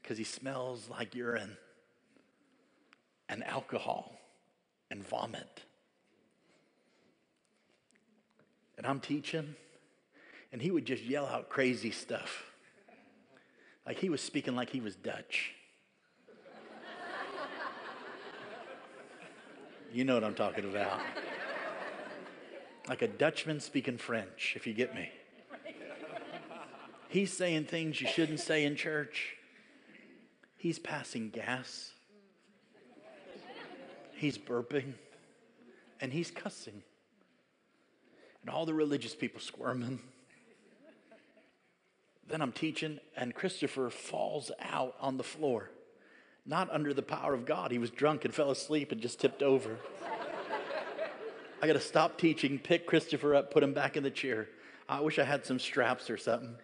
because 0.00 0.18
he 0.18 0.24
smells 0.24 0.88
like 0.88 1.16
urine. 1.16 1.56
and 3.28 3.42
alcohol 3.42 4.20
and 4.88 5.04
vomit. 5.04 5.64
And 8.82 8.90
I'm 8.90 8.98
teaching, 8.98 9.54
and 10.50 10.60
he 10.60 10.72
would 10.72 10.84
just 10.84 11.04
yell 11.04 11.26
out 11.26 11.48
crazy 11.48 11.92
stuff. 11.92 12.50
Like 13.86 13.96
he 13.96 14.08
was 14.08 14.20
speaking 14.20 14.56
like 14.56 14.70
he 14.70 14.80
was 14.80 14.96
Dutch. 14.96 15.52
You 19.92 20.02
know 20.02 20.14
what 20.14 20.24
I'm 20.24 20.34
talking 20.34 20.68
about. 20.68 21.00
Like 22.88 23.02
a 23.02 23.06
Dutchman 23.06 23.60
speaking 23.60 23.98
French, 23.98 24.54
if 24.56 24.66
you 24.66 24.74
get 24.74 24.96
me. 24.96 25.10
He's 27.08 27.32
saying 27.32 27.66
things 27.66 28.00
you 28.00 28.08
shouldn't 28.08 28.40
say 28.40 28.64
in 28.64 28.74
church. 28.74 29.36
He's 30.56 30.80
passing 30.80 31.30
gas. 31.30 31.92
He's 34.16 34.36
burping. 34.36 34.94
And 36.00 36.12
he's 36.12 36.32
cussing. 36.32 36.82
And 38.42 38.50
all 38.50 38.66
the 38.66 38.74
religious 38.74 39.14
people 39.14 39.40
squirming. 39.40 40.00
Then 42.28 42.40
I'm 42.40 42.52
teaching, 42.52 42.98
and 43.16 43.34
Christopher 43.34 43.90
falls 43.90 44.50
out 44.60 44.94
on 45.00 45.16
the 45.16 45.24
floor. 45.24 45.70
Not 46.44 46.70
under 46.70 46.92
the 46.92 47.02
power 47.02 47.34
of 47.34 47.46
God. 47.46 47.70
He 47.70 47.78
was 47.78 47.90
drunk 47.90 48.24
and 48.24 48.34
fell 48.34 48.50
asleep 48.50 48.90
and 48.90 49.00
just 49.00 49.20
tipped 49.20 49.42
over. 49.42 49.76
I 51.62 51.66
got 51.68 51.74
to 51.74 51.80
stop 51.80 52.18
teaching, 52.18 52.58
pick 52.58 52.86
Christopher 52.86 53.36
up, 53.36 53.52
put 53.52 53.62
him 53.62 53.72
back 53.72 53.96
in 53.96 54.02
the 54.02 54.10
chair. 54.10 54.48
I 54.88 55.00
wish 55.00 55.20
I 55.20 55.24
had 55.24 55.46
some 55.46 55.60
straps 55.60 56.10
or 56.10 56.16
something. 56.16 56.56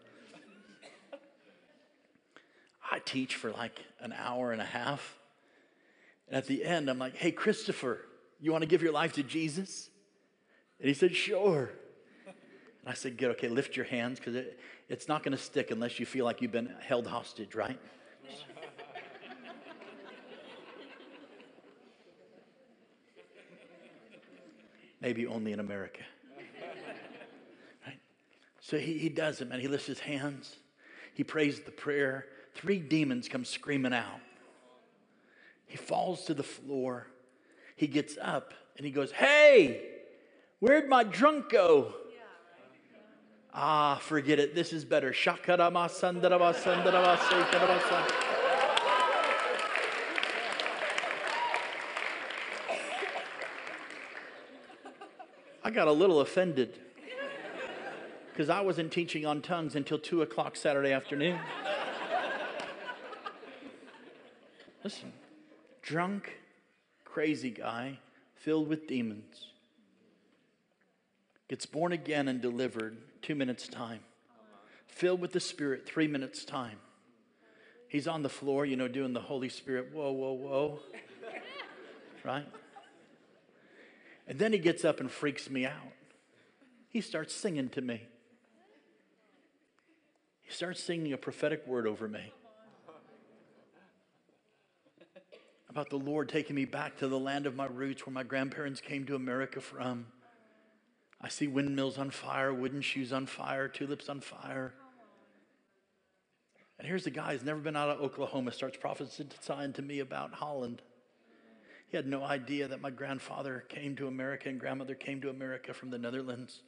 I 2.90 2.98
teach 3.00 3.36
for 3.36 3.52
like 3.52 3.78
an 4.00 4.12
hour 4.12 4.50
and 4.50 4.60
a 4.60 4.64
half. 4.64 5.16
And 6.26 6.36
at 6.36 6.46
the 6.46 6.64
end, 6.64 6.90
I'm 6.90 6.98
like, 6.98 7.14
hey, 7.14 7.30
Christopher, 7.30 8.00
you 8.40 8.50
want 8.50 8.62
to 8.62 8.68
give 8.68 8.82
your 8.82 8.92
life 8.92 9.12
to 9.14 9.22
Jesus? 9.22 9.90
And 10.80 10.88
he 10.88 10.94
said, 10.94 11.14
sure. 11.14 11.70
And 12.26 12.36
I 12.86 12.94
said, 12.94 13.18
good, 13.18 13.30
okay, 13.32 13.48
lift 13.48 13.76
your 13.76 13.84
hands 13.86 14.18
because 14.18 14.34
it, 14.36 14.58
it's 14.88 15.08
not 15.08 15.22
going 15.22 15.36
to 15.36 15.42
stick 15.42 15.70
unless 15.70 16.00
you 16.00 16.06
feel 16.06 16.24
like 16.24 16.40
you've 16.40 16.52
been 16.52 16.72
held 16.80 17.06
hostage, 17.06 17.54
right? 17.54 17.78
Maybe 25.00 25.26
only 25.26 25.52
in 25.52 25.60
America. 25.60 26.00
Right? 27.86 27.98
So 28.60 28.78
he, 28.78 28.98
he 28.98 29.08
does 29.08 29.40
it, 29.40 29.48
man. 29.48 29.60
He 29.60 29.68
lifts 29.68 29.86
his 29.86 30.00
hands. 30.00 30.56
He 31.14 31.24
prays 31.24 31.60
the 31.60 31.72
prayer. 31.72 32.26
Three 32.54 32.78
demons 32.78 33.28
come 33.28 33.44
screaming 33.44 33.92
out. 33.92 34.20
He 35.66 35.76
falls 35.76 36.24
to 36.26 36.34
the 36.34 36.42
floor. 36.42 37.08
He 37.76 37.86
gets 37.88 38.16
up 38.20 38.54
and 38.76 38.86
he 38.86 38.92
goes, 38.92 39.12
Hey, 39.12 39.97
where'd 40.60 40.88
my 40.88 41.04
drunk 41.04 41.50
go? 41.50 41.94
Ah, 43.52 43.96
forget 43.96 44.38
it. 44.38 44.54
This 44.54 44.72
is 44.72 44.84
better. 44.84 45.12
I 55.64 55.70
got 55.70 55.86
a 55.86 55.92
little 55.92 56.20
offended 56.20 56.78
because 58.32 58.48
I 58.48 58.60
wasn't 58.60 58.92
teaching 58.92 59.26
on 59.26 59.42
tongues 59.42 59.74
until 59.74 59.98
2 59.98 60.22
o'clock 60.22 60.56
Saturday 60.56 60.92
afternoon. 60.92 61.38
Listen, 64.84 65.12
drunk, 65.82 66.38
crazy 67.04 67.50
guy, 67.50 67.98
filled 68.36 68.68
with 68.68 68.86
demons, 68.86 69.48
gets 71.48 71.66
born 71.66 71.92
again 71.92 72.28
and 72.28 72.40
delivered 72.40 72.98
two 73.22 73.34
minutes' 73.34 73.68
time, 73.68 74.00
filled 74.86 75.20
with 75.20 75.32
the 75.32 75.40
Spirit, 75.40 75.86
three 75.86 76.06
minutes' 76.06 76.44
time. 76.44 76.78
He's 77.88 78.06
on 78.06 78.22
the 78.22 78.28
floor, 78.28 78.66
you 78.66 78.76
know, 78.76 78.88
doing 78.88 79.14
the 79.14 79.20
Holy 79.20 79.48
Spirit, 79.48 79.90
whoa, 79.92 80.12
whoa, 80.12 80.32
whoa. 80.32 80.80
right? 82.24 82.46
And 84.26 84.38
then 84.38 84.52
he 84.52 84.58
gets 84.58 84.84
up 84.84 85.00
and 85.00 85.10
freaks 85.10 85.48
me 85.48 85.64
out. 85.64 85.72
He 86.90 87.00
starts 87.00 87.34
singing 87.34 87.70
to 87.70 87.80
me. 87.80 88.06
He 90.42 90.52
starts 90.52 90.82
singing 90.82 91.12
a 91.12 91.18
prophetic 91.18 91.66
word 91.66 91.86
over 91.86 92.08
me 92.08 92.32
about 95.78 95.90
the 95.90 95.96
Lord 95.96 96.28
taking 96.28 96.56
me 96.56 96.64
back 96.64 96.96
to 96.96 97.06
the 97.06 97.18
land 97.18 97.46
of 97.46 97.54
my 97.54 97.66
roots 97.66 98.04
where 98.04 98.12
my 98.12 98.24
grandparents 98.24 98.80
came 98.80 99.04
to 99.06 99.14
America 99.14 99.60
from. 99.60 100.06
I 101.20 101.28
see 101.28 101.48
windmills 101.48 101.98
on 101.98 102.10
fire, 102.10 102.54
wooden 102.54 102.80
shoes 102.80 103.12
on 103.12 103.26
fire, 103.26 103.68
tulips 103.68 104.08
on 104.08 104.20
fire. 104.20 104.72
And 106.78 106.86
here's 106.86 107.04
the 107.04 107.10
guy 107.10 107.32
who's 107.32 107.44
never 107.44 107.58
been 107.58 107.76
out 107.76 107.88
of 107.88 108.00
Oklahoma, 108.00 108.52
starts 108.52 108.76
prophesying 108.76 109.72
to 109.72 109.82
me 109.82 109.98
about 109.98 110.34
Holland. 110.34 110.80
He 111.88 111.96
had 111.96 112.06
no 112.06 112.22
idea 112.22 112.68
that 112.68 112.80
my 112.80 112.90
grandfather 112.90 113.64
came 113.68 113.96
to 113.96 114.06
America 114.06 114.48
and 114.48 114.60
grandmother 114.60 114.94
came 114.94 115.20
to 115.22 115.30
America 115.30 115.74
from 115.74 115.90
the 115.90 115.98
Netherlands. 115.98 116.60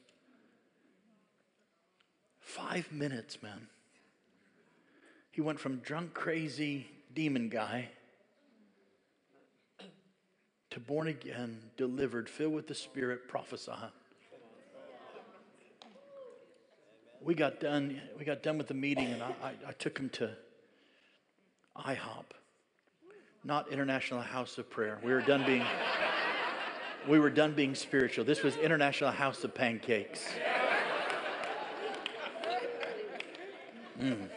Five 2.39 2.91
minutes, 2.91 3.41
man. 3.41 3.67
He 5.29 5.39
went 5.39 5.59
from 5.59 5.77
drunk, 5.77 6.13
crazy 6.13 6.87
demon 7.13 7.47
guy 7.47 7.89
to 10.71 10.79
born 10.79 11.07
again, 11.07 11.59
delivered, 11.77 12.29
filled 12.29 12.53
with 12.53 12.67
the 12.67 12.75
Spirit, 12.75 13.27
prophesy. 13.27 13.71
We 17.23 17.35
got 17.35 17.59
done. 17.59 18.01
We 18.17 18.25
got 18.25 18.43
done 18.43 18.57
with 18.57 18.67
the 18.67 18.73
meeting, 18.73 19.07
and 19.07 19.21
I, 19.21 19.33
I, 19.43 19.51
I 19.69 19.71
took 19.73 19.97
him 19.97 20.09
to 20.09 20.31
IHOP 21.77 22.25
not 23.43 23.71
International 23.71 24.21
House 24.21 24.57
of 24.57 24.69
Prayer. 24.69 24.99
We 25.03 25.11
were 25.11 25.21
done 25.21 25.43
being 25.45 25.65
we 27.07 27.17
were 27.17 27.31
done 27.31 27.53
being 27.53 27.73
spiritual. 27.73 28.23
This 28.23 28.43
was 28.43 28.55
International 28.57 29.09
House 29.09 29.43
of 29.43 29.55
Pancakes. 29.55 30.23
Mm. 33.99 34.29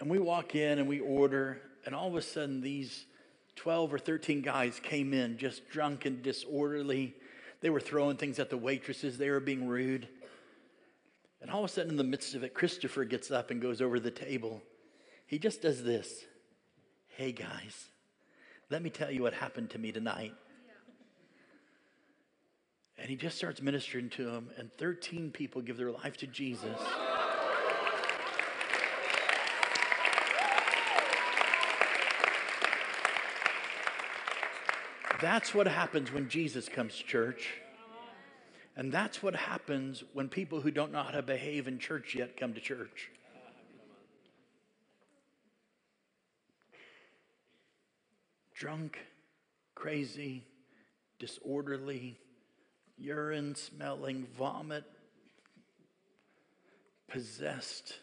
And 0.00 0.10
we 0.10 0.18
walk 0.18 0.56
in 0.56 0.80
and 0.80 0.88
we 0.88 0.98
order, 0.98 1.60
and 1.86 1.94
all 1.94 2.08
of 2.08 2.16
a 2.16 2.22
sudden, 2.22 2.60
these 2.60 3.06
12 3.58 3.92
or 3.92 3.98
13 3.98 4.40
guys 4.40 4.80
came 4.80 5.12
in 5.12 5.36
just 5.36 5.68
drunk 5.68 6.06
and 6.06 6.22
disorderly. 6.22 7.14
They 7.60 7.70
were 7.70 7.80
throwing 7.80 8.16
things 8.16 8.38
at 8.38 8.50
the 8.50 8.56
waitresses, 8.56 9.18
they 9.18 9.30
were 9.30 9.40
being 9.40 9.66
rude. 9.66 10.08
And 11.40 11.50
all 11.50 11.64
of 11.64 11.70
a 11.70 11.72
sudden, 11.72 11.90
in 11.90 11.96
the 11.96 12.04
midst 12.04 12.34
of 12.34 12.42
it, 12.42 12.54
Christopher 12.54 13.04
gets 13.04 13.30
up 13.30 13.50
and 13.50 13.60
goes 13.60 13.80
over 13.80 14.00
the 14.00 14.10
table. 14.10 14.62
He 15.26 15.38
just 15.38 15.62
does 15.62 15.82
this 15.82 16.24
Hey, 17.08 17.32
guys, 17.32 17.88
let 18.70 18.80
me 18.80 18.90
tell 18.90 19.10
you 19.10 19.22
what 19.22 19.34
happened 19.34 19.70
to 19.70 19.78
me 19.78 19.90
tonight. 19.90 20.34
And 22.96 23.08
he 23.08 23.16
just 23.16 23.36
starts 23.36 23.62
ministering 23.62 24.10
to 24.10 24.24
them, 24.24 24.50
and 24.56 24.70
13 24.78 25.30
people 25.30 25.62
give 25.62 25.76
their 25.76 25.92
life 25.92 26.16
to 26.18 26.26
Jesus. 26.26 26.78
That's 35.20 35.52
what 35.52 35.66
happens 35.66 36.12
when 36.12 36.28
Jesus 36.28 36.68
comes, 36.68 36.96
to 36.96 37.04
church. 37.04 37.48
And 38.76 38.92
that's 38.92 39.20
what 39.22 39.34
happens 39.34 40.04
when 40.12 40.28
people 40.28 40.60
who 40.60 40.70
don't 40.70 40.92
know 40.92 41.02
how 41.02 41.10
to 41.10 41.22
behave 41.22 41.66
in 41.66 41.80
church 41.80 42.14
yet 42.14 42.36
come 42.36 42.54
to 42.54 42.60
church. 42.60 43.10
Drunk, 48.54 48.98
crazy, 49.74 50.44
disorderly, 51.18 52.16
urine 52.96 53.56
smelling, 53.56 54.26
vomit, 54.36 54.84
possessed, 57.08 57.94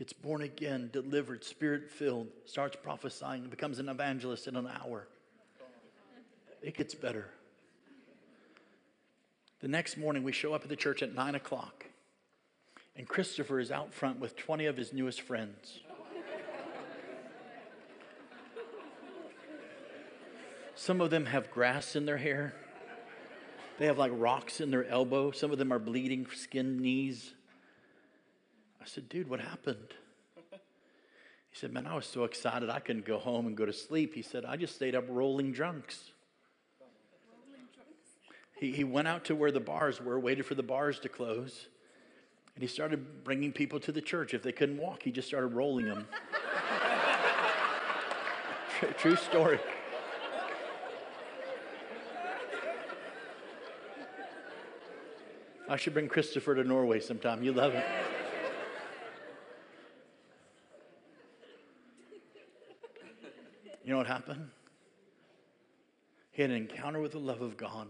gets 0.00 0.14
born 0.14 0.40
again, 0.40 0.88
delivered, 0.94 1.44
spirit 1.44 1.90
filled, 1.90 2.26
starts 2.46 2.74
prophesying, 2.82 3.46
becomes 3.50 3.78
an 3.78 3.90
evangelist 3.90 4.48
in 4.48 4.56
an 4.56 4.66
hour. 4.66 5.06
It 6.62 6.74
gets 6.74 6.94
better. 6.94 7.28
The 9.60 9.68
next 9.68 9.98
morning, 9.98 10.24
we 10.24 10.32
show 10.32 10.54
up 10.54 10.62
at 10.62 10.70
the 10.70 10.76
church 10.76 11.02
at 11.02 11.14
9 11.14 11.34
o'clock, 11.34 11.84
and 12.96 13.06
Christopher 13.06 13.60
is 13.60 13.70
out 13.70 13.92
front 13.92 14.18
with 14.18 14.36
20 14.36 14.64
of 14.64 14.78
his 14.78 14.94
newest 14.94 15.20
friends. 15.20 15.80
Some 20.76 21.02
of 21.02 21.10
them 21.10 21.26
have 21.26 21.50
grass 21.50 21.94
in 21.94 22.06
their 22.06 22.16
hair. 22.16 22.54
They 23.78 23.84
have 23.84 23.98
like 23.98 24.12
rocks 24.14 24.62
in 24.62 24.70
their 24.70 24.86
elbow. 24.86 25.30
Some 25.30 25.50
of 25.50 25.58
them 25.58 25.70
are 25.70 25.78
bleeding, 25.78 26.26
skin, 26.34 26.80
knees. 26.80 27.34
I 28.80 28.86
said, 28.86 29.08
Dude, 29.08 29.28
what 29.28 29.40
happened? 29.40 29.94
He 31.50 31.58
said, 31.58 31.72
Man, 31.72 31.86
I 31.86 31.94
was 31.94 32.06
so 32.06 32.24
excited 32.24 32.70
I 32.70 32.80
couldn't 32.80 33.04
go 33.04 33.18
home 33.18 33.46
and 33.46 33.56
go 33.56 33.66
to 33.66 33.72
sleep. 33.72 34.14
He 34.14 34.22
said, 34.22 34.44
I 34.44 34.56
just 34.56 34.74
stayed 34.74 34.94
up 34.94 35.04
rolling 35.08 35.52
drunks. 35.52 36.10
He, 38.58 38.72
he 38.72 38.84
went 38.84 39.08
out 39.08 39.24
to 39.24 39.34
where 39.34 39.50
the 39.50 39.60
bars 39.60 40.00
were, 40.00 40.20
waited 40.20 40.44
for 40.44 40.54
the 40.54 40.62
bars 40.62 41.00
to 41.00 41.08
close, 41.08 41.68
and 42.54 42.62
he 42.62 42.68
started 42.68 43.24
bringing 43.24 43.52
people 43.52 43.80
to 43.80 43.90
the 43.90 44.02
church. 44.02 44.34
If 44.34 44.42
they 44.42 44.52
couldn't 44.52 44.76
walk, 44.76 45.02
he 45.02 45.10
just 45.10 45.28
started 45.28 45.48
rolling 45.48 45.86
them. 45.86 46.06
true, 48.78 48.92
true 48.98 49.16
story. 49.16 49.58
I 55.70 55.76
should 55.76 55.94
bring 55.94 56.08
Christopher 56.08 56.54
to 56.56 56.64
Norway 56.64 57.00
sometime. 57.00 57.42
You 57.42 57.52
love 57.52 57.74
it. 57.74 57.84
You 63.90 63.94
know 63.94 63.98
what 63.98 64.06
happened? 64.06 64.50
He 66.30 66.42
had 66.42 66.52
an 66.52 66.58
encounter 66.58 67.00
with 67.00 67.10
the 67.10 67.18
love 67.18 67.40
of 67.40 67.56
God, 67.56 67.88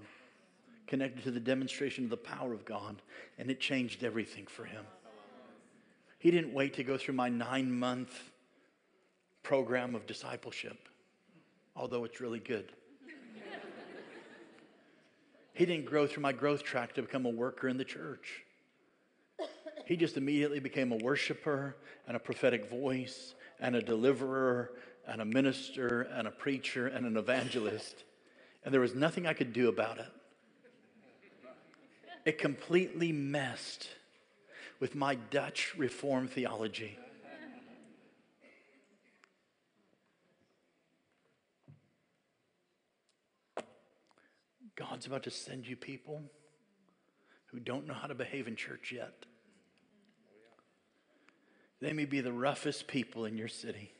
connected 0.87 1.25
to 1.25 1.31
the 1.31 1.39
demonstration 1.39 2.05
of 2.05 2.11
the 2.11 2.17
power 2.17 2.55
of 2.55 2.65
God, 2.65 3.03
and 3.37 3.51
it 3.51 3.61
changed 3.61 4.03
everything 4.03 4.47
for 4.47 4.65
him. 4.65 4.87
He 6.19 6.31
didn't 6.31 6.55
wait 6.55 6.73
to 6.77 6.85
go 6.85 6.97
through 6.97 7.17
my 7.17 7.29
nine 7.29 7.71
month 7.71 8.19
program 9.43 9.95
of 9.95 10.07
discipleship, 10.07 10.89
although 11.77 12.05
it's 12.05 12.19
really 12.19 12.41
good. 12.41 12.73
He 15.53 15.67
didn't 15.67 15.85
grow 15.85 16.07
through 16.07 16.23
my 16.23 16.33
growth 16.33 16.63
track 16.63 16.95
to 16.95 17.03
become 17.03 17.27
a 17.27 17.29
worker 17.29 17.69
in 17.69 17.77
the 17.77 17.85
church. 17.85 18.43
He 19.85 19.97
just 19.97 20.17
immediately 20.17 20.61
became 20.61 20.93
a 20.93 20.97
worshiper 20.97 21.77
and 22.09 22.17
a 22.17 22.21
prophetic 22.21 22.71
voice 22.71 23.35
and 23.61 23.77
a 23.77 23.83
deliverer 23.83 24.73
and 25.07 25.21
a 25.21 25.25
minister 25.25 26.03
and 26.03 26.29
a 26.29 26.31
preacher 26.31 26.87
and 26.87 27.07
an 27.07 27.17
evangelist. 27.17 28.05
And 28.65 28.73
there 28.73 28.81
was 28.81 28.95
nothing 28.95 29.27
I 29.27 29.33
could 29.33 29.53
do 29.53 29.69
about 29.69 29.99
it. 29.99 30.09
It 32.25 32.39
completely 32.39 33.13
messed 33.13 33.89
with 34.79 34.95
my 34.95 35.15
Dutch 35.15 35.75
Reformed 35.77 36.31
theology. 36.31 36.99
God's 44.77 45.07
about 45.07 45.25
to 45.25 45.31
send 45.31 45.67
you 45.67 45.77
people 45.77 46.23
who 47.47 47.61
don't 47.61 47.87
know 47.87 47.95
how 47.95 48.07
to 48.07 48.15
behave 48.15 48.49
in 48.49 48.57
church 48.57 48.93
yet. 48.93 49.27
They 51.81 51.93
may 51.93 52.05
be 52.05 52.21
the 52.21 52.33
roughest 52.33 52.87
people 52.87 53.25
in 53.25 53.37
your 53.37 53.49
city. 53.49 53.93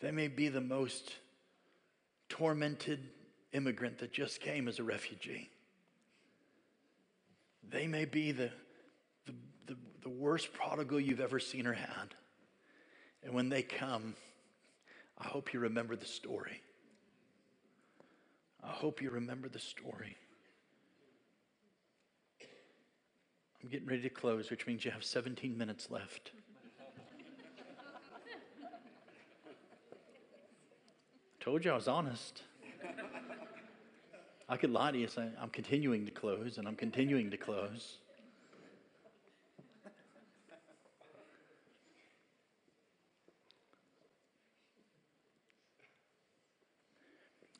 They 0.00 0.10
may 0.10 0.28
be 0.28 0.48
the 0.48 0.60
most 0.60 1.12
tormented 2.28 3.00
immigrant 3.52 3.98
that 3.98 4.12
just 4.12 4.40
came 4.40 4.68
as 4.68 4.78
a 4.78 4.84
refugee. 4.84 5.50
They 7.68 7.86
may 7.86 8.04
be 8.04 8.32
the, 8.32 8.50
the, 9.26 9.34
the, 9.66 9.76
the, 10.02 10.08
worst 10.08 10.52
prodigal 10.52 10.98
you've 10.98 11.20
ever 11.20 11.38
seen 11.38 11.66
or 11.66 11.72
had. 11.72 12.14
And 13.22 13.34
when 13.34 13.48
they 13.48 13.62
come, 13.62 14.14
I 15.18 15.26
hope 15.26 15.52
you 15.52 15.60
remember 15.60 15.94
the 15.94 16.06
story. 16.06 16.62
I 18.62 18.68
hope 18.68 19.02
you 19.02 19.10
remember 19.10 19.48
the 19.48 19.58
story. 19.58 20.16
I'm 23.62 23.68
getting 23.68 23.86
ready 23.86 24.02
to 24.02 24.10
close, 24.10 24.50
which 24.50 24.66
means 24.66 24.84
you 24.84 24.90
have 24.90 25.04
17 25.04 25.56
minutes 25.56 25.90
left. 25.90 26.32
Told 31.40 31.64
you 31.64 31.70
I 31.70 31.74
was 31.74 31.88
honest. 31.88 32.42
I 34.46 34.56
could 34.58 34.70
lie 34.70 34.90
to 34.90 34.98
you 34.98 35.06
saying 35.06 35.32
I'm 35.40 35.48
continuing 35.48 36.04
to 36.04 36.10
close 36.10 36.58
and 36.58 36.68
I'm 36.68 36.76
continuing 36.76 37.30
to 37.30 37.38
close. 37.38 37.96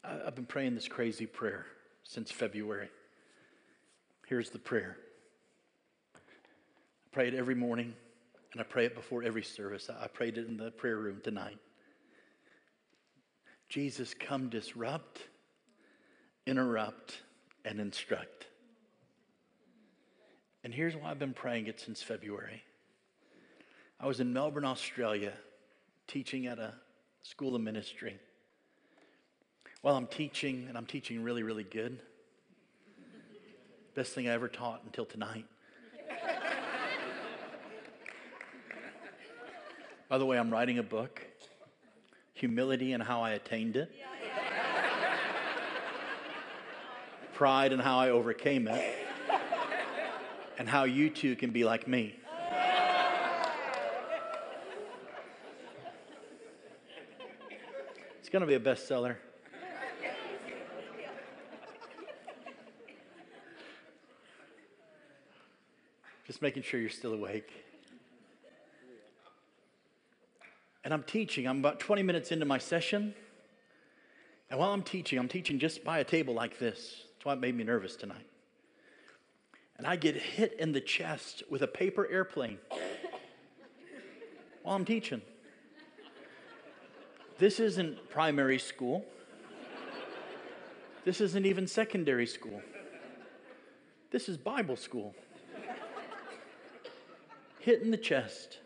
I've 0.04 0.34
been 0.34 0.46
praying 0.46 0.74
this 0.74 0.88
crazy 0.88 1.26
prayer 1.26 1.64
since 2.04 2.30
February. 2.30 2.90
Here's 4.26 4.50
the 4.50 4.58
prayer. 4.58 4.96
I 6.14 6.18
pray 7.12 7.28
it 7.28 7.34
every 7.34 7.54
morning 7.54 7.94
and 8.52 8.60
I 8.60 8.64
pray 8.64 8.84
it 8.84 8.94
before 8.94 9.22
every 9.22 9.42
service. 9.42 9.88
I 9.88 10.08
prayed 10.08 10.36
it 10.36 10.48
in 10.48 10.56
the 10.56 10.70
prayer 10.70 10.96
room 10.98 11.20
tonight. 11.22 11.58
Jesus, 13.70 14.14
come 14.14 14.48
disrupt, 14.48 15.20
interrupt, 16.44 17.18
and 17.64 17.78
instruct. 17.78 18.48
And 20.64 20.74
here's 20.74 20.96
why 20.96 21.12
I've 21.12 21.20
been 21.20 21.32
praying 21.32 21.68
it 21.68 21.78
since 21.78 22.02
February. 22.02 22.64
I 24.00 24.08
was 24.08 24.18
in 24.18 24.32
Melbourne, 24.32 24.64
Australia, 24.64 25.32
teaching 26.08 26.48
at 26.48 26.58
a 26.58 26.74
school 27.22 27.54
of 27.54 27.62
ministry. 27.62 28.18
While 29.82 29.94
I'm 29.96 30.08
teaching, 30.08 30.66
and 30.68 30.76
I'm 30.76 30.86
teaching 30.86 31.22
really, 31.22 31.44
really 31.44 31.62
good, 31.62 32.00
best 33.94 34.14
thing 34.14 34.28
I 34.28 34.32
ever 34.32 34.48
taught 34.48 34.82
until 34.84 35.04
tonight. 35.06 35.46
By 40.08 40.18
the 40.18 40.26
way, 40.26 40.40
I'm 40.40 40.50
writing 40.50 40.80
a 40.80 40.82
book 40.82 41.24
humility 42.40 42.94
and 42.94 43.02
how 43.02 43.20
I 43.20 43.32
attained 43.32 43.76
it, 43.76 43.92
pride 47.34 47.72
and 47.72 47.82
how 47.82 47.98
I 47.98 48.08
overcame 48.08 48.66
it, 48.66 48.94
and 50.58 50.66
how 50.66 50.84
you 50.84 51.10
too 51.10 51.36
can 51.36 51.50
be 51.50 51.64
like 51.64 51.86
me. 51.86 52.16
It's 58.20 58.30
going 58.30 58.40
to 58.40 58.46
be 58.46 58.54
a 58.54 58.60
bestseller. 58.60 59.16
Just 66.26 66.40
making 66.40 66.62
sure 66.62 66.80
you're 66.80 66.88
still 66.88 67.12
awake. 67.12 67.50
And 70.90 70.94
I'm 70.98 71.04
teaching. 71.04 71.46
I'm 71.46 71.60
about 71.60 71.78
20 71.78 72.02
minutes 72.02 72.32
into 72.32 72.44
my 72.44 72.58
session. 72.58 73.14
And 74.50 74.58
while 74.58 74.72
I'm 74.72 74.82
teaching, 74.82 75.20
I'm 75.20 75.28
teaching 75.28 75.60
just 75.60 75.84
by 75.84 76.00
a 76.00 76.04
table 76.04 76.34
like 76.34 76.58
this. 76.58 77.04
That's 77.12 77.24
why 77.24 77.34
it 77.34 77.38
made 77.38 77.54
me 77.54 77.62
nervous 77.62 77.94
tonight. 77.94 78.26
And 79.78 79.86
I 79.86 79.94
get 79.94 80.16
hit 80.16 80.56
in 80.58 80.72
the 80.72 80.80
chest 80.80 81.44
with 81.48 81.62
a 81.62 81.68
paper 81.68 82.08
airplane 82.10 82.58
while 84.64 84.74
I'm 84.74 84.84
teaching. 84.84 85.22
This 87.38 87.60
isn't 87.60 88.10
primary 88.10 88.58
school. 88.58 89.04
This 91.04 91.20
isn't 91.20 91.46
even 91.46 91.68
secondary 91.68 92.26
school. 92.26 92.60
This 94.10 94.28
is 94.28 94.36
Bible 94.36 94.74
school. 94.74 95.14
Hit 97.60 97.80
in 97.80 97.92
the 97.92 97.96
chest. 97.96 98.58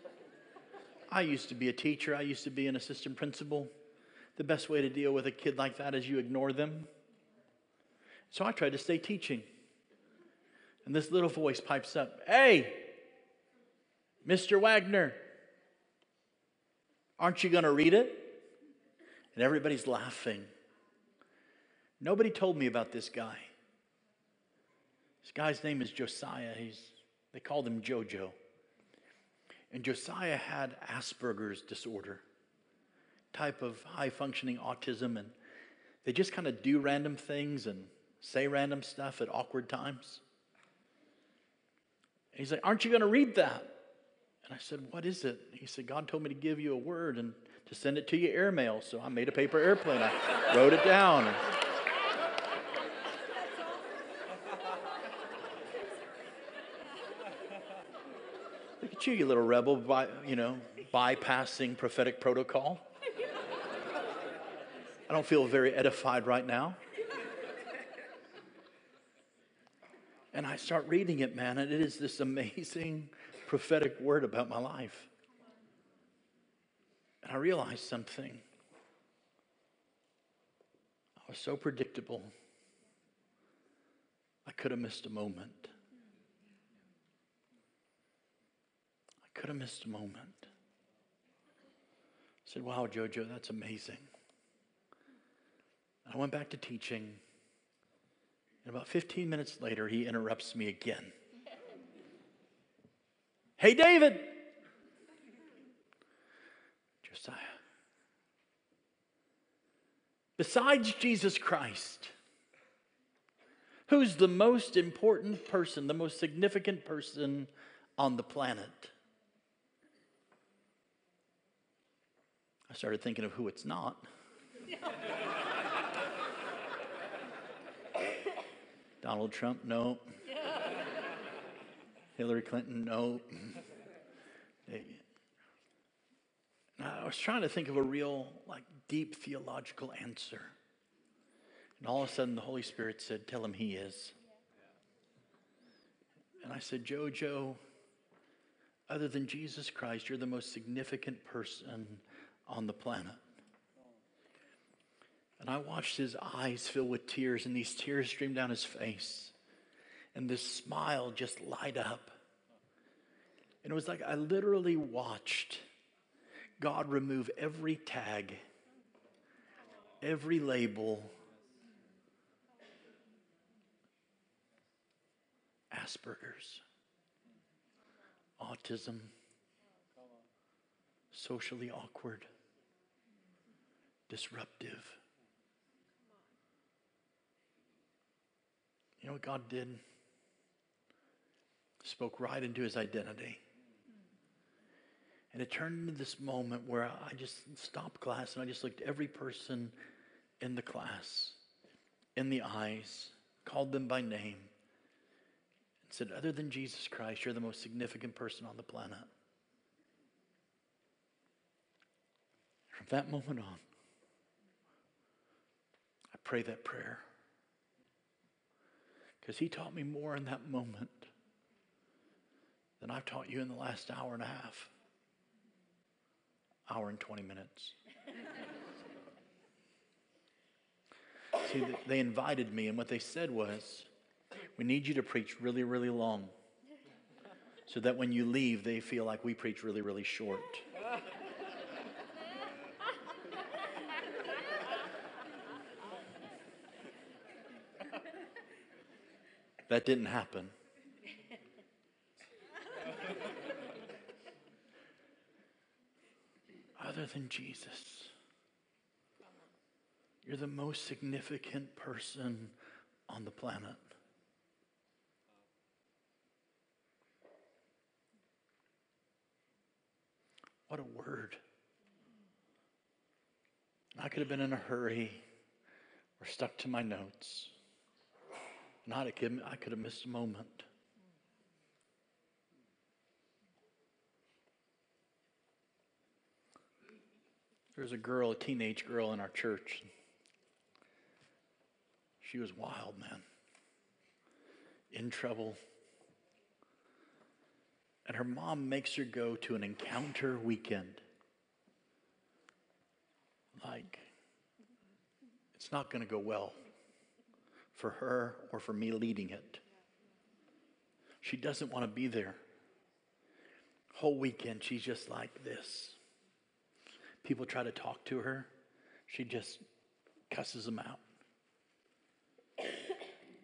I 1.14 1.20
used 1.20 1.48
to 1.50 1.54
be 1.54 1.68
a 1.68 1.72
teacher, 1.72 2.16
I 2.16 2.22
used 2.22 2.42
to 2.42 2.50
be 2.50 2.66
an 2.66 2.74
assistant 2.74 3.14
principal. 3.14 3.70
The 4.36 4.42
best 4.42 4.68
way 4.68 4.82
to 4.82 4.88
deal 4.88 5.12
with 5.12 5.28
a 5.28 5.30
kid 5.30 5.56
like 5.56 5.76
that 5.76 5.94
is 5.94 6.08
you 6.08 6.18
ignore 6.18 6.52
them. 6.52 6.88
So 8.32 8.44
I 8.44 8.50
tried 8.50 8.72
to 8.72 8.78
stay 8.78 8.98
teaching. 8.98 9.40
And 10.86 10.94
this 10.94 11.12
little 11.12 11.28
voice 11.28 11.60
pipes 11.60 11.94
up 11.94 12.18
Hey, 12.26 12.72
Mr. 14.28 14.60
Wagner, 14.60 15.12
aren't 17.16 17.44
you 17.44 17.50
going 17.50 17.62
to 17.62 17.70
read 17.70 17.94
it? 17.94 18.18
And 19.36 19.44
everybody's 19.44 19.86
laughing. 19.86 20.42
Nobody 22.00 22.30
told 22.30 22.56
me 22.56 22.66
about 22.66 22.90
this 22.90 23.08
guy. 23.08 23.36
This 25.22 25.30
guy's 25.32 25.62
name 25.62 25.80
is 25.80 25.92
Josiah. 25.92 26.54
He's, 26.58 26.80
they 27.32 27.38
called 27.38 27.68
him 27.68 27.82
JoJo. 27.82 28.30
And 29.74 29.82
Josiah 29.82 30.36
had 30.36 30.76
Asperger's 30.88 31.60
disorder, 31.60 32.20
type 33.32 33.60
of 33.60 33.82
high 33.82 34.08
functioning 34.08 34.56
autism, 34.56 35.18
and 35.18 35.26
they 36.04 36.12
just 36.12 36.32
kind 36.32 36.46
of 36.46 36.62
do 36.62 36.78
random 36.78 37.16
things 37.16 37.66
and 37.66 37.82
say 38.20 38.46
random 38.46 38.84
stuff 38.84 39.20
at 39.20 39.28
awkward 39.28 39.68
times. 39.68 40.20
And 42.32 42.38
he's 42.38 42.52
like, 42.52 42.60
Aren't 42.62 42.84
you 42.84 42.92
going 42.92 43.00
to 43.00 43.08
read 43.08 43.34
that? 43.34 43.64
And 44.44 44.54
I 44.54 44.58
said, 44.60 44.78
What 44.92 45.04
is 45.04 45.24
it? 45.24 45.40
He 45.50 45.66
said, 45.66 45.88
God 45.88 46.06
told 46.06 46.22
me 46.22 46.28
to 46.28 46.36
give 46.36 46.60
you 46.60 46.72
a 46.72 46.78
word 46.78 47.18
and 47.18 47.32
to 47.66 47.74
send 47.74 47.98
it 47.98 48.06
to 48.08 48.16
you 48.16 48.28
airmail. 48.28 48.80
So 48.80 49.00
I 49.00 49.08
made 49.08 49.28
a 49.28 49.32
paper 49.32 49.58
airplane. 49.58 50.00
I 50.00 50.54
wrote 50.54 50.72
it 50.72 50.84
down. 50.84 51.26
about 51.26 51.53
you, 59.06 59.12
you 59.12 59.26
little 59.26 59.42
rebel, 59.42 59.76
by, 59.76 60.08
you 60.26 60.36
know, 60.36 60.58
bypassing 60.92 61.76
prophetic 61.76 62.20
protocol. 62.20 62.80
I 65.08 65.12
don't 65.12 65.26
feel 65.26 65.46
very 65.46 65.74
edified 65.74 66.26
right 66.26 66.46
now. 66.46 66.76
And 70.32 70.46
I 70.46 70.56
start 70.56 70.86
reading 70.88 71.20
it, 71.20 71.36
man, 71.36 71.58
and 71.58 71.72
it 71.72 71.80
is 71.80 71.96
this 71.96 72.18
amazing 72.18 73.08
prophetic 73.46 74.00
word 74.00 74.24
about 74.24 74.48
my 74.48 74.58
life. 74.58 75.06
And 77.22 77.30
I 77.30 77.36
realized 77.36 77.84
something. 77.88 78.38
I 81.16 81.22
was 81.28 81.38
so 81.38 81.56
predictable, 81.56 82.22
I 84.46 84.52
could 84.52 84.72
have 84.72 84.80
missed 84.80 85.06
a 85.06 85.10
moment. 85.10 85.68
Could 89.34 89.48
have 89.48 89.58
missed 89.58 89.84
a 89.84 89.88
moment. 89.88 90.16
I 90.42 90.46
said, 92.46 92.62
Wow, 92.62 92.86
JoJo, 92.86 93.28
that's 93.28 93.50
amazing. 93.50 93.98
I 96.12 96.16
went 96.16 96.32
back 96.32 96.50
to 96.50 96.56
teaching. 96.56 97.14
And 98.64 98.74
about 98.74 98.88
15 98.88 99.28
minutes 99.28 99.58
later, 99.60 99.88
he 99.88 100.06
interrupts 100.06 100.56
me 100.56 100.68
again. 100.68 101.04
hey, 103.56 103.74
David! 103.74 104.20
Josiah. 107.02 107.34
Besides 110.36 110.92
Jesus 110.92 111.38
Christ, 111.38 112.08
who's 113.88 114.16
the 114.16 114.28
most 114.28 114.76
important 114.76 115.46
person, 115.46 115.86
the 115.86 115.94
most 115.94 116.18
significant 116.18 116.84
person 116.84 117.46
on 117.98 118.16
the 118.16 118.22
planet? 118.22 118.90
I 122.74 122.76
started 122.76 123.00
thinking 123.02 123.24
of 123.24 123.30
who 123.30 123.46
it's 123.46 123.64
not. 123.64 124.04
Donald 129.00 129.30
Trump, 129.30 129.60
no. 129.64 130.00
Hillary 132.16 132.42
Clinton, 132.42 132.84
no. 132.84 133.20
I 136.80 137.04
was 137.04 137.16
trying 137.16 137.42
to 137.42 137.48
think 137.48 137.68
of 137.68 137.76
a 137.76 137.82
real, 137.82 138.26
like, 138.48 138.64
deep 138.88 139.22
theological 139.22 139.92
answer. 140.02 140.42
And 141.78 141.86
all 141.86 142.02
of 142.02 142.10
a 142.10 142.12
sudden, 142.12 142.34
the 142.34 142.40
Holy 142.40 142.62
Spirit 142.62 143.00
said, 143.00 143.28
Tell 143.28 143.44
him 143.44 143.52
he 143.52 143.76
is. 143.76 144.10
And 146.42 146.52
I 146.52 146.58
said, 146.58 146.84
Jojo, 146.84 147.54
other 148.90 149.06
than 149.06 149.28
Jesus 149.28 149.70
Christ, 149.70 150.08
you're 150.08 150.18
the 150.18 150.26
most 150.26 150.52
significant 150.52 151.24
person 151.24 151.86
on 152.48 152.66
the 152.66 152.72
planet. 152.72 153.14
And 155.40 155.50
I 155.50 155.58
watched 155.58 155.96
his 155.96 156.16
eyes 156.20 156.66
fill 156.66 156.88
with 156.88 157.06
tears, 157.06 157.44
and 157.44 157.54
these 157.54 157.74
tears 157.74 158.08
streamed 158.08 158.34
down 158.34 158.50
his 158.50 158.64
face. 158.64 159.30
And 160.14 160.28
this 160.28 160.42
smile 160.42 161.10
just 161.10 161.40
light 161.42 161.76
up. 161.76 162.10
And 163.62 163.70
it 163.70 163.74
was 163.74 163.88
like 163.88 164.02
I 164.02 164.14
literally 164.14 164.76
watched 164.76 165.58
God 166.60 166.88
remove 166.88 167.30
every 167.36 167.76
tag, 167.76 168.34
every 170.02 170.38
label, 170.38 171.02
Asperger's, 175.74 176.60
autism, 178.40 179.00
socially 181.10 181.70
awkward, 181.70 182.24
disruptive. 184.14 184.84
You 189.00 189.08
know 189.08 189.14
what 189.14 189.22
God 189.22 189.40
did? 189.48 189.76
Spoke 191.82 192.20
right 192.20 192.40
into 192.40 192.62
his 192.62 192.76
identity. 192.76 193.38
And 195.32 195.42
it 195.42 195.50
turned 195.50 195.88
into 195.88 195.98
this 195.98 196.20
moment 196.20 196.62
where 196.68 196.84
I 196.84 197.14
just 197.14 197.58
stopped 197.58 198.00
class 198.00 198.34
and 198.34 198.44
I 198.44 198.46
just 198.46 198.62
looked 198.62 198.82
every 198.82 199.08
person 199.08 199.72
in 200.40 200.54
the 200.54 200.62
class 200.62 201.32
in 202.16 202.30
the 202.30 202.42
eyes, 202.42 203.08
called 203.44 203.72
them 203.72 203.88
by 203.88 204.00
name, 204.00 204.36
and 204.36 205.90
said, 205.90 206.12
Other 206.16 206.30
than 206.30 206.50
Jesus 206.50 206.86
Christ, 206.86 207.24
you're 207.24 207.34
the 207.34 207.40
most 207.40 207.60
significant 207.60 208.14
person 208.14 208.46
on 208.46 208.56
the 208.56 208.62
planet. 208.62 208.96
From 212.68 212.86
that 212.90 213.10
moment 213.10 213.40
on, 213.40 213.58
pray 216.34 216.42
that 216.42 216.64
prayer. 216.64 216.98
Because 219.20 219.38
he 219.38 219.48
taught 219.48 219.72
me 219.72 219.84
more 219.84 220.16
in 220.16 220.24
that 220.24 220.50
moment 220.50 220.90
than 222.80 222.90
I've 222.90 223.04
taught 223.04 223.30
you 223.30 223.40
in 223.40 223.46
the 223.46 223.54
last 223.54 223.88
hour 223.88 224.14
and 224.14 224.22
a 224.24 224.26
half, 224.26 224.68
hour 226.68 226.88
and 226.88 226.98
20 226.98 227.22
minutes. 227.22 227.74
See, 231.52 231.64
they 231.86 232.00
invited 232.00 232.52
me, 232.52 232.66
and 232.66 232.76
what 232.76 232.88
they 232.88 232.98
said 232.98 233.30
was, 233.30 233.84
We 234.58 234.64
need 234.64 234.88
you 234.88 234.94
to 234.94 235.04
preach 235.04 235.40
really, 235.40 235.62
really 235.62 235.90
long 235.90 236.24
so 237.66 237.78
that 237.78 237.96
when 237.96 238.10
you 238.10 238.24
leave, 238.24 238.64
they 238.64 238.80
feel 238.80 239.04
like 239.04 239.24
we 239.24 239.34
preach 239.34 239.62
really, 239.62 239.82
really 239.82 240.02
short. 240.02 240.40
That 249.74 249.84
didn't 249.84 250.06
happen. 250.06 250.48
Other 256.86 257.06
than 257.06 257.28
Jesus, 257.28 258.04
you're 260.24 260.36
the 260.36 260.46
most 260.46 260.86
significant 260.86 261.74
person 261.74 262.50
on 263.08 263.24
the 263.24 263.32
planet. 263.32 263.74
What 270.68 270.78
a 270.78 270.84
word. 270.84 271.34
I 273.98 274.08
could 274.08 274.20
have 274.20 274.28
been 274.28 274.38
in 274.40 274.52
a 274.52 274.56
hurry 274.56 275.24
or 276.20 276.28
stuck 276.28 276.56
to 276.58 276.68
my 276.68 276.82
notes. 276.82 277.48
Not 278.86 279.06
a 279.06 279.12
kid, 279.12 279.40
I 279.50 279.56
could 279.56 279.72
have 279.72 279.78
missed 279.78 280.04
a 280.04 280.08
moment. 280.08 280.46
There 287.74 287.82
was 287.82 287.92
a 287.92 287.98
girl, 287.98 288.30
a 288.30 288.34
teenage 288.36 288.86
girl 288.86 289.12
in 289.12 289.20
our 289.20 289.30
church. 289.30 289.82
She 292.20 292.38
was 292.38 292.56
wild, 292.56 292.94
man. 293.00 293.20
In 294.92 295.10
trouble. 295.10 295.56
And 298.06 298.16
her 298.16 298.24
mom 298.24 298.68
makes 298.68 298.94
her 298.96 299.04
go 299.04 299.34
to 299.36 299.54
an 299.54 299.64
encounter 299.64 300.38
weekend. 300.38 301.00
Like, 303.64 303.98
it's 305.54 305.72
not 305.72 305.90
going 305.90 306.04
to 306.04 306.10
go 306.10 306.18
well 306.18 306.52
for 307.74 307.90
her 307.90 308.36
or 308.52 308.60
for 308.60 308.72
me 308.72 308.92
leading 308.92 309.30
it. 309.30 309.58
She 311.20 311.36
doesn't 311.36 311.72
want 311.72 311.84
to 311.84 311.88
be 311.88 312.06
there. 312.06 312.36
Whole 313.94 314.18
weekend, 314.18 314.62
she's 314.62 314.82
just 314.82 315.08
like 315.08 315.44
this. 315.44 315.90
People 317.22 317.46
try 317.46 317.62
to 317.62 317.72
talk 317.72 318.04
to 318.06 318.18
her, 318.18 318.46
she 319.06 319.24
just 319.24 319.58
cusses 320.30 320.64
them 320.64 320.78
out. 320.78 320.98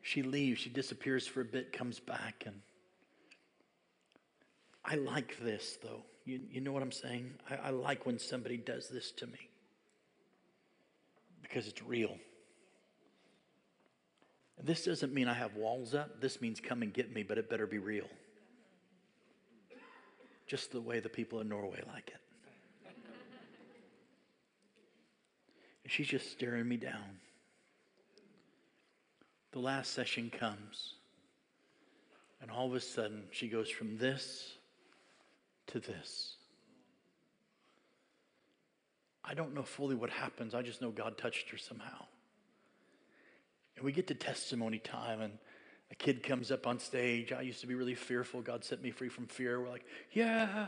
She 0.03 0.23
leaves, 0.23 0.61
she 0.61 0.71
disappears 0.71 1.27
for 1.27 1.41
a 1.41 1.45
bit, 1.45 1.73
comes 1.73 2.01
back, 2.01 2.45
and 2.47 2.61
I 4.85 4.97
like 4.97 5.39
this 5.41 5.79
though. 5.83 6.03
You, 6.25 6.41
you 6.51 6.61
know 6.61 6.73
what 6.73 6.83
I'm 6.83 6.93
saying? 6.93 7.33
I, 7.49 7.69
I 7.69 7.71
like 7.71 8.07
when 8.07 8.19
somebody 8.19 8.57
does 8.57 8.89
this 8.89 9.13
to 9.13 9.27
me 9.27 9.51
because 11.43 11.67
it's 11.67 11.83
real. 11.83 12.17
This 14.63 14.85
doesn't 14.85 15.13
mean 15.15 15.29
I 15.29 15.35
have 15.35 15.55
walls 15.57 15.95
up. 15.95 16.21
This 16.21 16.41
means 16.41 16.61
come 16.61 16.83
and 16.83 16.93
get 16.93 17.15
me, 17.15 17.23
but 17.23 17.39
it 17.39 17.49
better 17.49 17.67
be 17.67 17.79
real. 17.79 18.09
Just 20.47 20.73
the 20.73 20.81
way 20.81 21.01
the 21.01 21.09
people 21.09 21.41
in 21.41 21.49
Norway 21.49 21.83
like 21.93 22.09
it. 22.09 22.95
And 25.85 25.93
she's 25.93 26.09
just 26.09 26.31
staring 26.33 26.69
me 26.69 26.77
down. 26.77 27.19
The 29.53 29.61
last 29.61 29.93
session 29.93 30.31
comes, 30.31 30.95
and 32.41 32.51
all 32.51 32.67
of 32.67 32.75
a 32.75 32.81
sudden 32.81 33.25
she 33.33 33.49
goes 33.49 33.69
from 33.69 33.97
this 33.99 34.53
to 35.69 35.81
this. 35.81 36.37
I 39.25 39.35
don't 39.35 39.55
know 39.55 39.63
fully 39.63 39.95
what 39.95 40.11
happens. 40.11 40.55
I 40.55 40.63
just 40.63 40.81
know 40.81 40.91
God 40.91 41.19
touched 41.19 41.51
her 41.51 41.59
somehow. 41.59 42.05
And 43.81 43.87
we 43.87 43.93
get 43.93 44.09
to 44.09 44.15
testimony 44.15 44.79
time, 44.79 45.23
and 45.23 45.39
a 45.91 45.95
kid 45.95 46.23
comes 46.23 46.51
up 46.51 46.67
on 46.67 46.79
stage. 46.79 47.33
I 47.33 47.41
used 47.41 47.63
to 47.63 47.67
be 47.67 47.75
really 47.75 47.95
fearful. 47.95 48.43
God 48.43 48.63
set 48.63 48.83
me 48.83 48.91
free 48.91 49.09
from 49.09 49.27
fear. 49.27 49.59
We're 49.59 49.71
like, 49.71 49.87
yeah. 50.13 50.67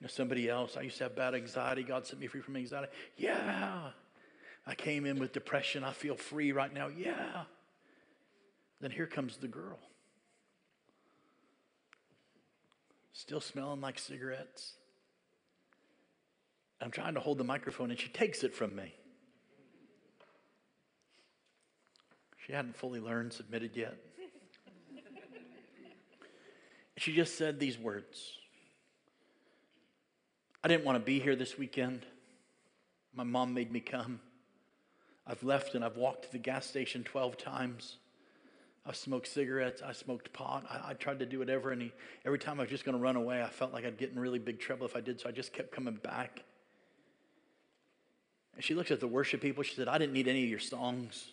You 0.00 0.02
know, 0.02 0.08
somebody 0.08 0.48
else, 0.48 0.76
I 0.76 0.80
used 0.80 0.98
to 0.98 1.04
have 1.04 1.14
bad 1.14 1.36
anxiety. 1.36 1.84
God 1.84 2.04
set 2.08 2.18
me 2.18 2.26
free 2.26 2.40
from 2.40 2.56
anxiety. 2.56 2.88
Yeah. 3.16 3.90
I 4.66 4.74
came 4.74 5.06
in 5.06 5.20
with 5.20 5.32
depression. 5.32 5.84
I 5.84 5.92
feel 5.92 6.16
free 6.16 6.50
right 6.50 6.74
now. 6.74 6.88
Yeah. 6.88 7.44
Then 8.80 8.90
here 8.90 9.06
comes 9.06 9.36
the 9.36 9.46
girl. 9.46 9.78
Still 13.12 13.40
smelling 13.40 13.80
like 13.80 14.00
cigarettes. 14.00 14.72
I'm 16.80 16.90
trying 16.90 17.14
to 17.14 17.20
hold 17.20 17.38
the 17.38 17.44
microphone 17.44 17.92
and 17.92 18.00
she 18.00 18.08
takes 18.08 18.42
it 18.42 18.52
from 18.52 18.74
me. 18.74 18.94
She 22.50 22.56
hadn't 22.56 22.76
fully 22.76 22.98
learned, 22.98 23.32
submitted 23.32 23.76
yet. 23.76 23.94
she 26.96 27.14
just 27.14 27.38
said 27.38 27.60
these 27.60 27.78
words 27.78 28.38
I 30.64 30.66
didn't 30.66 30.84
want 30.84 30.96
to 30.96 31.04
be 31.04 31.20
here 31.20 31.36
this 31.36 31.56
weekend. 31.56 32.04
My 33.14 33.22
mom 33.22 33.54
made 33.54 33.70
me 33.70 33.78
come. 33.78 34.18
I've 35.28 35.44
left 35.44 35.76
and 35.76 35.84
I've 35.84 35.96
walked 35.96 36.24
to 36.24 36.32
the 36.32 36.38
gas 36.38 36.66
station 36.66 37.04
12 37.04 37.36
times. 37.36 37.98
I've 38.84 38.96
smoked 38.96 39.28
cigarettes. 39.28 39.80
I 39.80 39.92
smoked 39.92 40.32
pot. 40.32 40.64
I, 40.68 40.90
I 40.90 40.94
tried 40.94 41.20
to 41.20 41.26
do 41.26 41.38
whatever. 41.38 41.70
And 41.70 41.80
he, 41.80 41.92
every 42.26 42.40
time 42.40 42.58
I 42.58 42.64
was 42.64 42.70
just 42.70 42.84
going 42.84 42.96
to 42.96 43.00
run 43.00 43.14
away, 43.14 43.44
I 43.44 43.48
felt 43.48 43.72
like 43.72 43.84
I'd 43.84 43.96
get 43.96 44.10
in 44.10 44.18
really 44.18 44.40
big 44.40 44.58
trouble 44.58 44.86
if 44.86 44.96
I 44.96 45.00
did. 45.00 45.20
So 45.20 45.28
I 45.28 45.32
just 45.32 45.52
kept 45.52 45.70
coming 45.70 46.00
back. 46.02 46.42
And 48.56 48.64
she 48.64 48.74
looks 48.74 48.90
at 48.90 48.98
the 48.98 49.06
worship 49.06 49.40
people. 49.40 49.62
She 49.62 49.76
said, 49.76 49.86
I 49.86 49.98
didn't 49.98 50.14
need 50.14 50.26
any 50.26 50.42
of 50.42 50.50
your 50.50 50.58
songs. 50.58 51.30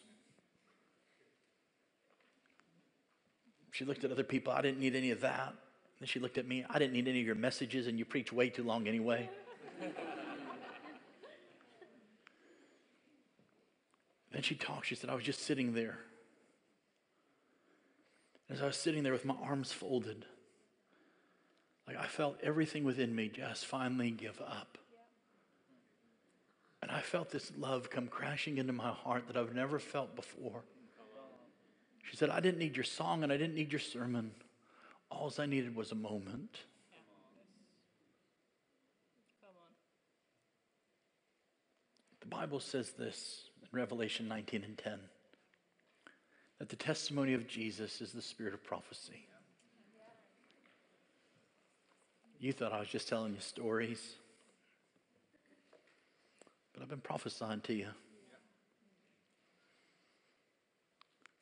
She 3.78 3.86
looked 3.86 4.04
at 4.04 4.12
other 4.12 4.24
people. 4.24 4.52
I 4.52 4.64
didn't 4.64 4.80
need 4.80 4.96
any 4.96 5.12
of 5.12 5.22
that. 5.22 5.54
Then 6.00 6.08
she 6.08 6.20
looked 6.20 6.40
at 6.40 6.48
me. 6.48 6.66
I 6.68 6.80
didn't 6.80 6.94
need 6.94 7.08
any 7.08 7.20
of 7.20 7.28
your 7.28 7.36
messages, 7.36 7.86
and 7.86 8.00
you 8.00 8.06
preach 8.06 8.34
way 8.34 8.50
too 8.50 8.64
long 8.64 8.88
anyway. 8.88 9.30
then 14.32 14.42
she 14.42 14.56
talked. 14.56 14.88
She 14.88 14.96
said, 14.96 15.12
I 15.12 15.14
was 15.14 15.24
just 15.24 15.42
sitting 15.42 15.76
there. 15.76 16.00
As 18.50 18.64
I 18.64 18.66
was 18.66 18.78
sitting 18.78 19.04
there 19.04 19.14
with 19.14 19.26
my 19.26 19.36
arms 19.44 19.72
folded, 19.72 20.26
like 21.86 21.98
I 21.98 22.08
felt 22.08 22.40
everything 22.42 22.84
within 22.84 23.14
me 23.16 23.30
just 23.30 23.68
finally 23.68 24.10
give 24.10 24.42
up. 24.42 24.80
And 26.82 26.90
I 26.90 27.02
felt 27.02 27.30
this 27.30 27.52
love 27.60 27.92
come 27.92 28.08
crashing 28.08 28.58
into 28.58 28.74
my 28.74 28.90
heart 28.90 29.28
that 29.28 29.38
I've 29.38 29.54
never 29.54 29.78
felt 29.78 30.16
before. 30.16 30.64
She 32.10 32.16
said, 32.16 32.30
I 32.30 32.40
didn't 32.40 32.60
need 32.60 32.76
your 32.76 32.86
song 32.86 33.24
and 33.24 33.32
I 33.32 33.38
didn't 33.38 33.56
need 33.56 33.72
your 33.72 33.80
sermon. 33.80 34.32
All 35.12 35.32
I 35.38 35.46
needed 35.46 35.76
was 35.76 35.92
a 35.92 35.96
moment. 35.96 36.58
The 42.22 42.28
Bible 42.28 42.60
says 42.60 42.92
this 42.92 43.50
in 43.62 43.68
Revelation 43.78 44.28
19 44.28 44.64
and 44.64 44.78
10 44.78 45.00
that 46.60 46.70
the 46.70 46.76
testimony 46.76 47.34
of 47.34 47.48
Jesus 47.48 48.02
is 48.02 48.12
the 48.12 48.22
spirit 48.22 48.54
of 48.54 48.64
prophecy. 48.64 49.28
You 52.40 52.52
thought 52.52 52.74
I 52.74 52.80
was 52.80 52.90
just 52.90 53.08
telling 53.08 53.34
you 53.34 53.40
stories, 53.40 54.16
but 56.74 56.82
I've 56.82 56.90
been 56.90 57.00
prophesying 57.00 57.62
to 57.62 57.74
you. 57.74 57.88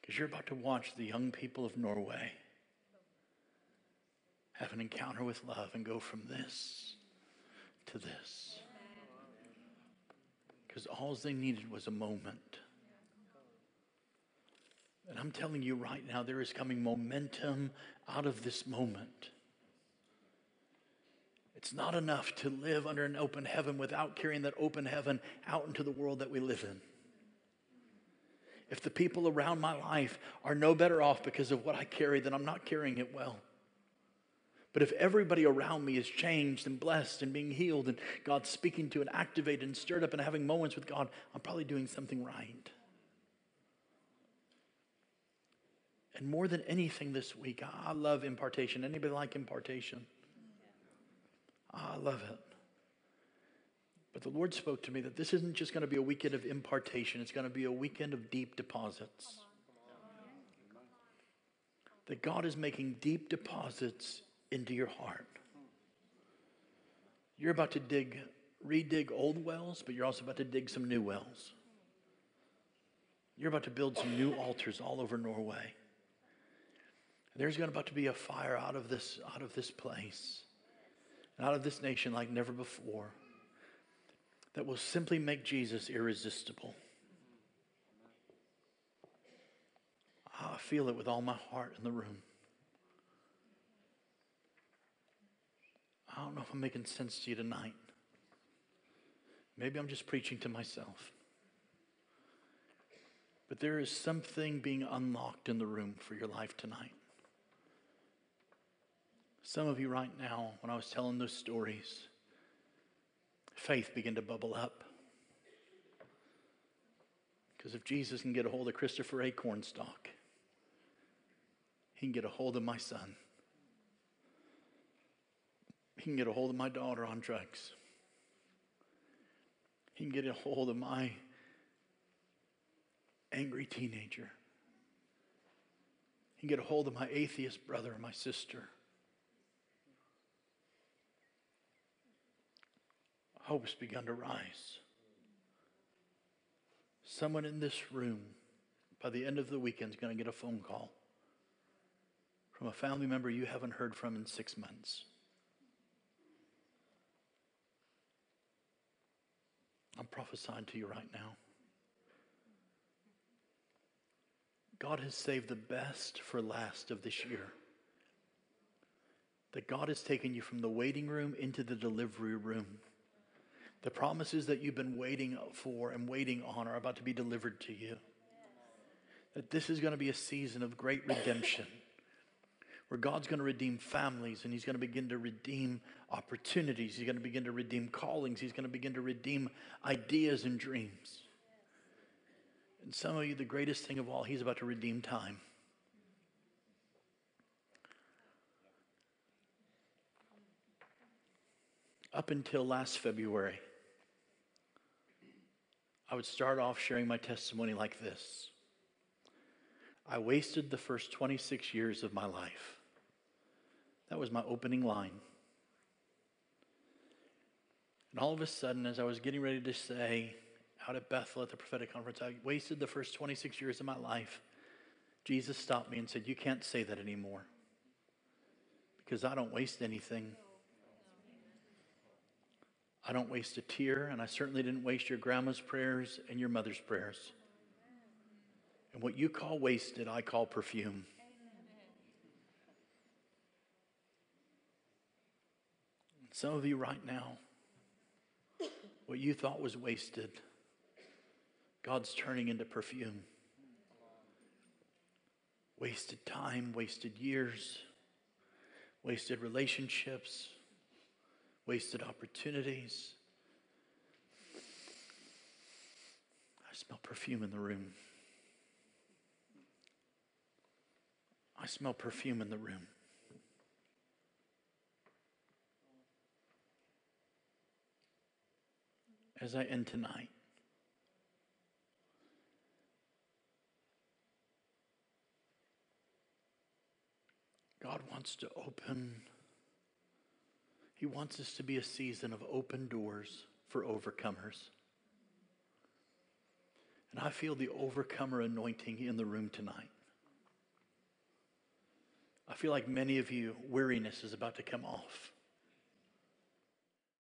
Because 0.05 0.19
you're 0.19 0.27
about 0.27 0.45
to 0.47 0.55
watch 0.55 0.93
the 0.95 1.05
young 1.05 1.31
people 1.31 1.65
of 1.65 1.77
Norway 1.77 2.31
have 4.53 4.71
an 4.71 4.79
encounter 4.79 5.23
with 5.23 5.43
love 5.47 5.71
and 5.73 5.83
go 5.83 5.99
from 5.99 6.21
this 6.29 6.93
to 7.87 7.97
this. 7.97 8.59
Because 10.67 10.85
all 10.85 11.15
they 11.15 11.33
needed 11.33 11.71
was 11.71 11.87
a 11.87 11.91
moment. 11.91 12.59
And 15.09 15.17
I'm 15.17 15.31
telling 15.31 15.63
you 15.63 15.73
right 15.73 16.05
now, 16.07 16.21
there 16.21 16.39
is 16.39 16.53
coming 16.53 16.83
momentum 16.83 17.71
out 18.07 18.27
of 18.27 18.43
this 18.43 18.67
moment. 18.67 19.29
It's 21.55 21.73
not 21.73 21.95
enough 21.95 22.35
to 22.37 22.51
live 22.51 22.85
under 22.85 23.05
an 23.05 23.15
open 23.15 23.45
heaven 23.45 23.79
without 23.79 24.15
carrying 24.15 24.43
that 24.43 24.53
open 24.59 24.85
heaven 24.85 25.19
out 25.47 25.65
into 25.65 25.81
the 25.81 25.89
world 25.89 26.19
that 26.19 26.29
we 26.29 26.39
live 26.39 26.63
in. 26.63 26.79
If 28.69 28.81
the 28.81 28.89
people 28.89 29.27
around 29.27 29.61
my 29.61 29.77
life 29.79 30.19
are 30.43 30.55
no 30.55 30.73
better 30.73 31.01
off 31.01 31.23
because 31.23 31.51
of 31.51 31.65
what 31.65 31.75
I 31.75 31.83
carry, 31.83 32.19
then 32.19 32.33
I'm 32.33 32.45
not 32.45 32.65
carrying 32.65 32.97
it 32.97 33.13
well. 33.13 33.37
But 34.73 34.81
if 34.81 34.91
everybody 34.93 35.45
around 35.45 35.85
me 35.85 35.95
is 35.97 36.07
changed 36.07 36.67
and 36.67 36.77
blessed 36.79 37.21
and 37.21 37.31
being 37.31 37.51
healed 37.51 37.87
and 37.87 37.97
God's 38.25 38.49
speaking 38.49 38.89
to 38.89 39.01
and 39.01 39.09
activated 39.13 39.63
and 39.63 39.77
stirred 39.77 40.03
up 40.03 40.11
and 40.11 40.21
having 40.21 40.45
moments 40.45 40.75
with 40.75 40.85
God, 40.85 41.07
I'm 41.33 41.41
probably 41.41 41.63
doing 41.63 41.87
something 41.87 42.23
right. 42.23 42.69
And 46.15 46.27
more 46.27 46.47
than 46.47 46.61
anything 46.67 47.13
this 47.13 47.35
week, 47.35 47.63
I 47.85 47.93
love 47.93 48.23
impartation. 48.23 48.83
Anybody 48.83 49.13
like 49.13 49.35
impartation? 49.35 50.05
I 51.73 51.97
love 51.97 52.21
it. 52.29 52.39
But 54.15 54.23
the 54.23 54.29
Lord 54.29 54.53
spoke 54.53 54.81
to 54.83 54.91
me 54.91 55.01
that 55.01 55.17
this 55.17 55.33
isn't 55.33 55.55
just 55.55 55.73
going 55.73 55.81
to 55.81 55.87
be 55.87 55.97
a 55.97 56.01
weekend 56.01 56.35
of 56.35 56.45
impartation, 56.45 57.19
it's 57.19 57.33
going 57.33 57.43
to 57.43 57.53
be 57.53 57.65
a 57.65 57.71
weekend 57.71 58.13
of 58.13 58.31
deep 58.31 58.55
deposits. 58.55 59.39
That 62.07 62.21
God 62.21 62.45
is 62.45 62.55
making 62.55 62.95
deep 63.01 63.29
deposits 63.29 64.21
into 64.51 64.73
your 64.73 64.87
heart. 64.87 65.27
You're 67.37 67.51
about 67.51 67.71
to 67.71 67.81
dig, 67.81 68.17
redig 68.65 69.11
old 69.11 69.43
wells, 69.43 69.83
but 69.85 69.93
you're 69.93 70.05
also 70.05 70.23
about 70.23 70.37
to 70.37 70.45
dig 70.45 70.69
some 70.69 70.85
new 70.87 71.01
wells. 71.01 71.51
You're 73.37 73.49
about 73.49 73.63
to 73.63 73.69
build 73.69 73.97
some 73.97 74.15
new 74.15 74.33
altars 74.35 74.79
all 74.79 75.01
over 75.01 75.17
Norway. 75.17 75.73
There's 77.35 77.57
going 77.57 77.69
to 77.69 77.73
about 77.73 77.87
to 77.87 77.93
be 77.93 78.07
a 78.07 78.13
fire 78.13 78.55
out 78.55 78.77
of 78.77 78.87
this, 78.87 79.19
out 79.33 79.41
of 79.41 79.53
this 79.53 79.71
place, 79.71 80.43
and 81.37 81.45
out 81.45 81.53
of 81.53 81.65
this 81.65 81.81
nation 81.81 82.13
like 82.13 82.29
never 82.29 82.53
before, 82.53 83.11
that 84.55 84.65
will 84.65 84.77
simply 84.77 85.19
make 85.19 85.43
Jesus 85.43 85.89
irresistible. 85.89 86.73
Ah, 90.33 90.55
I 90.55 90.57
feel 90.57 90.87
it 90.87 90.95
with 90.95 91.07
all 91.07 91.21
my 91.21 91.37
heart 91.51 91.73
in 91.77 91.83
the 91.83 91.91
room. 91.91 92.17
I 96.15 96.23
don't 96.23 96.35
know 96.35 96.41
if 96.41 96.53
I'm 96.53 96.61
making 96.61 96.85
sense 96.85 97.19
to 97.19 97.29
you 97.29 97.35
tonight. 97.35 97.73
Maybe 99.57 99.77
I'm 99.77 99.89
just 99.89 100.07
preaching 100.07 100.37
to 100.39 100.49
myself. 100.49 101.11
But 103.49 103.59
there 103.59 103.79
is 103.79 103.91
something 103.91 104.59
being 104.59 104.87
unlocked 104.89 105.49
in 105.49 105.59
the 105.59 105.65
room 105.65 105.95
for 105.99 106.15
your 106.15 106.27
life 106.27 106.55
tonight. 106.55 106.93
Some 109.43 109.67
of 109.67 109.79
you, 109.79 109.89
right 109.89 110.09
now, 110.19 110.53
when 110.61 110.71
I 110.71 110.75
was 110.75 110.89
telling 110.89 111.19
those 111.19 111.33
stories, 111.33 112.07
faith 113.55 113.91
began 113.95 114.15
to 114.15 114.21
bubble 114.21 114.53
up. 114.53 114.83
Because 117.57 117.73
if 117.73 117.83
Jesus 117.83 118.21
can 118.21 118.33
get 118.33 118.45
a 118.45 118.49
hold 118.49 118.67
of 118.67 118.75
Christopher 118.75 119.23
A. 119.23 119.31
Cornstalk, 119.31 120.09
he 121.95 122.05
can 122.05 122.11
get 122.11 122.25
a 122.25 122.29
hold 122.29 122.55
of 122.55 122.63
my 122.63 122.77
son. 122.77 123.15
He 125.97 126.03
can 126.03 126.15
get 126.15 126.27
a 126.27 126.33
hold 126.33 126.51
of 126.51 126.55
my 126.55 126.69
daughter 126.69 127.05
on 127.05 127.21
drugs. 127.21 127.71
He 129.95 130.03
can 130.03 130.13
get 130.13 130.27
a 130.27 130.33
hold 130.33 130.69
of 130.69 130.75
my 130.75 131.11
angry 133.31 133.65
teenager. 133.65 134.29
He 136.35 136.41
can 136.41 136.49
get 136.49 136.59
a 136.59 136.67
hold 136.67 136.87
of 136.87 136.93
my 136.93 137.07
atheist 137.11 137.65
brother 137.65 137.93
or 137.93 137.97
my 137.97 138.11
sister. 138.11 138.69
Hope's 143.45 143.73
begun 143.75 144.05
to 144.05 144.13
rise. 144.13 144.79
Someone 147.05 147.45
in 147.45 147.59
this 147.59 147.91
room, 147.91 148.19
by 149.01 149.09
the 149.09 149.25
end 149.25 149.39
of 149.39 149.49
the 149.49 149.59
weekend, 149.59 149.91
is 149.91 149.99
going 149.99 150.15
to 150.15 150.23
get 150.23 150.29
a 150.29 150.35
phone 150.35 150.59
call 150.67 150.91
from 152.51 152.67
a 152.67 152.73
family 152.73 153.07
member 153.07 153.29
you 153.29 153.45
haven't 153.45 153.73
heard 153.73 153.95
from 153.95 154.15
in 154.15 154.25
six 154.25 154.57
months. 154.57 155.05
I'm 159.99 160.07
prophesying 160.07 160.65
to 160.65 160.77
you 160.77 160.87
right 160.87 161.09
now. 161.13 161.37
God 164.79 164.99
has 165.01 165.15
saved 165.15 165.49
the 165.49 165.55
best 165.55 166.21
for 166.21 166.41
last 166.41 166.91
of 166.91 167.01
this 167.01 167.25
year. 167.25 167.53
that 169.55 169.67
God 169.67 169.87
has 169.87 170.01
taken 170.03 170.35
you 170.35 170.41
from 170.41 170.59
the 170.59 170.69
waiting 170.69 171.07
room 171.07 171.33
into 171.39 171.63
the 171.63 171.75
delivery 171.75 172.35
room. 172.35 172.65
The 173.85 173.91
promises 173.91 174.47
that 174.47 174.63
you've 174.63 174.73
been 174.73 174.97
waiting 174.97 175.37
for 175.53 175.91
and 175.91 176.09
waiting 176.09 176.41
on 176.43 176.67
are 176.67 176.75
about 176.75 176.95
to 176.95 177.03
be 177.03 177.13
delivered 177.13 177.59
to 177.61 177.71
you. 177.71 177.97
That 179.35 179.51
this 179.51 179.69
is 179.69 179.79
going 179.79 179.91
to 179.91 179.97
be 179.97 180.09
a 180.09 180.13
season 180.13 180.63
of 180.63 180.75
great 180.75 181.07
redemption 181.07 181.67
where 182.87 182.97
God's 182.97 183.27
going 183.27 183.37
to 183.37 183.43
redeem 183.43 183.77
families 183.77 184.43
and 184.43 184.51
He's 184.51 184.65
going 184.65 184.73
to 184.73 184.79
begin 184.79 185.09
to 185.09 185.19
redeem 185.19 185.81
opportunities. 186.11 186.95
He's 186.95 187.05
going 187.05 187.17
to 187.17 187.21
begin 187.21 187.43
to 187.43 187.51
redeem 187.51 187.89
callings. 187.89 188.39
He's 188.39 188.53
going 188.53 188.63
to 188.63 188.69
begin 188.69 188.95
to 188.95 189.01
redeem 189.01 189.51
ideas 189.85 190.45
and 190.45 190.59
dreams. 190.59 191.21
And 192.83 192.93
some 192.93 193.15
of 193.15 193.25
you, 193.25 193.35
the 193.35 193.45
greatest 193.45 193.85
thing 193.85 193.99
of 193.99 194.09
all, 194.09 194.23
He's 194.23 194.41
about 194.41 194.57
to 194.57 194.65
redeem 194.65 195.03
time. 195.03 195.37
Up 202.15 202.31
until 202.31 202.65
last 202.65 202.97
February, 202.97 203.59
I 206.15 206.17
would 206.17 206.25
start 206.25 206.59
off 206.59 206.79
sharing 206.79 207.07
my 207.07 207.17
testimony 207.17 207.73
like 207.73 208.01
this 208.01 208.47
I 210.09 210.17
wasted 210.17 210.71
the 210.71 210.77
first 210.77 211.11
26 211.11 211.73
years 211.73 212.03
of 212.03 212.13
my 212.13 212.25
life. 212.25 212.77
That 214.09 214.17
was 214.17 214.31
my 214.31 214.41
opening 214.47 214.81
line. 214.81 215.11
And 218.13 218.21
all 218.21 218.31
of 218.31 218.39
a 218.39 218.47
sudden, 218.47 218.85
as 218.85 218.97
I 218.97 219.03
was 219.03 219.19
getting 219.19 219.41
ready 219.41 219.59
to 219.59 219.73
say 219.73 220.33
out 220.87 220.95
at 220.95 221.09
Bethel 221.09 221.41
at 221.41 221.49
the 221.49 221.57
prophetic 221.57 221.91
conference, 221.91 222.21
I 222.21 222.35
wasted 222.45 222.79
the 222.79 222.87
first 222.87 223.13
26 223.15 223.59
years 223.59 223.81
of 223.81 223.85
my 223.85 223.97
life. 223.97 224.39
Jesus 225.25 225.57
stopped 225.57 225.91
me 225.91 225.97
and 225.97 226.09
said, 226.09 226.23
You 226.25 226.35
can't 226.37 226.63
say 226.63 226.83
that 226.83 226.97
anymore 226.97 227.43
because 229.03 229.25
I 229.25 229.35
don't 229.35 229.51
waste 229.51 229.81
anything. 229.81 230.31
I 233.07 233.13
don't 233.13 233.29
waste 233.29 233.57
a 233.57 233.61
tear, 233.61 234.07
and 234.07 234.19
I 234.21 234.25
certainly 234.25 234.63
didn't 234.63 234.83
waste 234.83 235.09
your 235.09 235.19
grandma's 235.19 235.61
prayers 235.61 236.19
and 236.27 236.39
your 236.39 236.49
mother's 236.49 236.79
prayers. 236.79 237.33
And 238.93 239.03
what 239.03 239.17
you 239.17 239.29
call 239.29 239.59
wasted, 239.59 240.07
I 240.07 240.21
call 240.21 240.45
perfume. 240.45 241.05
Some 246.31 246.53
of 246.53 246.65
you 246.65 246.77
right 246.77 247.05
now, 247.05 247.37
what 249.05 249.19
you 249.19 249.33
thought 249.33 249.61
was 249.61 249.77
wasted, 249.77 250.31
God's 251.83 252.13
turning 252.15 252.47
into 252.47 252.65
perfume. 252.65 253.21
Wasted 255.79 256.25
time, 256.25 256.73
wasted 256.75 257.15
years, 257.17 257.77
wasted 259.03 259.41
relationships, 259.41 260.49
wasted 261.67 262.03
opportunities. 262.03 263.13
I 266.59 266.75
smell 266.75 266.99
perfume 267.01 267.43
in 267.43 267.51
the 267.51 267.59
room. 267.59 267.93
I 271.59 271.67
smell 271.67 271.93
perfume 271.93 272.41
in 272.41 272.49
the 272.49 272.57
room. 272.57 272.87
As 279.41 279.55
I 279.55 279.63
end 279.63 279.87
tonight, 279.87 280.29
God 287.81 288.01
wants 288.09 288.35
to 288.37 288.47
open, 288.55 289.21
He 290.95 291.05
wants 291.05 291.39
us 291.39 291.53
to 291.53 291.63
be 291.63 291.77
a 291.77 291.83
season 291.83 292.33
of 292.33 292.41
open 292.51 292.87
doors 292.87 293.45
for 293.67 293.83
overcomers. 293.83 294.69
And 297.11 297.19
I 297.19 297.29
feel 297.29 297.55
the 297.55 297.69
overcomer 297.69 298.41
anointing 298.41 298.99
in 298.99 299.17
the 299.17 299.25
room 299.25 299.49
tonight. 299.49 299.89
I 302.47 302.53
feel 302.53 302.71
like 302.71 302.87
many 302.87 303.17
of 303.17 303.31
you, 303.31 303.55
weariness 303.69 304.23
is 304.23 304.33
about 304.33 304.55
to 304.55 304.63
come 304.63 304.85
off. 304.85 305.31